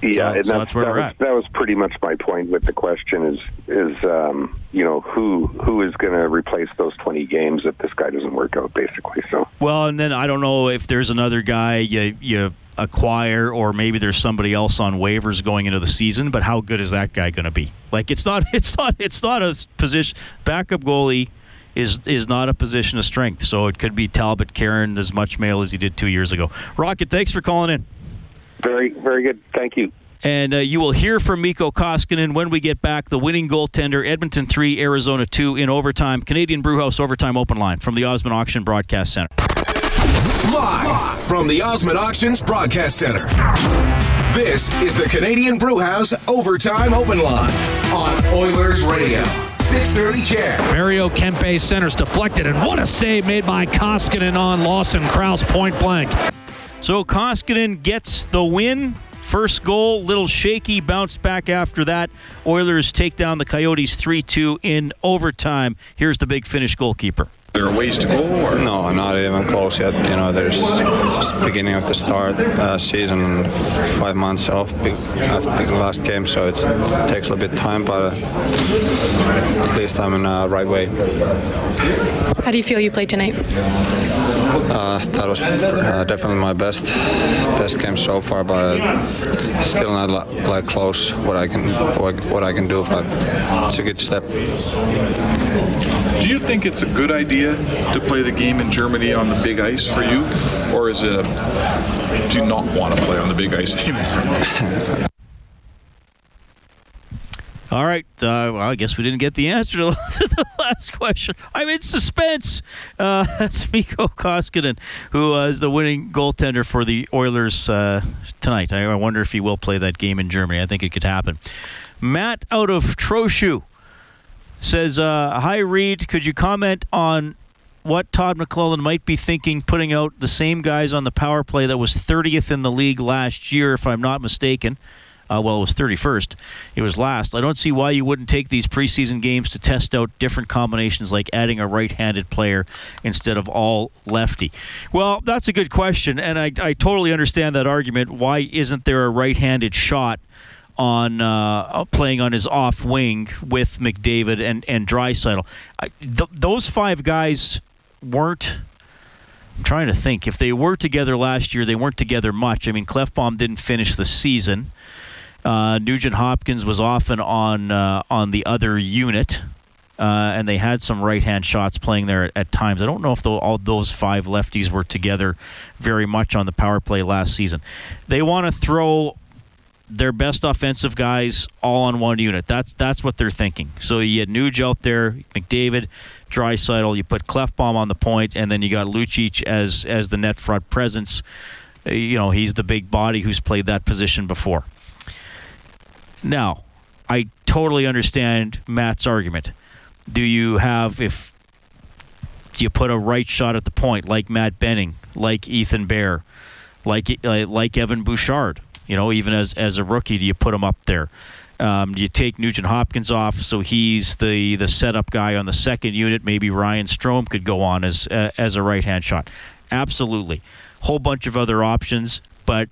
Yeah, 0.00 0.32
So- 0.32 0.36
and 0.36 0.46
so 0.46 0.52
that's, 0.52 0.58
that's 0.66 0.74
where 0.76 0.84
that, 0.84 0.90
we're 0.92 0.96
was, 0.98 1.04
at. 1.10 1.18
that 1.18 1.32
was 1.34 1.44
pretty 1.54 1.74
much 1.74 1.92
my 2.00 2.14
point 2.14 2.50
with 2.50 2.62
the 2.64 2.72
question 2.72 3.24
is 3.34 3.40
is 3.66 4.04
um, 4.04 4.56
you 4.70 4.84
know 4.84 5.00
who 5.00 5.46
who 5.48 5.82
is 5.82 5.92
going 5.96 6.12
to 6.12 6.32
replace 6.32 6.68
those 6.76 6.96
20 6.98 7.26
games 7.26 7.62
if 7.64 7.76
this 7.78 7.92
guy 7.94 8.10
doesn't 8.10 8.32
work 8.34 8.56
out 8.56 8.72
basically. 8.74 9.22
So 9.30 9.48
Well, 9.58 9.86
and 9.86 9.98
then 9.98 10.12
I 10.12 10.26
don't 10.28 10.40
know 10.40 10.68
if 10.68 10.86
there's 10.86 11.10
another 11.10 11.42
guy 11.42 11.78
you 11.78 12.16
you 12.20 12.54
acquire, 12.78 13.52
or 13.52 13.72
maybe 13.72 13.98
there's 13.98 14.16
somebody 14.16 14.54
else 14.54 14.80
on 14.80 14.94
waivers 14.94 15.44
going 15.44 15.66
into 15.66 15.80
the 15.80 15.86
season. 15.86 16.30
But 16.30 16.42
how 16.42 16.60
good 16.60 16.80
is 16.80 16.92
that 16.92 17.12
guy 17.12 17.30
going 17.30 17.44
to 17.44 17.50
be? 17.50 17.72
Like 17.92 18.10
it's 18.10 18.24
not 18.24 18.44
it's 18.52 18.76
not 18.78 18.94
it's 18.98 19.22
not 19.22 19.42
a 19.42 19.54
position 19.76 20.16
backup 20.44 20.82
goalie. 20.82 21.28
Is, 21.74 22.00
is 22.06 22.26
not 22.26 22.48
a 22.48 22.54
position 22.54 22.98
of 22.98 23.04
strength, 23.04 23.44
so 23.44 23.68
it 23.68 23.78
could 23.78 23.94
be 23.94 24.08
Talbot 24.08 24.52
Karen 24.52 24.98
as 24.98 25.12
much 25.12 25.38
mail 25.38 25.62
as 25.62 25.70
he 25.70 25.78
did 25.78 25.96
two 25.96 26.08
years 26.08 26.32
ago. 26.32 26.50
Rocket, 26.76 27.08
thanks 27.08 27.30
for 27.30 27.40
calling 27.40 27.70
in. 27.70 27.86
Very, 28.60 28.88
very 28.88 29.22
good. 29.22 29.40
Thank 29.54 29.76
you. 29.76 29.92
And 30.24 30.52
uh, 30.52 30.56
you 30.56 30.80
will 30.80 30.90
hear 30.90 31.20
from 31.20 31.42
Mikko 31.42 31.70
Koskinen 31.70 32.34
when 32.34 32.50
we 32.50 32.58
get 32.58 32.82
back. 32.82 33.10
The 33.10 33.18
winning 33.18 33.48
goaltender, 33.48 34.04
Edmonton 34.04 34.46
3, 34.46 34.80
Arizona 34.80 35.24
2 35.24 35.56
in 35.56 35.70
overtime. 35.70 36.22
Canadian 36.22 36.62
Brewhouse 36.62 36.98
Overtime 36.98 37.36
Open 37.36 37.56
Line 37.58 37.78
from 37.78 37.94
the 37.94 38.04
Osmond 38.04 38.34
Auction 38.34 38.64
Broadcast 38.64 39.12
Center. 39.12 39.28
Live 40.52 40.87
from 41.20 41.46
the 41.46 41.62
Osmond 41.62 41.98
Auctions 41.98 42.42
Broadcast 42.42 42.98
Center. 42.98 43.24
This 44.34 44.72
is 44.82 44.96
the 44.96 45.08
Canadian 45.08 45.58
Brewhouse 45.58 46.14
Overtime 46.28 46.94
Open 46.94 47.18
Line 47.18 47.52
on 47.92 48.24
Oilers 48.34 48.82
Radio. 48.82 49.22
630 49.58 50.22
CHED. 50.22 50.58
Mario 50.74 51.08
Kempe 51.08 51.58
centers 51.58 51.94
deflected, 51.94 52.46
and 52.46 52.58
what 52.58 52.80
a 52.80 52.86
save 52.86 53.26
made 53.26 53.46
by 53.46 53.66
Koskinen 53.66 54.36
on 54.36 54.62
Lawson 54.62 55.04
Crouse 55.06 55.44
point 55.44 55.78
blank. 55.78 56.10
So 56.80 57.04
Koskinen 57.04 57.82
gets 57.82 58.24
the 58.26 58.42
win. 58.42 58.94
First 59.22 59.62
goal, 59.62 60.02
little 60.02 60.26
shaky, 60.26 60.80
bounced 60.80 61.20
back 61.20 61.48
after 61.50 61.84
that. 61.84 62.08
Oilers 62.46 62.92
take 62.92 63.14
down 63.14 63.38
the 63.38 63.44
Coyotes 63.44 63.94
3 63.94 64.22
2 64.22 64.60
in 64.62 64.92
overtime. 65.02 65.76
Here's 65.96 66.18
the 66.18 66.26
big 66.26 66.46
finish 66.46 66.76
goalkeeper. 66.76 67.28
There 67.58 67.66
are 67.66 67.76
ways 67.76 67.98
to 67.98 68.06
go? 68.06 68.22
Or? 68.44 68.56
No, 68.56 68.88
not 68.92 69.18
even 69.18 69.44
close 69.48 69.80
yet. 69.80 69.92
You 69.92 70.14
know, 70.14 70.30
there's 70.30 70.60
just 70.60 71.40
beginning 71.40 71.74
of 71.74 71.88
the 71.88 71.92
start 71.92 72.36
uh, 72.36 72.78
season, 72.78 73.50
five 73.98 74.14
months 74.14 74.48
off 74.48 74.72
after 74.74 75.66
the 75.66 75.72
last 75.72 76.04
game, 76.04 76.24
so 76.24 76.46
it 76.46 76.54
takes 77.08 77.26
a 77.26 77.34
little 77.34 77.36
bit 77.36 77.50
of 77.54 77.58
time, 77.58 77.84
but 77.84 78.14
uh, 78.14 79.70
at 79.70 79.76
least 79.76 79.98
I'm 79.98 80.14
in 80.14 80.22
the 80.22 80.46
right 80.48 80.68
way. 80.68 80.86
How 82.44 82.52
do 82.52 82.58
you 82.58 82.62
feel 82.62 82.78
you 82.78 82.92
played 82.92 83.08
tonight? 83.08 83.34
Uh, 84.70 84.98
that 84.98 85.26
was 85.28 85.40
uh, 85.40 86.04
definitely 86.04 86.36
my 86.36 86.52
best 86.52 86.84
best 87.58 87.80
game 87.80 87.96
so 87.96 88.20
far, 88.20 88.44
but 88.44 88.78
still 89.62 89.90
not 89.90 90.10
like 90.44 90.64
close 90.64 91.12
what 91.26 91.36
I 91.36 91.48
can 91.48 91.70
what 92.30 92.44
I 92.44 92.52
can 92.52 92.68
do. 92.68 92.84
But 92.84 93.04
it's 93.66 93.80
a 93.80 93.82
good 93.82 93.98
step. 93.98 94.22
Do 96.20 96.28
you 96.28 96.38
think 96.38 96.66
it's 96.66 96.82
a 96.82 96.86
good 96.86 97.10
idea 97.10 97.56
to 97.92 98.00
play 98.00 98.22
the 98.22 98.32
game 98.32 98.60
in 98.60 98.70
Germany 98.70 99.12
on 99.12 99.28
the 99.28 99.40
big 99.42 99.60
ice 99.60 99.86
for 99.86 100.02
you, 100.02 100.24
or 100.76 100.90
is 100.90 101.02
it 101.02 101.12
a, 101.14 102.28
do 102.28 102.38
you 102.38 102.46
not 102.46 102.64
want 102.76 102.96
to 102.96 103.04
play 103.04 103.18
on 103.18 103.28
the 103.28 103.34
big 103.34 103.54
ice 103.54 103.76
anymore? 103.84 105.08
All 107.70 107.84
right. 107.84 108.06
Uh, 108.16 108.50
well, 108.54 108.60
I 108.60 108.74
guess 108.74 108.96
we 108.96 109.04
didn't 109.04 109.18
get 109.18 109.34
the 109.34 109.48
answer 109.48 109.78
to 109.78 109.84
the 109.90 110.46
last 110.58 110.92
question. 110.92 111.34
I'm 111.54 111.68
in 111.68 111.82
suspense. 111.82 112.62
Uh, 112.98 113.24
that's 113.38 113.70
Mikko 113.72 114.08
Koskinen, 114.08 114.78
who 115.12 115.34
uh, 115.34 115.46
is 115.46 115.60
the 115.60 115.70
winning 115.70 116.10
goaltender 116.10 116.66
for 116.66 116.84
the 116.84 117.08
Oilers 117.12 117.68
uh, 117.68 118.02
tonight. 118.40 118.72
I, 118.72 118.84
I, 118.84 118.94
wonder 118.94 119.20
if 119.20 119.32
he 119.32 119.40
will 119.40 119.58
play 119.58 119.76
that 119.78 119.98
game 119.98 120.18
in 120.18 120.30
Germany. 120.30 120.60
I 120.60 120.66
think 120.66 120.82
it 120.82 120.90
could 120.90 121.04
happen. 121.04 121.38
Matt 122.00 122.44
out 122.50 122.70
of 122.70 122.96
Trochu 122.96 123.62
says, 124.60 124.98
uh, 124.98 125.38
Hi, 125.40 125.58
Reed. 125.58 126.08
Could 126.08 126.24
you 126.24 126.34
comment 126.34 126.84
on 126.92 127.36
what 127.82 128.10
Todd 128.12 128.36
McLellan 128.36 128.80
might 128.80 129.04
be 129.04 129.16
thinking 129.16 129.62
putting 129.62 129.92
out 129.92 130.12
the 130.18 130.28
same 130.28 130.62
guys 130.62 130.92
on 130.92 131.04
the 131.04 131.10
power 131.10 131.42
play 131.42 131.66
that 131.66 131.78
was 131.78 131.92
30th 131.94 132.50
in 132.50 132.62
the 132.62 132.70
league 132.70 133.00
last 133.00 133.50
year, 133.52 133.72
if 133.72 133.86
I'm 133.86 134.00
not 134.00 134.20
mistaken? 134.20 134.76
Uh, 135.30 135.40
well, 135.42 135.58
it 135.58 135.60
was 135.60 135.74
31st. 135.74 136.36
It 136.74 136.82
was 136.82 136.96
last. 136.96 137.34
I 137.34 137.40
don't 137.40 137.56
see 137.56 137.70
why 137.70 137.90
you 137.90 138.04
wouldn't 138.04 138.28
take 138.28 138.48
these 138.48 138.66
preseason 138.66 139.20
games 139.20 139.50
to 139.50 139.58
test 139.58 139.94
out 139.94 140.10
different 140.18 140.48
combinations, 140.48 141.12
like 141.12 141.28
adding 141.32 141.60
a 141.60 141.66
right-handed 141.66 142.30
player 142.30 142.64
instead 143.04 143.36
of 143.36 143.48
all 143.48 143.90
lefty. 144.06 144.50
Well, 144.90 145.20
that's 145.20 145.46
a 145.46 145.52
good 145.52 145.70
question, 145.70 146.18
and 146.18 146.38
I, 146.38 146.52
I 146.60 146.72
totally 146.72 147.12
understand 147.12 147.54
that 147.56 147.66
argument. 147.66 148.10
Why 148.10 148.38
isn't 148.50 148.86
there 148.86 149.04
a 149.04 149.10
right-handed 149.10 149.74
shot? 149.74 150.18
On 150.78 151.20
uh, 151.20 151.84
playing 151.86 152.20
on 152.20 152.32
his 152.32 152.46
off 152.46 152.84
wing 152.84 153.28
with 153.46 153.78
McDavid 153.80 154.40
and 154.40 154.64
and 154.68 154.86
Draisaitl. 154.86 155.44
Th- 156.00 156.30
those 156.32 156.68
five 156.68 157.02
guys 157.02 157.60
weren't. 158.02 158.58
I'm 159.56 159.64
trying 159.64 159.88
to 159.88 159.94
think 159.94 160.28
if 160.28 160.38
they 160.38 160.52
were 160.52 160.76
together 160.76 161.16
last 161.16 161.52
year. 161.52 161.64
They 161.64 161.74
weren't 161.74 161.96
together 161.96 162.32
much. 162.32 162.68
I 162.68 162.72
mean, 162.72 162.86
Klefbom 162.86 163.36
didn't 163.36 163.56
finish 163.56 163.96
the 163.96 164.04
season. 164.04 164.70
Uh, 165.44 165.78
Nugent 165.78 166.14
Hopkins 166.14 166.64
was 166.64 166.78
often 166.78 167.18
on 167.18 167.72
uh, 167.72 168.02
on 168.08 168.30
the 168.30 168.46
other 168.46 168.78
unit, 168.78 169.42
uh, 169.98 170.02
and 170.02 170.48
they 170.48 170.58
had 170.58 170.80
some 170.80 171.02
right 171.02 171.22
hand 171.24 171.44
shots 171.44 171.76
playing 171.76 172.06
there 172.06 172.24
at, 172.24 172.32
at 172.36 172.52
times. 172.52 172.82
I 172.82 172.86
don't 172.86 173.02
know 173.02 173.12
if 173.12 173.22
the, 173.22 173.30
all 173.30 173.58
those 173.58 173.90
five 173.90 174.26
lefties 174.26 174.70
were 174.70 174.84
together 174.84 175.36
very 175.78 176.06
much 176.06 176.36
on 176.36 176.46
the 176.46 176.52
power 176.52 176.78
play 176.78 177.02
last 177.02 177.34
season. 177.34 177.60
They 178.06 178.22
want 178.22 178.46
to 178.46 178.52
throw 178.52 179.16
their 179.90 180.12
best 180.12 180.44
offensive 180.44 180.94
guys 180.94 181.46
all 181.62 181.84
on 181.84 181.98
one 181.98 182.18
unit. 182.18 182.46
That's 182.46 182.74
that's 182.74 183.02
what 183.02 183.16
they're 183.16 183.30
thinking. 183.30 183.72
So 183.80 184.00
you 184.00 184.20
had 184.20 184.28
Nuge 184.28 184.64
out 184.64 184.82
there, 184.82 185.12
McDavid, 185.34 185.86
Draisaitl. 186.30 186.96
You 186.96 187.04
put 187.04 187.26
Klefbom 187.26 187.74
on 187.74 187.88
the 187.88 187.94
point, 187.94 188.36
and 188.36 188.50
then 188.50 188.62
you 188.62 188.68
got 188.68 188.86
Lucic 188.86 189.42
as 189.44 189.84
as 189.84 190.08
the 190.08 190.16
net 190.16 190.38
front 190.38 190.68
presence. 190.70 191.22
Uh, 191.86 191.92
you 191.92 192.18
know 192.18 192.30
he's 192.30 192.54
the 192.54 192.62
big 192.62 192.90
body 192.90 193.20
who's 193.20 193.40
played 193.40 193.66
that 193.66 193.84
position 193.84 194.26
before. 194.26 194.64
Now, 196.22 196.64
I 197.08 197.28
totally 197.46 197.86
understand 197.86 198.60
Matt's 198.66 199.06
argument. 199.06 199.52
Do 200.10 200.22
you 200.22 200.58
have 200.58 201.00
if 201.00 201.32
you 202.56 202.70
put 202.70 202.90
a 202.90 202.98
right 202.98 203.28
shot 203.28 203.56
at 203.56 203.64
the 203.64 203.70
point 203.70 204.08
like 204.08 204.28
Matt 204.28 204.58
Benning, 204.58 204.96
like 205.14 205.48
Ethan 205.48 205.86
Bear, 205.86 206.24
like 206.84 207.18
like 207.24 207.76
Evan 207.76 208.02
Bouchard? 208.02 208.60
You 208.88 208.96
know, 208.96 209.12
even 209.12 209.32
as 209.32 209.54
as 209.54 209.78
a 209.78 209.84
rookie, 209.84 210.18
do 210.18 210.24
you 210.24 210.34
put 210.34 210.52
him 210.52 210.64
up 210.64 210.76
there? 210.86 211.08
Um, 211.60 211.92
do 211.92 212.02
you 212.02 212.08
take 212.08 212.38
Nugent 212.38 212.66
Hopkins 212.66 213.10
off 213.10 213.36
so 213.36 213.60
he's 213.60 214.16
the 214.16 214.56
the 214.56 214.68
setup 214.68 215.10
guy 215.10 215.36
on 215.36 215.46
the 215.46 215.52
second 215.52 215.94
unit? 215.94 216.24
Maybe 216.24 216.50
Ryan 216.50 216.86
Strome 216.86 217.28
could 217.28 217.44
go 217.44 217.62
on 217.62 217.84
as 217.84 218.08
uh, 218.08 218.30
as 218.36 218.56
a 218.56 218.62
right 218.62 218.84
hand 218.84 219.04
shot. 219.04 219.28
Absolutely, 219.70 220.40
whole 220.80 220.98
bunch 220.98 221.26
of 221.26 221.36
other 221.36 221.62
options, 221.62 222.22
but 222.46 222.68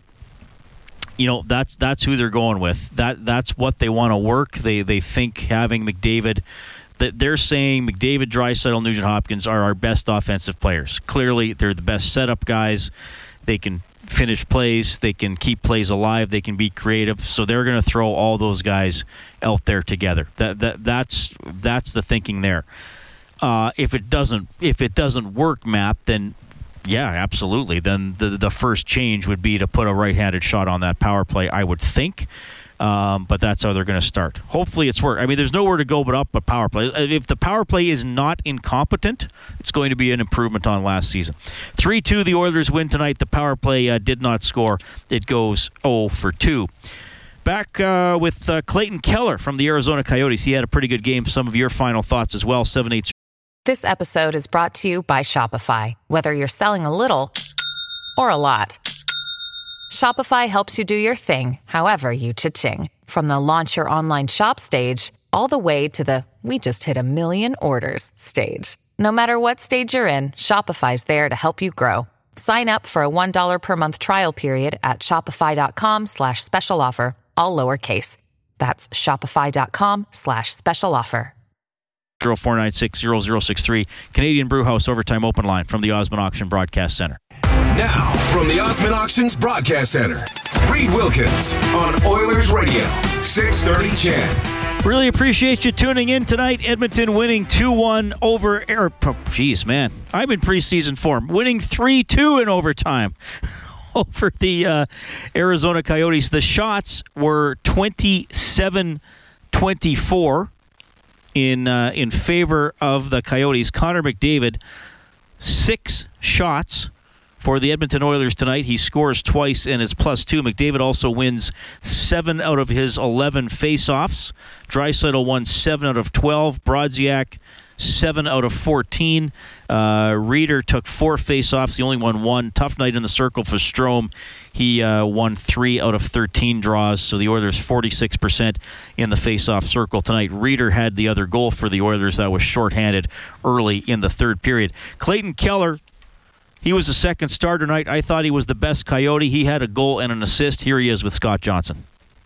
you 1.17 1.27
know 1.27 1.43
that's 1.47 1.77
that's 1.77 2.05
who 2.05 2.17
they're 2.17 2.31
going 2.31 2.61
with. 2.61 2.91
That 2.97 3.25
that's 3.25 3.57
what 3.57 3.79
they 3.79 3.89
want 3.89 4.13
to 4.13 4.17
work. 4.17 4.59
They 4.59 4.83
they 4.83 5.01
think 5.01 5.39
having 5.39 5.85
McDavid 5.85 6.41
that 6.99 7.19
they're 7.19 7.37
saying 7.37 7.87
McDavid, 7.87 8.27
Draisaitl, 8.27 8.83
Nugent 8.83 9.05
Hopkins 9.05 9.47
are 9.47 9.63
our 9.63 9.75
best 9.75 10.09
offensive 10.09 10.59
players. 10.61 11.01
Clearly, 11.01 11.53
they're 11.53 11.75
the 11.75 11.83
best 11.83 12.13
setup 12.13 12.45
guys. 12.45 12.91
They 13.45 13.59
can 13.59 13.83
finish 14.07 14.49
plays. 14.49 14.99
They 14.99 15.13
can 15.13 15.37
keep 15.37 15.63
plays 15.63 15.91
alive. 15.91 16.31
They 16.31 16.41
can 16.41 16.57
be 16.57 16.71
creative. 16.71 17.21
So 17.21 17.45
they're 17.45 17.65
going 17.65 17.81
to 17.81 17.89
throw 17.89 18.09
all 18.09 18.39
those 18.39 18.63
guys 18.63 19.05
out 19.43 19.65
there 19.65 19.83
together. 19.83 20.29
That 20.37 20.59
that 20.61 20.85
that's 20.85 21.35
that's 21.45 21.93
the 21.93 22.03
thinking 22.03 22.41
there. 22.41 22.65
Uh, 23.41 23.71
if 23.77 23.95
it 23.95 24.09
doesn't 24.09 24.49
if 24.61 24.81
it 24.81 24.95
doesn't 24.95 25.35
work, 25.35 25.67
Matt, 25.67 25.97
then 26.07 26.35
yeah, 26.87 27.09
absolutely. 27.09 27.81
Then 27.81 28.15
the 28.19 28.31
the 28.31 28.51
first 28.51 28.87
change 28.87 29.27
would 29.27 29.43
be 29.43 29.59
to 29.59 29.67
put 29.67 29.87
a 29.87 29.95
right-handed 29.95 30.43
shot 30.43 30.69
on 30.69 30.81
that 30.81 30.99
power 30.99 31.25
play. 31.25 31.49
I 31.49 31.65
would 31.65 31.81
think. 31.81 32.27
Um, 32.79 33.25
but 33.25 33.41
that's 33.41 33.63
how 33.63 33.73
they're 33.73 33.85
going 33.85 34.01
to 34.01 34.07
start. 34.07 34.39
Hopefully, 34.49 34.89
it's 34.89 35.03
work. 35.03 35.19
I 35.19 35.27
mean, 35.27 35.37
there's 35.37 35.53
nowhere 35.53 35.77
to 35.77 35.85
go 35.85 36.05
but 36.05 36.15
up. 36.15 36.29
But 36.33 36.47
power 36.47 36.69
play. 36.69 36.91
Uh, 36.91 37.01
if 37.01 37.27
the 37.27 37.37
power 37.37 37.65
play 37.65 37.89
is 37.89 38.05
not 38.05 38.43
incompetent, 38.45 39.29
it's 39.59 39.73
going 39.73 39.91
to 39.91 39.97
be 39.97 40.13
an 40.13 40.21
improvement 40.21 40.67
on 40.67 40.85
last 40.85 41.11
season. 41.11 41.35
Three 41.77 42.01
two, 42.01 42.25
the 42.25 42.35
Oilers 42.35 42.71
win 42.71 42.89
tonight. 42.89 43.19
The 43.19 43.27
power 43.27 43.57
play 43.57 43.89
uh, 43.89 43.99
did 43.99 44.21
not 44.21 44.43
score. 44.43 44.79
It 45.09 45.27
goes 45.27 45.71
0 45.83 46.09
for 46.09 46.33
two. 46.33 46.69
Back 47.45 47.79
uh, 47.79 48.19
with 48.21 48.49
uh, 48.51 48.63
Clayton 48.63 48.99
Keller 48.99 49.39
from 49.39 49.57
the 49.57 49.69
Arizona 49.69 50.03
Coyotes. 50.03 50.43
He 50.43 50.53
had 50.53 50.65
a 50.65 50.67
pretty 50.67 50.89
good 50.89 51.05
game. 51.05 51.27
Some 51.27 51.47
of 51.47 51.55
your 51.55 51.71
final 51.71 52.03
thoughts 52.03 52.35
as 52.35 52.45
well. 52.45 52.65
Seven 52.65 52.93
eight. 52.93 53.11
This 53.65 53.85
episode 53.85 54.35
is 54.35 54.47
brought 54.47 54.75
to 54.75 54.89
you 54.89 55.03
by 55.03 55.21
Shopify. 55.23 55.95
Whether 56.09 56.35
you're 56.35 56.49
selling 56.49 56.85
a 56.85 56.95
little 56.95 57.33
or 58.19 58.31
a 58.31 58.37
lot. 58.37 58.79
Shopify 59.91 60.49
helps 60.49 60.79
you 60.79 60.85
do 60.85 60.95
your 60.95 61.17
thing, 61.17 61.59
however 61.65 62.13
you 62.13 62.33
cha-ching. 62.33 62.91
From 63.07 63.29
the 63.29 63.41
launch 63.41 63.77
your 63.77 63.91
online 63.91 64.29
shop 64.29 64.61
stage, 64.61 65.13
all 65.33 65.49
the 65.49 65.59
way 65.59 65.89
to 65.89 66.05
the 66.05 66.25
we 66.43 66.59
just 66.61 66.85
hit 66.85 66.97
a 66.97 67.03
million 67.03 67.57
orders 67.61 68.13
stage. 68.15 68.77
No 68.99 69.11
matter 69.11 69.39
what 69.39 69.61
stage 69.61 69.95
you're 69.95 70.07
in, 70.07 70.31
Shopify's 70.31 71.05
there 71.05 71.29
to 71.29 71.35
help 71.35 71.61
you 71.61 71.71
grow. 71.73 72.07
Sign 72.37 72.69
up 72.69 72.87
for 72.87 73.03
a 73.03 73.09
$1 73.09 73.63
per 73.63 73.77
month 73.77 73.99
trial 73.99 74.33
period 74.33 74.79
at 74.83 75.01
shopify.com 75.01 76.07
slash 76.07 76.45
special 76.45 76.81
offer, 76.81 77.17
all 77.37 77.57
lowercase. 77.57 78.17
That's 78.59 78.89
shopify.com 78.91 80.07
slash 80.13 80.55
special 80.55 80.95
offer. 80.95 81.33
0496 82.23 83.01
0063, 83.45 83.87
Canadian 84.15 84.49
Brewhouse 84.49 84.89
Overtime 84.89 85.25
Open 85.25 85.45
Line 85.45 85.65
from 85.67 85.83
the 85.83 85.91
Osmond 85.91 86.21
Auction 86.23 86.49
Broadcast 86.49 86.97
Center. 86.97 87.19
Now, 87.77 88.11
from 88.33 88.49
the 88.49 88.59
Osmond 88.59 88.95
Auctions 88.95 89.37
Broadcast 89.37 89.93
Center, 89.93 90.25
Reed 90.73 90.89
Wilkins 90.95 91.53
on 91.75 91.95
Oilers 92.07 92.51
Radio, 92.51 92.83
630 93.23 93.95
CHED. 93.95 94.85
Really 94.87 95.09
appreciate 95.09 95.63
you 95.63 95.73
tuning 95.73 96.09
in 96.09 96.25
tonight. 96.25 96.67
Edmonton 96.67 97.15
winning 97.15 97.45
2 97.45 97.71
1 97.73 98.15
over 98.23 98.65
Air. 98.67 98.89
Jeez, 98.89 99.67
man. 99.67 99.93
I'm 100.15 100.31
in 100.31 100.41
preseason 100.41 100.97
form. 100.97 101.29
Winning 101.29 101.61
3 101.61 102.03
2 102.03 102.39
in 102.39 102.49
overtime. 102.49 103.15
over 103.95 104.31
the 104.39 104.65
uh, 104.65 104.87
Arizona 105.35 105.83
Coyotes. 105.83 106.31
The 106.31 106.41
shots 106.41 107.03
were 107.15 107.57
27 107.65 109.01
24 109.53 110.51
in, 111.35 111.69
uh, 111.69 111.93
in 111.95 112.11
favor 112.11 112.75
of 112.81 113.11
the 113.11 113.21
Coyotes. 113.21 113.71
Connor 113.71 114.03
McDavid, 114.03 114.57
six 115.39 116.07
shots 116.21 116.89
for 117.47 117.61
the 117.61 117.71
Edmonton 117.71 118.03
Oilers 118.03 118.35
tonight. 118.35 118.65
He 118.65 118.77
scores 118.77 119.23
twice 119.23 119.69
and 119.69 119.81
is 119.81 119.95
plus 119.95 120.25
two. 120.25 120.43
McDavid 120.43 120.81
also 120.81 121.09
wins 121.09 121.53
seven 121.81 122.41
out 122.41 122.59
of 122.59 122.71
his 122.71 122.99
11 122.99 123.51
faceoffs. 123.51 124.33
Draisaitl 124.69 125.25
won 125.25 125.45
seven 125.45 125.89
out 125.89 125.97
of 125.97 126.11
12. 126.11 126.65
Brodziak, 126.65 127.39
seven 127.77 128.27
out 128.27 128.45
of 128.45 128.53
14. 128.53 129.31
Uh, 129.71 129.75
Rieder 130.11 130.61
took 130.61 130.89
four 130.89 131.15
faceoffs. 131.15 131.77
The 131.77 131.85
only 131.85 131.99
one 131.99 132.25
won. 132.25 132.51
Tough 132.51 132.81
night 132.81 132.97
in 132.97 133.05
the 133.05 133.09
circle 133.09 133.45
for 133.45 133.59
Strome. 133.59 134.13
He 134.53 134.83
uh, 134.83 135.05
won 135.05 135.37
three 135.37 135.81
out 135.81 135.95
of 135.95 136.03
13 136.03 136.61
draws, 136.61 137.01
so 137.01 137.17
the 137.17 137.29
Oilers 137.29 137.57
46% 137.57 138.57
in 138.97 139.11
the 139.11 139.17
faceoff 139.17 139.63
circle 139.63 140.01
tonight. 140.01 140.31
Rieder 140.31 140.73
had 140.73 140.97
the 140.97 141.07
other 141.07 141.27
goal 141.27 141.53
for 141.53 141.69
the 141.69 141.81
Oilers 141.81 142.17
that 142.17 142.33
was 142.33 142.43
shorthanded 142.43 143.07
early 143.45 143.85
in 143.87 144.01
the 144.01 144.11
third 144.11 144.43
period. 144.43 144.73
Clayton 144.99 145.35
Keller 145.35 145.79
he 146.67 146.73
was 146.73 146.89
the 146.89 146.93
second 146.93 147.29
starter 147.29 147.65
tonight. 147.65 147.87
I 147.87 148.01
thought 148.01 148.25
he 148.25 148.33
was 148.33 148.47
the 148.47 148.55
best 148.57 148.87
Coyote. 148.87 149.29
He 149.29 149.45
had 149.45 149.63
a 149.63 149.69
goal 149.69 150.01
and 150.01 150.11
an 150.11 150.21
assist. 150.21 150.63
Here 150.63 150.81
he 150.81 150.89
is 150.89 151.05
with 151.05 151.13
Scott 151.13 151.41
Johnson. 151.41 151.85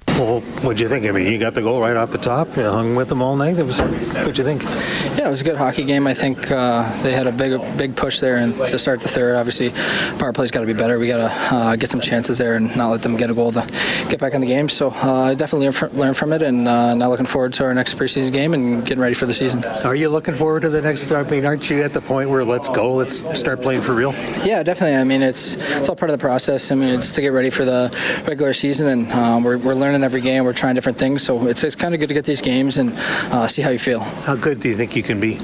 Well, 0.08 0.40
what'd 0.40 0.78
you 0.78 0.88
think? 0.88 1.06
I 1.06 1.12
mean, 1.12 1.32
you 1.32 1.38
got 1.38 1.54
the 1.54 1.62
goal 1.62 1.80
right 1.80 1.96
off 1.96 2.10
the 2.10 2.18
top. 2.18 2.54
You 2.54 2.64
hung 2.64 2.94
with 2.94 3.08
them 3.08 3.22
all 3.22 3.36
night. 3.36 3.58
It 3.58 3.62
was. 3.62 3.80
What'd 3.80 4.36
you 4.36 4.44
think? 4.44 4.62
Yeah, 4.62 5.26
it 5.26 5.30
was 5.30 5.40
a 5.40 5.44
good 5.44 5.56
hockey 5.56 5.82
game. 5.82 6.06
I 6.06 6.12
think 6.12 6.50
uh, 6.50 6.82
they 7.02 7.14
had 7.14 7.26
a 7.26 7.32
big, 7.32 7.58
big 7.78 7.96
push 7.96 8.20
there, 8.20 8.36
and 8.36 8.54
to 8.54 8.78
start 8.78 9.00
the 9.00 9.08
third, 9.08 9.36
obviously, 9.36 9.70
power 10.18 10.34
play's 10.34 10.50
got 10.50 10.60
to 10.60 10.66
be 10.66 10.74
better. 10.74 10.98
We 10.98 11.08
got 11.08 11.16
to 11.16 11.56
uh, 11.56 11.76
get 11.76 11.88
some 11.88 12.00
chances 12.00 12.36
there 12.36 12.54
and 12.54 12.76
not 12.76 12.90
let 12.90 13.00
them 13.00 13.16
get 13.16 13.30
a 13.30 13.34
goal 13.34 13.50
to 13.52 13.66
get 14.10 14.20
back 14.20 14.34
in 14.34 14.42
the 14.42 14.46
game. 14.46 14.68
So 14.68 14.90
uh, 14.90 15.30
I 15.30 15.34
definitely 15.34 15.66
learned 15.66 15.76
from, 15.76 15.96
learned 15.96 16.16
from 16.18 16.32
it, 16.34 16.42
and 16.42 16.68
uh, 16.68 16.94
now 16.94 17.08
looking 17.08 17.24
forward 17.24 17.54
to 17.54 17.64
our 17.64 17.72
next 17.72 17.96
preseason 17.96 18.32
game 18.32 18.52
and 18.52 18.84
getting 18.84 19.00
ready 19.00 19.14
for 19.14 19.24
the 19.24 19.34
season. 19.34 19.64
Are 19.64 19.94
you 19.94 20.10
looking 20.10 20.34
forward 20.34 20.60
to 20.62 20.68
the 20.68 20.82
next? 20.82 21.10
I 21.10 21.22
mean, 21.22 21.46
aren't 21.46 21.70
you 21.70 21.82
at 21.82 21.94
the 21.94 22.02
point 22.02 22.28
where 22.28 22.44
let's 22.44 22.68
go, 22.68 22.92
let's 22.92 23.22
start 23.38 23.62
playing 23.62 23.80
for 23.80 23.94
real? 23.94 24.12
Yeah, 24.44 24.62
definitely. 24.62 24.98
I 24.98 25.04
mean, 25.04 25.22
it's 25.22 25.56
it's 25.78 25.88
all 25.88 25.96
part 25.96 26.10
of 26.10 26.18
the 26.18 26.22
process. 26.22 26.70
I 26.70 26.74
mean, 26.74 26.94
it's 26.94 27.10
to 27.12 27.22
get 27.22 27.28
ready 27.28 27.48
for 27.48 27.64
the 27.64 27.90
regular 28.28 28.52
season, 28.52 28.88
and 28.88 29.10
um, 29.12 29.44
we're, 29.44 29.56
we're 29.56 29.74
learning 29.74 29.99
every 30.04 30.20
game. 30.20 30.44
We're 30.44 30.52
trying 30.52 30.74
different 30.74 30.98
things, 30.98 31.22
so 31.22 31.46
it's, 31.46 31.62
it's 31.64 31.76
kind 31.76 31.94
of 31.94 32.00
good 32.00 32.08
to 32.08 32.14
get 32.14 32.24
these 32.24 32.42
games 32.42 32.78
and 32.78 32.92
uh, 33.32 33.46
see 33.46 33.62
how 33.62 33.70
you 33.70 33.78
feel. 33.78 34.00
How 34.00 34.36
good 34.36 34.60
do 34.60 34.68
you 34.68 34.76
think 34.76 34.96
you 34.96 35.02
can 35.02 35.20
be? 35.20 35.38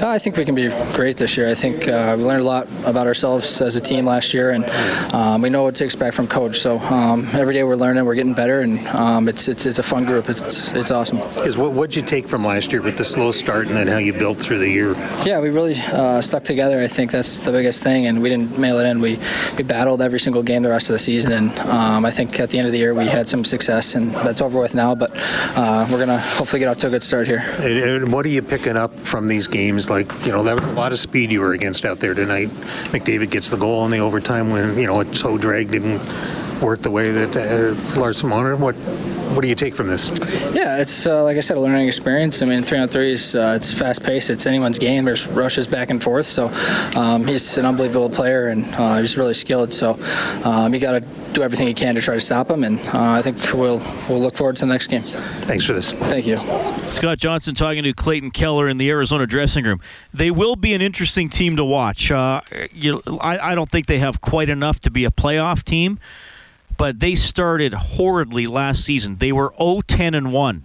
Uh, 0.00 0.08
I 0.08 0.18
think 0.18 0.36
we 0.36 0.44
can 0.44 0.54
be 0.54 0.68
great 0.92 1.16
this 1.16 1.38
year. 1.38 1.48
I 1.48 1.54
think 1.54 1.88
uh, 1.88 2.14
we 2.18 2.24
learned 2.24 2.42
a 2.42 2.44
lot 2.44 2.68
about 2.84 3.06
ourselves 3.06 3.62
as 3.62 3.76
a 3.76 3.80
team 3.80 4.04
last 4.04 4.34
year, 4.34 4.50
and 4.50 4.66
um, 5.14 5.40
we 5.40 5.48
know 5.48 5.62
what 5.62 5.74
to 5.76 5.84
expect 5.86 6.14
from 6.14 6.26
coach. 6.26 6.58
So 6.58 6.78
um, 6.80 7.26
every 7.32 7.54
day 7.54 7.64
we're 7.64 7.76
learning, 7.76 8.04
we're 8.04 8.14
getting 8.14 8.34
better, 8.34 8.60
and 8.60 8.78
um, 8.88 9.26
it's, 9.26 9.48
it's 9.48 9.64
it's 9.64 9.78
a 9.78 9.82
fun 9.82 10.04
group. 10.04 10.28
It's 10.28 10.70
it's 10.72 10.90
awesome. 10.90 11.18
Because 11.34 11.56
what 11.56 11.72
what'd 11.72 11.96
you 11.96 12.02
take 12.02 12.28
from 12.28 12.44
last 12.44 12.72
year 12.72 12.82
with 12.82 12.98
the 12.98 13.04
slow 13.04 13.30
start 13.30 13.68
and 13.68 13.76
then 13.76 13.86
how 13.86 13.96
you 13.96 14.12
built 14.12 14.38
through 14.38 14.58
the 14.58 14.68
year? 14.68 14.92
Yeah, 15.24 15.40
we 15.40 15.48
really 15.48 15.76
uh, 15.92 16.20
stuck 16.20 16.44
together. 16.44 16.78
I 16.78 16.88
think 16.88 17.10
that's 17.10 17.40
the 17.40 17.50
biggest 17.50 17.82
thing, 17.82 18.06
and 18.06 18.20
we 18.20 18.28
didn't 18.28 18.58
mail 18.58 18.78
it 18.78 18.86
in. 18.86 19.00
We 19.00 19.18
we 19.56 19.64
battled 19.64 20.02
every 20.02 20.20
single 20.20 20.42
game 20.42 20.62
the 20.62 20.68
rest 20.68 20.90
of 20.90 20.92
the 20.92 20.98
season, 20.98 21.32
and 21.32 21.58
um, 21.60 22.04
I 22.04 22.10
think 22.10 22.38
at 22.38 22.50
the 22.50 22.58
end 22.58 22.66
of 22.66 22.72
the 22.72 22.78
year 22.78 22.92
we 22.92 23.06
had 23.06 23.26
some 23.28 23.44
success, 23.44 23.94
and 23.94 24.10
that's 24.16 24.42
over 24.42 24.60
with 24.60 24.74
now. 24.74 24.94
But 24.94 25.12
uh, 25.14 25.86
we're 25.90 25.98
gonna 25.98 26.18
hopefully 26.18 26.60
get 26.60 26.68
out 26.68 26.78
to 26.80 26.88
a 26.88 26.90
good 26.90 27.02
start 27.02 27.26
here. 27.26 27.42
And, 27.60 27.78
and 27.78 28.12
what 28.12 28.26
are 28.26 28.30
you 28.30 28.42
picking 28.42 28.76
up 28.76 28.94
from 28.94 29.26
these 29.26 29.48
games? 29.48 29.85
Like 29.90 30.10
you 30.24 30.32
know, 30.32 30.42
that 30.42 30.54
was 30.54 30.64
a 30.64 30.72
lot 30.72 30.92
of 30.92 30.98
speed 30.98 31.30
you 31.30 31.40
were 31.40 31.52
against 31.52 31.84
out 31.84 32.00
there 32.00 32.14
tonight. 32.14 32.48
McDavid 32.92 33.30
gets 33.30 33.50
the 33.50 33.56
goal 33.56 33.84
in 33.84 33.90
the 33.90 33.98
overtime 33.98 34.50
when 34.50 34.78
you 34.78 34.86
know 34.86 35.00
it's 35.00 35.20
so 35.20 35.38
drag 35.38 35.70
didn't 35.70 36.00
work 36.60 36.80
the 36.80 36.90
way 36.90 37.10
that 37.12 37.36
uh, 37.36 38.00
Larsson 38.00 38.30
wanted. 38.30 38.60
What 38.60 38.74
what 38.74 39.42
do 39.42 39.48
you 39.48 39.54
take 39.54 39.74
from 39.74 39.88
this? 39.88 40.08
Yeah, 40.54 40.80
it's 40.80 41.06
uh, 41.06 41.22
like 41.24 41.36
I 41.36 41.40
said, 41.40 41.56
a 41.56 41.60
learning 41.60 41.86
experience. 41.86 42.42
I 42.42 42.46
mean, 42.46 42.62
three 42.62 42.78
on 42.78 42.88
three 42.88 43.12
is 43.12 43.34
uh, 43.34 43.54
it's 43.56 43.72
fast 43.72 44.02
paced. 44.02 44.30
It's 44.30 44.46
anyone's 44.46 44.78
game. 44.78 45.04
There's 45.04 45.26
rushes 45.28 45.66
back 45.66 45.90
and 45.90 46.02
forth. 46.02 46.26
So 46.26 46.50
um, 46.98 47.26
he's 47.26 47.58
an 47.58 47.66
unbelievable 47.66 48.10
player 48.10 48.48
and 48.48 48.64
uh, 48.74 48.98
he's 48.98 49.18
really 49.18 49.34
skilled. 49.34 49.72
So 49.72 49.98
um, 50.44 50.72
you 50.72 50.80
got 50.80 50.92
to 50.92 51.04
do 51.36 51.42
everything 51.42 51.66
he 51.66 51.74
can 51.74 51.94
to 51.94 52.00
try 52.00 52.14
to 52.14 52.20
stop 52.20 52.50
him. 52.50 52.64
And 52.64 52.80
uh, 52.80 53.12
I 53.12 53.22
think 53.22 53.36
we'll 53.52 53.78
we'll 54.08 54.20
look 54.20 54.36
forward 54.36 54.56
to 54.56 54.66
the 54.66 54.72
next 54.72 54.88
game. 54.88 55.02
Thanks 55.02 55.64
for 55.64 55.74
this. 55.74 55.92
Thank 55.92 56.26
you. 56.26 56.38
Scott 56.90 57.18
Johnson 57.18 57.54
talking 57.54 57.82
to 57.84 57.92
Clayton 57.92 58.30
Keller 58.30 58.68
in 58.68 58.78
the 58.78 58.88
Arizona 58.90 59.26
dressing 59.26 59.64
room. 59.64 59.80
They 60.14 60.30
will 60.30 60.56
be 60.56 60.74
an 60.74 60.80
interesting 60.80 61.28
team 61.28 61.56
to 61.56 61.64
watch. 61.64 62.10
Uh, 62.10 62.40
you, 62.72 63.02
I, 63.20 63.52
I 63.52 63.54
don't 63.54 63.68
think 63.68 63.86
they 63.86 63.98
have 63.98 64.20
quite 64.20 64.48
enough 64.48 64.80
to 64.80 64.90
be 64.90 65.04
a 65.04 65.10
playoff 65.10 65.62
team 65.62 66.00
but 66.78 67.00
they 67.00 67.14
started 67.14 67.72
horridly 67.72 68.44
last 68.44 68.84
season. 68.84 69.16
They 69.16 69.32
were 69.32 69.50
0-10 69.52 70.14
and 70.14 70.30
1. 70.30 70.62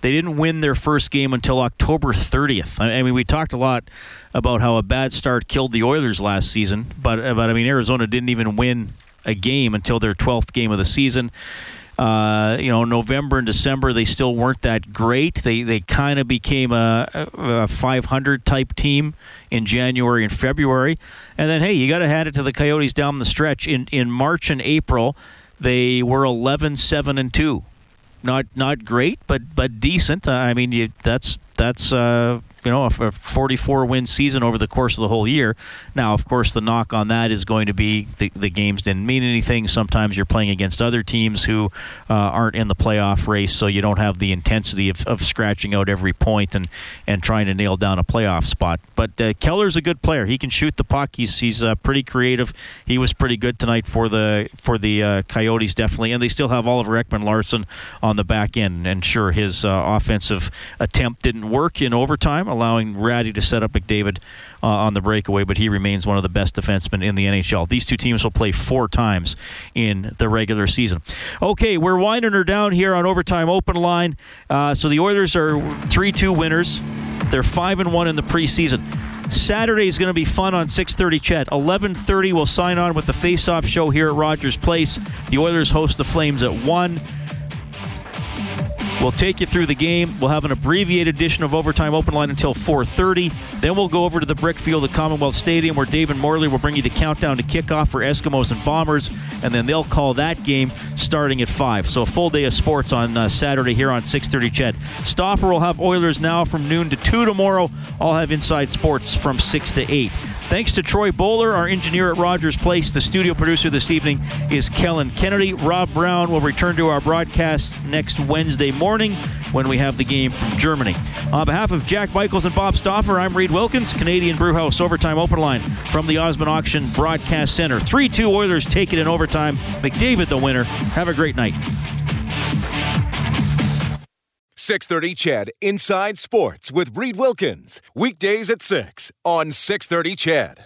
They 0.00 0.12
didn't 0.12 0.36
win 0.36 0.60
their 0.60 0.74
first 0.74 1.10
game 1.10 1.32
until 1.32 1.60
October 1.60 2.12
30th. 2.12 2.80
I 2.80 3.02
mean, 3.02 3.14
we 3.14 3.24
talked 3.24 3.52
a 3.52 3.56
lot 3.56 3.84
about 4.34 4.60
how 4.60 4.76
a 4.76 4.82
bad 4.82 5.12
start 5.12 5.48
killed 5.48 5.72
the 5.72 5.82
Oilers 5.82 6.20
last 6.20 6.50
season, 6.50 6.86
but 7.00 7.16
but 7.34 7.50
I 7.50 7.52
mean, 7.52 7.66
Arizona 7.66 8.06
didn't 8.06 8.28
even 8.28 8.56
win 8.56 8.92
a 9.26 9.34
game 9.34 9.74
until 9.74 9.98
their 9.98 10.14
12th 10.14 10.52
game 10.52 10.70
of 10.70 10.78
the 10.78 10.84
season. 10.84 11.30
Uh, 11.98 12.58
you 12.60 12.68
know, 12.68 12.84
November 12.84 13.38
and 13.38 13.46
December 13.46 13.92
they 13.92 14.04
still 14.04 14.34
weren't 14.34 14.60
that 14.62 14.92
great. 14.92 15.36
They 15.36 15.62
they 15.62 15.80
kind 15.80 16.18
of 16.18 16.28
became 16.28 16.70
a, 16.70 17.08
a 17.34 17.68
500 17.68 18.44
type 18.44 18.74
team 18.74 19.14
in 19.50 19.64
January 19.64 20.22
and 20.22 20.32
February, 20.32 20.98
and 21.38 21.48
then 21.48 21.62
hey, 21.62 21.72
you 21.72 21.88
got 21.88 22.00
to 22.00 22.08
hand 22.08 22.28
it 22.28 22.34
to 22.34 22.42
the 22.42 22.52
Coyotes 22.52 22.92
down 22.92 23.18
the 23.18 23.24
stretch 23.24 23.66
in 23.66 23.88
in 23.92 24.10
March 24.10 24.50
and 24.50 24.60
April. 24.60 25.16
They 25.58 26.02
were 26.02 26.24
11 26.24 26.76
7 26.76 27.16
and 27.16 27.32
2. 27.32 27.64
Not 28.22 28.44
not 28.54 28.84
great, 28.84 29.18
but 29.26 29.54
but 29.54 29.80
decent. 29.80 30.28
I 30.28 30.52
mean, 30.52 30.72
you, 30.72 30.92
that's 31.02 31.38
that's 31.56 31.94
uh, 31.94 32.40
you 32.66 32.72
know 32.72 32.84
a 32.84 33.12
44 33.12 33.86
win 33.86 34.06
season 34.06 34.42
over 34.42 34.58
the 34.58 34.66
course 34.66 34.98
of 34.98 35.02
the 35.02 35.08
whole 35.08 35.28
year. 35.28 35.54
Now, 35.94 36.14
of 36.14 36.24
course, 36.24 36.52
the 36.52 36.60
knock 36.60 36.92
on 36.92 37.06
that 37.08 37.30
is 37.30 37.44
going 37.44 37.66
to 37.68 37.72
be 37.72 38.08
the, 38.18 38.32
the 38.34 38.50
games 38.50 38.82
didn't 38.82 39.06
mean 39.06 39.22
anything. 39.22 39.68
Sometimes 39.68 40.16
you're 40.16 40.26
playing 40.26 40.50
against 40.50 40.82
other 40.82 41.04
teams 41.04 41.44
who 41.44 41.70
uh, 42.10 42.14
aren't 42.14 42.56
in 42.56 42.66
the 42.66 42.74
playoff 42.74 43.28
race, 43.28 43.54
so 43.54 43.68
you 43.68 43.80
don't 43.80 43.98
have 43.98 44.18
the 44.18 44.32
intensity 44.32 44.88
of, 44.88 45.06
of 45.06 45.22
scratching 45.22 45.74
out 45.74 45.88
every 45.88 46.12
point 46.12 46.56
and, 46.56 46.66
and 47.06 47.22
trying 47.22 47.46
to 47.46 47.54
nail 47.54 47.76
down 47.76 48.00
a 48.00 48.04
playoff 48.04 48.46
spot. 48.46 48.80
But 48.96 49.20
uh, 49.20 49.34
Keller's 49.34 49.76
a 49.76 49.80
good 49.80 50.02
player. 50.02 50.26
He 50.26 50.36
can 50.36 50.50
shoot 50.50 50.76
the 50.76 50.84
puck. 50.84 51.10
He's 51.14 51.38
he's 51.38 51.62
uh, 51.62 51.76
pretty 51.76 52.02
creative. 52.02 52.52
He 52.84 52.98
was 52.98 53.12
pretty 53.12 53.36
good 53.36 53.60
tonight 53.60 53.86
for 53.86 54.08
the 54.08 54.48
for 54.56 54.76
the 54.76 55.02
uh, 55.04 55.22
Coyotes, 55.22 55.72
definitely. 55.72 56.10
And 56.10 56.20
they 56.20 56.28
still 56.28 56.48
have 56.48 56.66
Oliver 56.66 57.00
Ekman-Larsson 57.00 57.64
on 58.02 58.16
the 58.16 58.24
back 58.24 58.56
end. 58.56 58.88
And 58.88 59.04
sure, 59.04 59.30
his 59.30 59.64
uh, 59.64 59.84
offensive 59.86 60.50
attempt 60.80 61.22
didn't 61.22 61.48
work 61.48 61.80
in 61.80 61.94
overtime, 61.94 62.48
allowing 62.56 62.98
Rattie 62.98 63.32
to 63.32 63.42
set 63.42 63.62
up 63.62 63.72
McDavid 63.72 64.18
uh, 64.62 64.66
on 64.66 64.94
the 64.94 65.00
breakaway, 65.00 65.44
but 65.44 65.58
he 65.58 65.68
remains 65.68 66.06
one 66.06 66.16
of 66.16 66.22
the 66.22 66.28
best 66.28 66.56
defensemen 66.56 67.04
in 67.04 67.14
the 67.14 67.26
NHL. 67.26 67.68
These 67.68 67.84
two 67.84 67.96
teams 67.96 68.24
will 68.24 68.30
play 68.30 68.52
four 68.52 68.88
times 68.88 69.36
in 69.74 70.14
the 70.18 70.28
regular 70.28 70.66
season. 70.66 71.02
Okay, 71.40 71.76
we're 71.76 71.98
winding 71.98 72.32
her 72.32 72.44
down 72.44 72.72
here 72.72 72.94
on 72.94 73.06
Overtime 73.06 73.48
Open 73.48 73.76
Line. 73.76 74.16
Uh, 74.48 74.74
so 74.74 74.88
the 74.88 75.00
Oilers 75.00 75.36
are 75.36 75.60
3 75.82 76.12
2 76.12 76.32
winners. 76.32 76.82
They're 77.30 77.42
5 77.42 77.80
and 77.80 77.92
1 77.92 78.08
in 78.08 78.16
the 78.16 78.22
preseason. 78.22 78.82
Saturday 79.32 79.88
is 79.88 79.98
going 79.98 80.08
to 80.08 80.14
be 80.14 80.24
fun 80.24 80.54
on 80.54 80.66
6:30. 80.66 81.20
CHED 81.20 81.48
11:30. 81.48 82.32
We'll 82.32 82.46
sign 82.46 82.78
on 82.78 82.94
with 82.94 83.06
the 83.06 83.12
face-off 83.12 83.66
show 83.66 83.90
here 83.90 84.06
at 84.06 84.14
Rogers 84.14 84.56
Place. 84.56 84.98
The 85.30 85.38
Oilers 85.38 85.70
host 85.70 85.98
the 85.98 86.04
Flames 86.04 86.44
at 86.44 86.52
one. 86.52 87.00
We'll 89.00 89.12
take 89.12 89.40
you 89.40 89.46
through 89.46 89.66
the 89.66 89.74
game. 89.74 90.10
We'll 90.20 90.30
have 90.30 90.46
an 90.46 90.52
abbreviated 90.52 91.14
edition 91.14 91.44
of 91.44 91.54
Overtime 91.54 91.92
Open 91.92 92.14
Line 92.14 92.30
until 92.30 92.54
4:30. 92.54 93.30
Then 93.60 93.76
we'll 93.76 93.88
go 93.88 94.04
over 94.04 94.20
to 94.20 94.26
the 94.26 94.34
brick 94.34 94.56
field 94.56 94.84
at 94.84 94.92
Commonwealth 94.92 95.34
Stadium, 95.34 95.76
where 95.76 95.84
David 95.84 96.16
Morley 96.16 96.48
will 96.48 96.58
bring 96.58 96.76
you 96.76 96.82
the 96.82 96.90
countdown 96.90 97.36
to 97.36 97.42
kickoff 97.42 97.88
for 97.88 98.00
Eskimos 98.00 98.52
and 98.52 98.64
Bombers, 98.64 99.10
and 99.42 99.54
then 99.54 99.66
they'll 99.66 99.84
call 99.84 100.14
that 100.14 100.42
game 100.44 100.72
starting 100.96 101.42
at 101.42 101.48
five. 101.48 101.88
So 101.88 102.02
a 102.02 102.06
full 102.06 102.30
day 102.30 102.44
of 102.44 102.54
sports 102.54 102.94
on 102.94 103.14
uh, 103.16 103.28
Saturday 103.28 103.74
here 103.74 103.90
on 103.90 104.00
6:30. 104.00 104.50
CHED 104.50 104.76
Stauffer 105.04 105.48
will 105.48 105.60
have 105.60 105.78
Oilers 105.78 106.18
now 106.18 106.46
from 106.46 106.66
noon 106.66 106.88
to 106.88 106.96
two 106.96 107.26
tomorrow. 107.26 107.70
I'll 108.00 108.14
have 108.14 108.32
Inside 108.32 108.70
Sports 108.70 109.14
from 109.14 109.38
six 109.38 109.70
to 109.72 109.82
eight. 109.92 110.10
Thanks 110.48 110.70
to 110.72 110.82
Troy 110.82 111.10
Bowler, 111.10 111.52
our 111.52 111.66
engineer 111.66 112.12
at 112.12 112.18
Rogers 112.18 112.56
Place. 112.56 112.94
The 112.94 113.00
studio 113.00 113.34
producer 113.34 113.68
this 113.68 113.90
evening 113.90 114.20
is 114.48 114.68
Kellen 114.68 115.10
Kennedy. 115.10 115.52
Rob 115.52 115.92
Brown 115.92 116.30
will 116.30 116.40
return 116.40 116.76
to 116.76 116.86
our 116.86 117.00
broadcast 117.00 117.82
next 117.82 118.20
Wednesday 118.20 118.70
morning 118.70 118.85
when 119.52 119.68
we 119.68 119.78
have 119.78 119.96
the 119.96 120.04
game 120.04 120.30
from 120.30 120.50
Germany. 120.58 120.94
On 121.32 121.44
behalf 121.44 121.72
of 121.72 121.84
Jack 121.86 122.14
Michaels 122.14 122.44
and 122.44 122.54
Bob 122.54 122.76
Stauffer, 122.76 123.18
I'm 123.18 123.36
Reed 123.36 123.50
Wilkins, 123.50 123.92
Canadian 123.92 124.36
Brewhouse 124.36 124.80
Overtime 124.80 125.18
Open 125.18 125.40
Line 125.40 125.60
from 125.60 126.06
the 126.06 126.18
Osmond 126.18 126.48
Auction 126.48 126.88
Broadcast 126.90 127.56
Center. 127.56 127.80
3 127.80 128.08
2 128.08 128.30
Oilers 128.30 128.64
take 128.64 128.92
it 128.92 129.00
in 129.00 129.08
overtime. 129.08 129.56
McDavid 129.82 130.28
the 130.28 130.36
winner. 130.36 130.62
Have 130.94 131.08
a 131.08 131.14
great 131.14 131.34
night. 131.34 131.54
630 134.54 135.14
CHED 135.16 135.50
Inside 135.60 136.18
Sports 136.18 136.70
with 136.70 136.96
Reed 136.96 137.16
Wilkins. 137.16 137.82
Weekdays 137.94 138.50
at 138.50 138.62
6 138.62 139.10
on 139.24 139.50
630 139.50 140.14
Ched. 140.16 140.58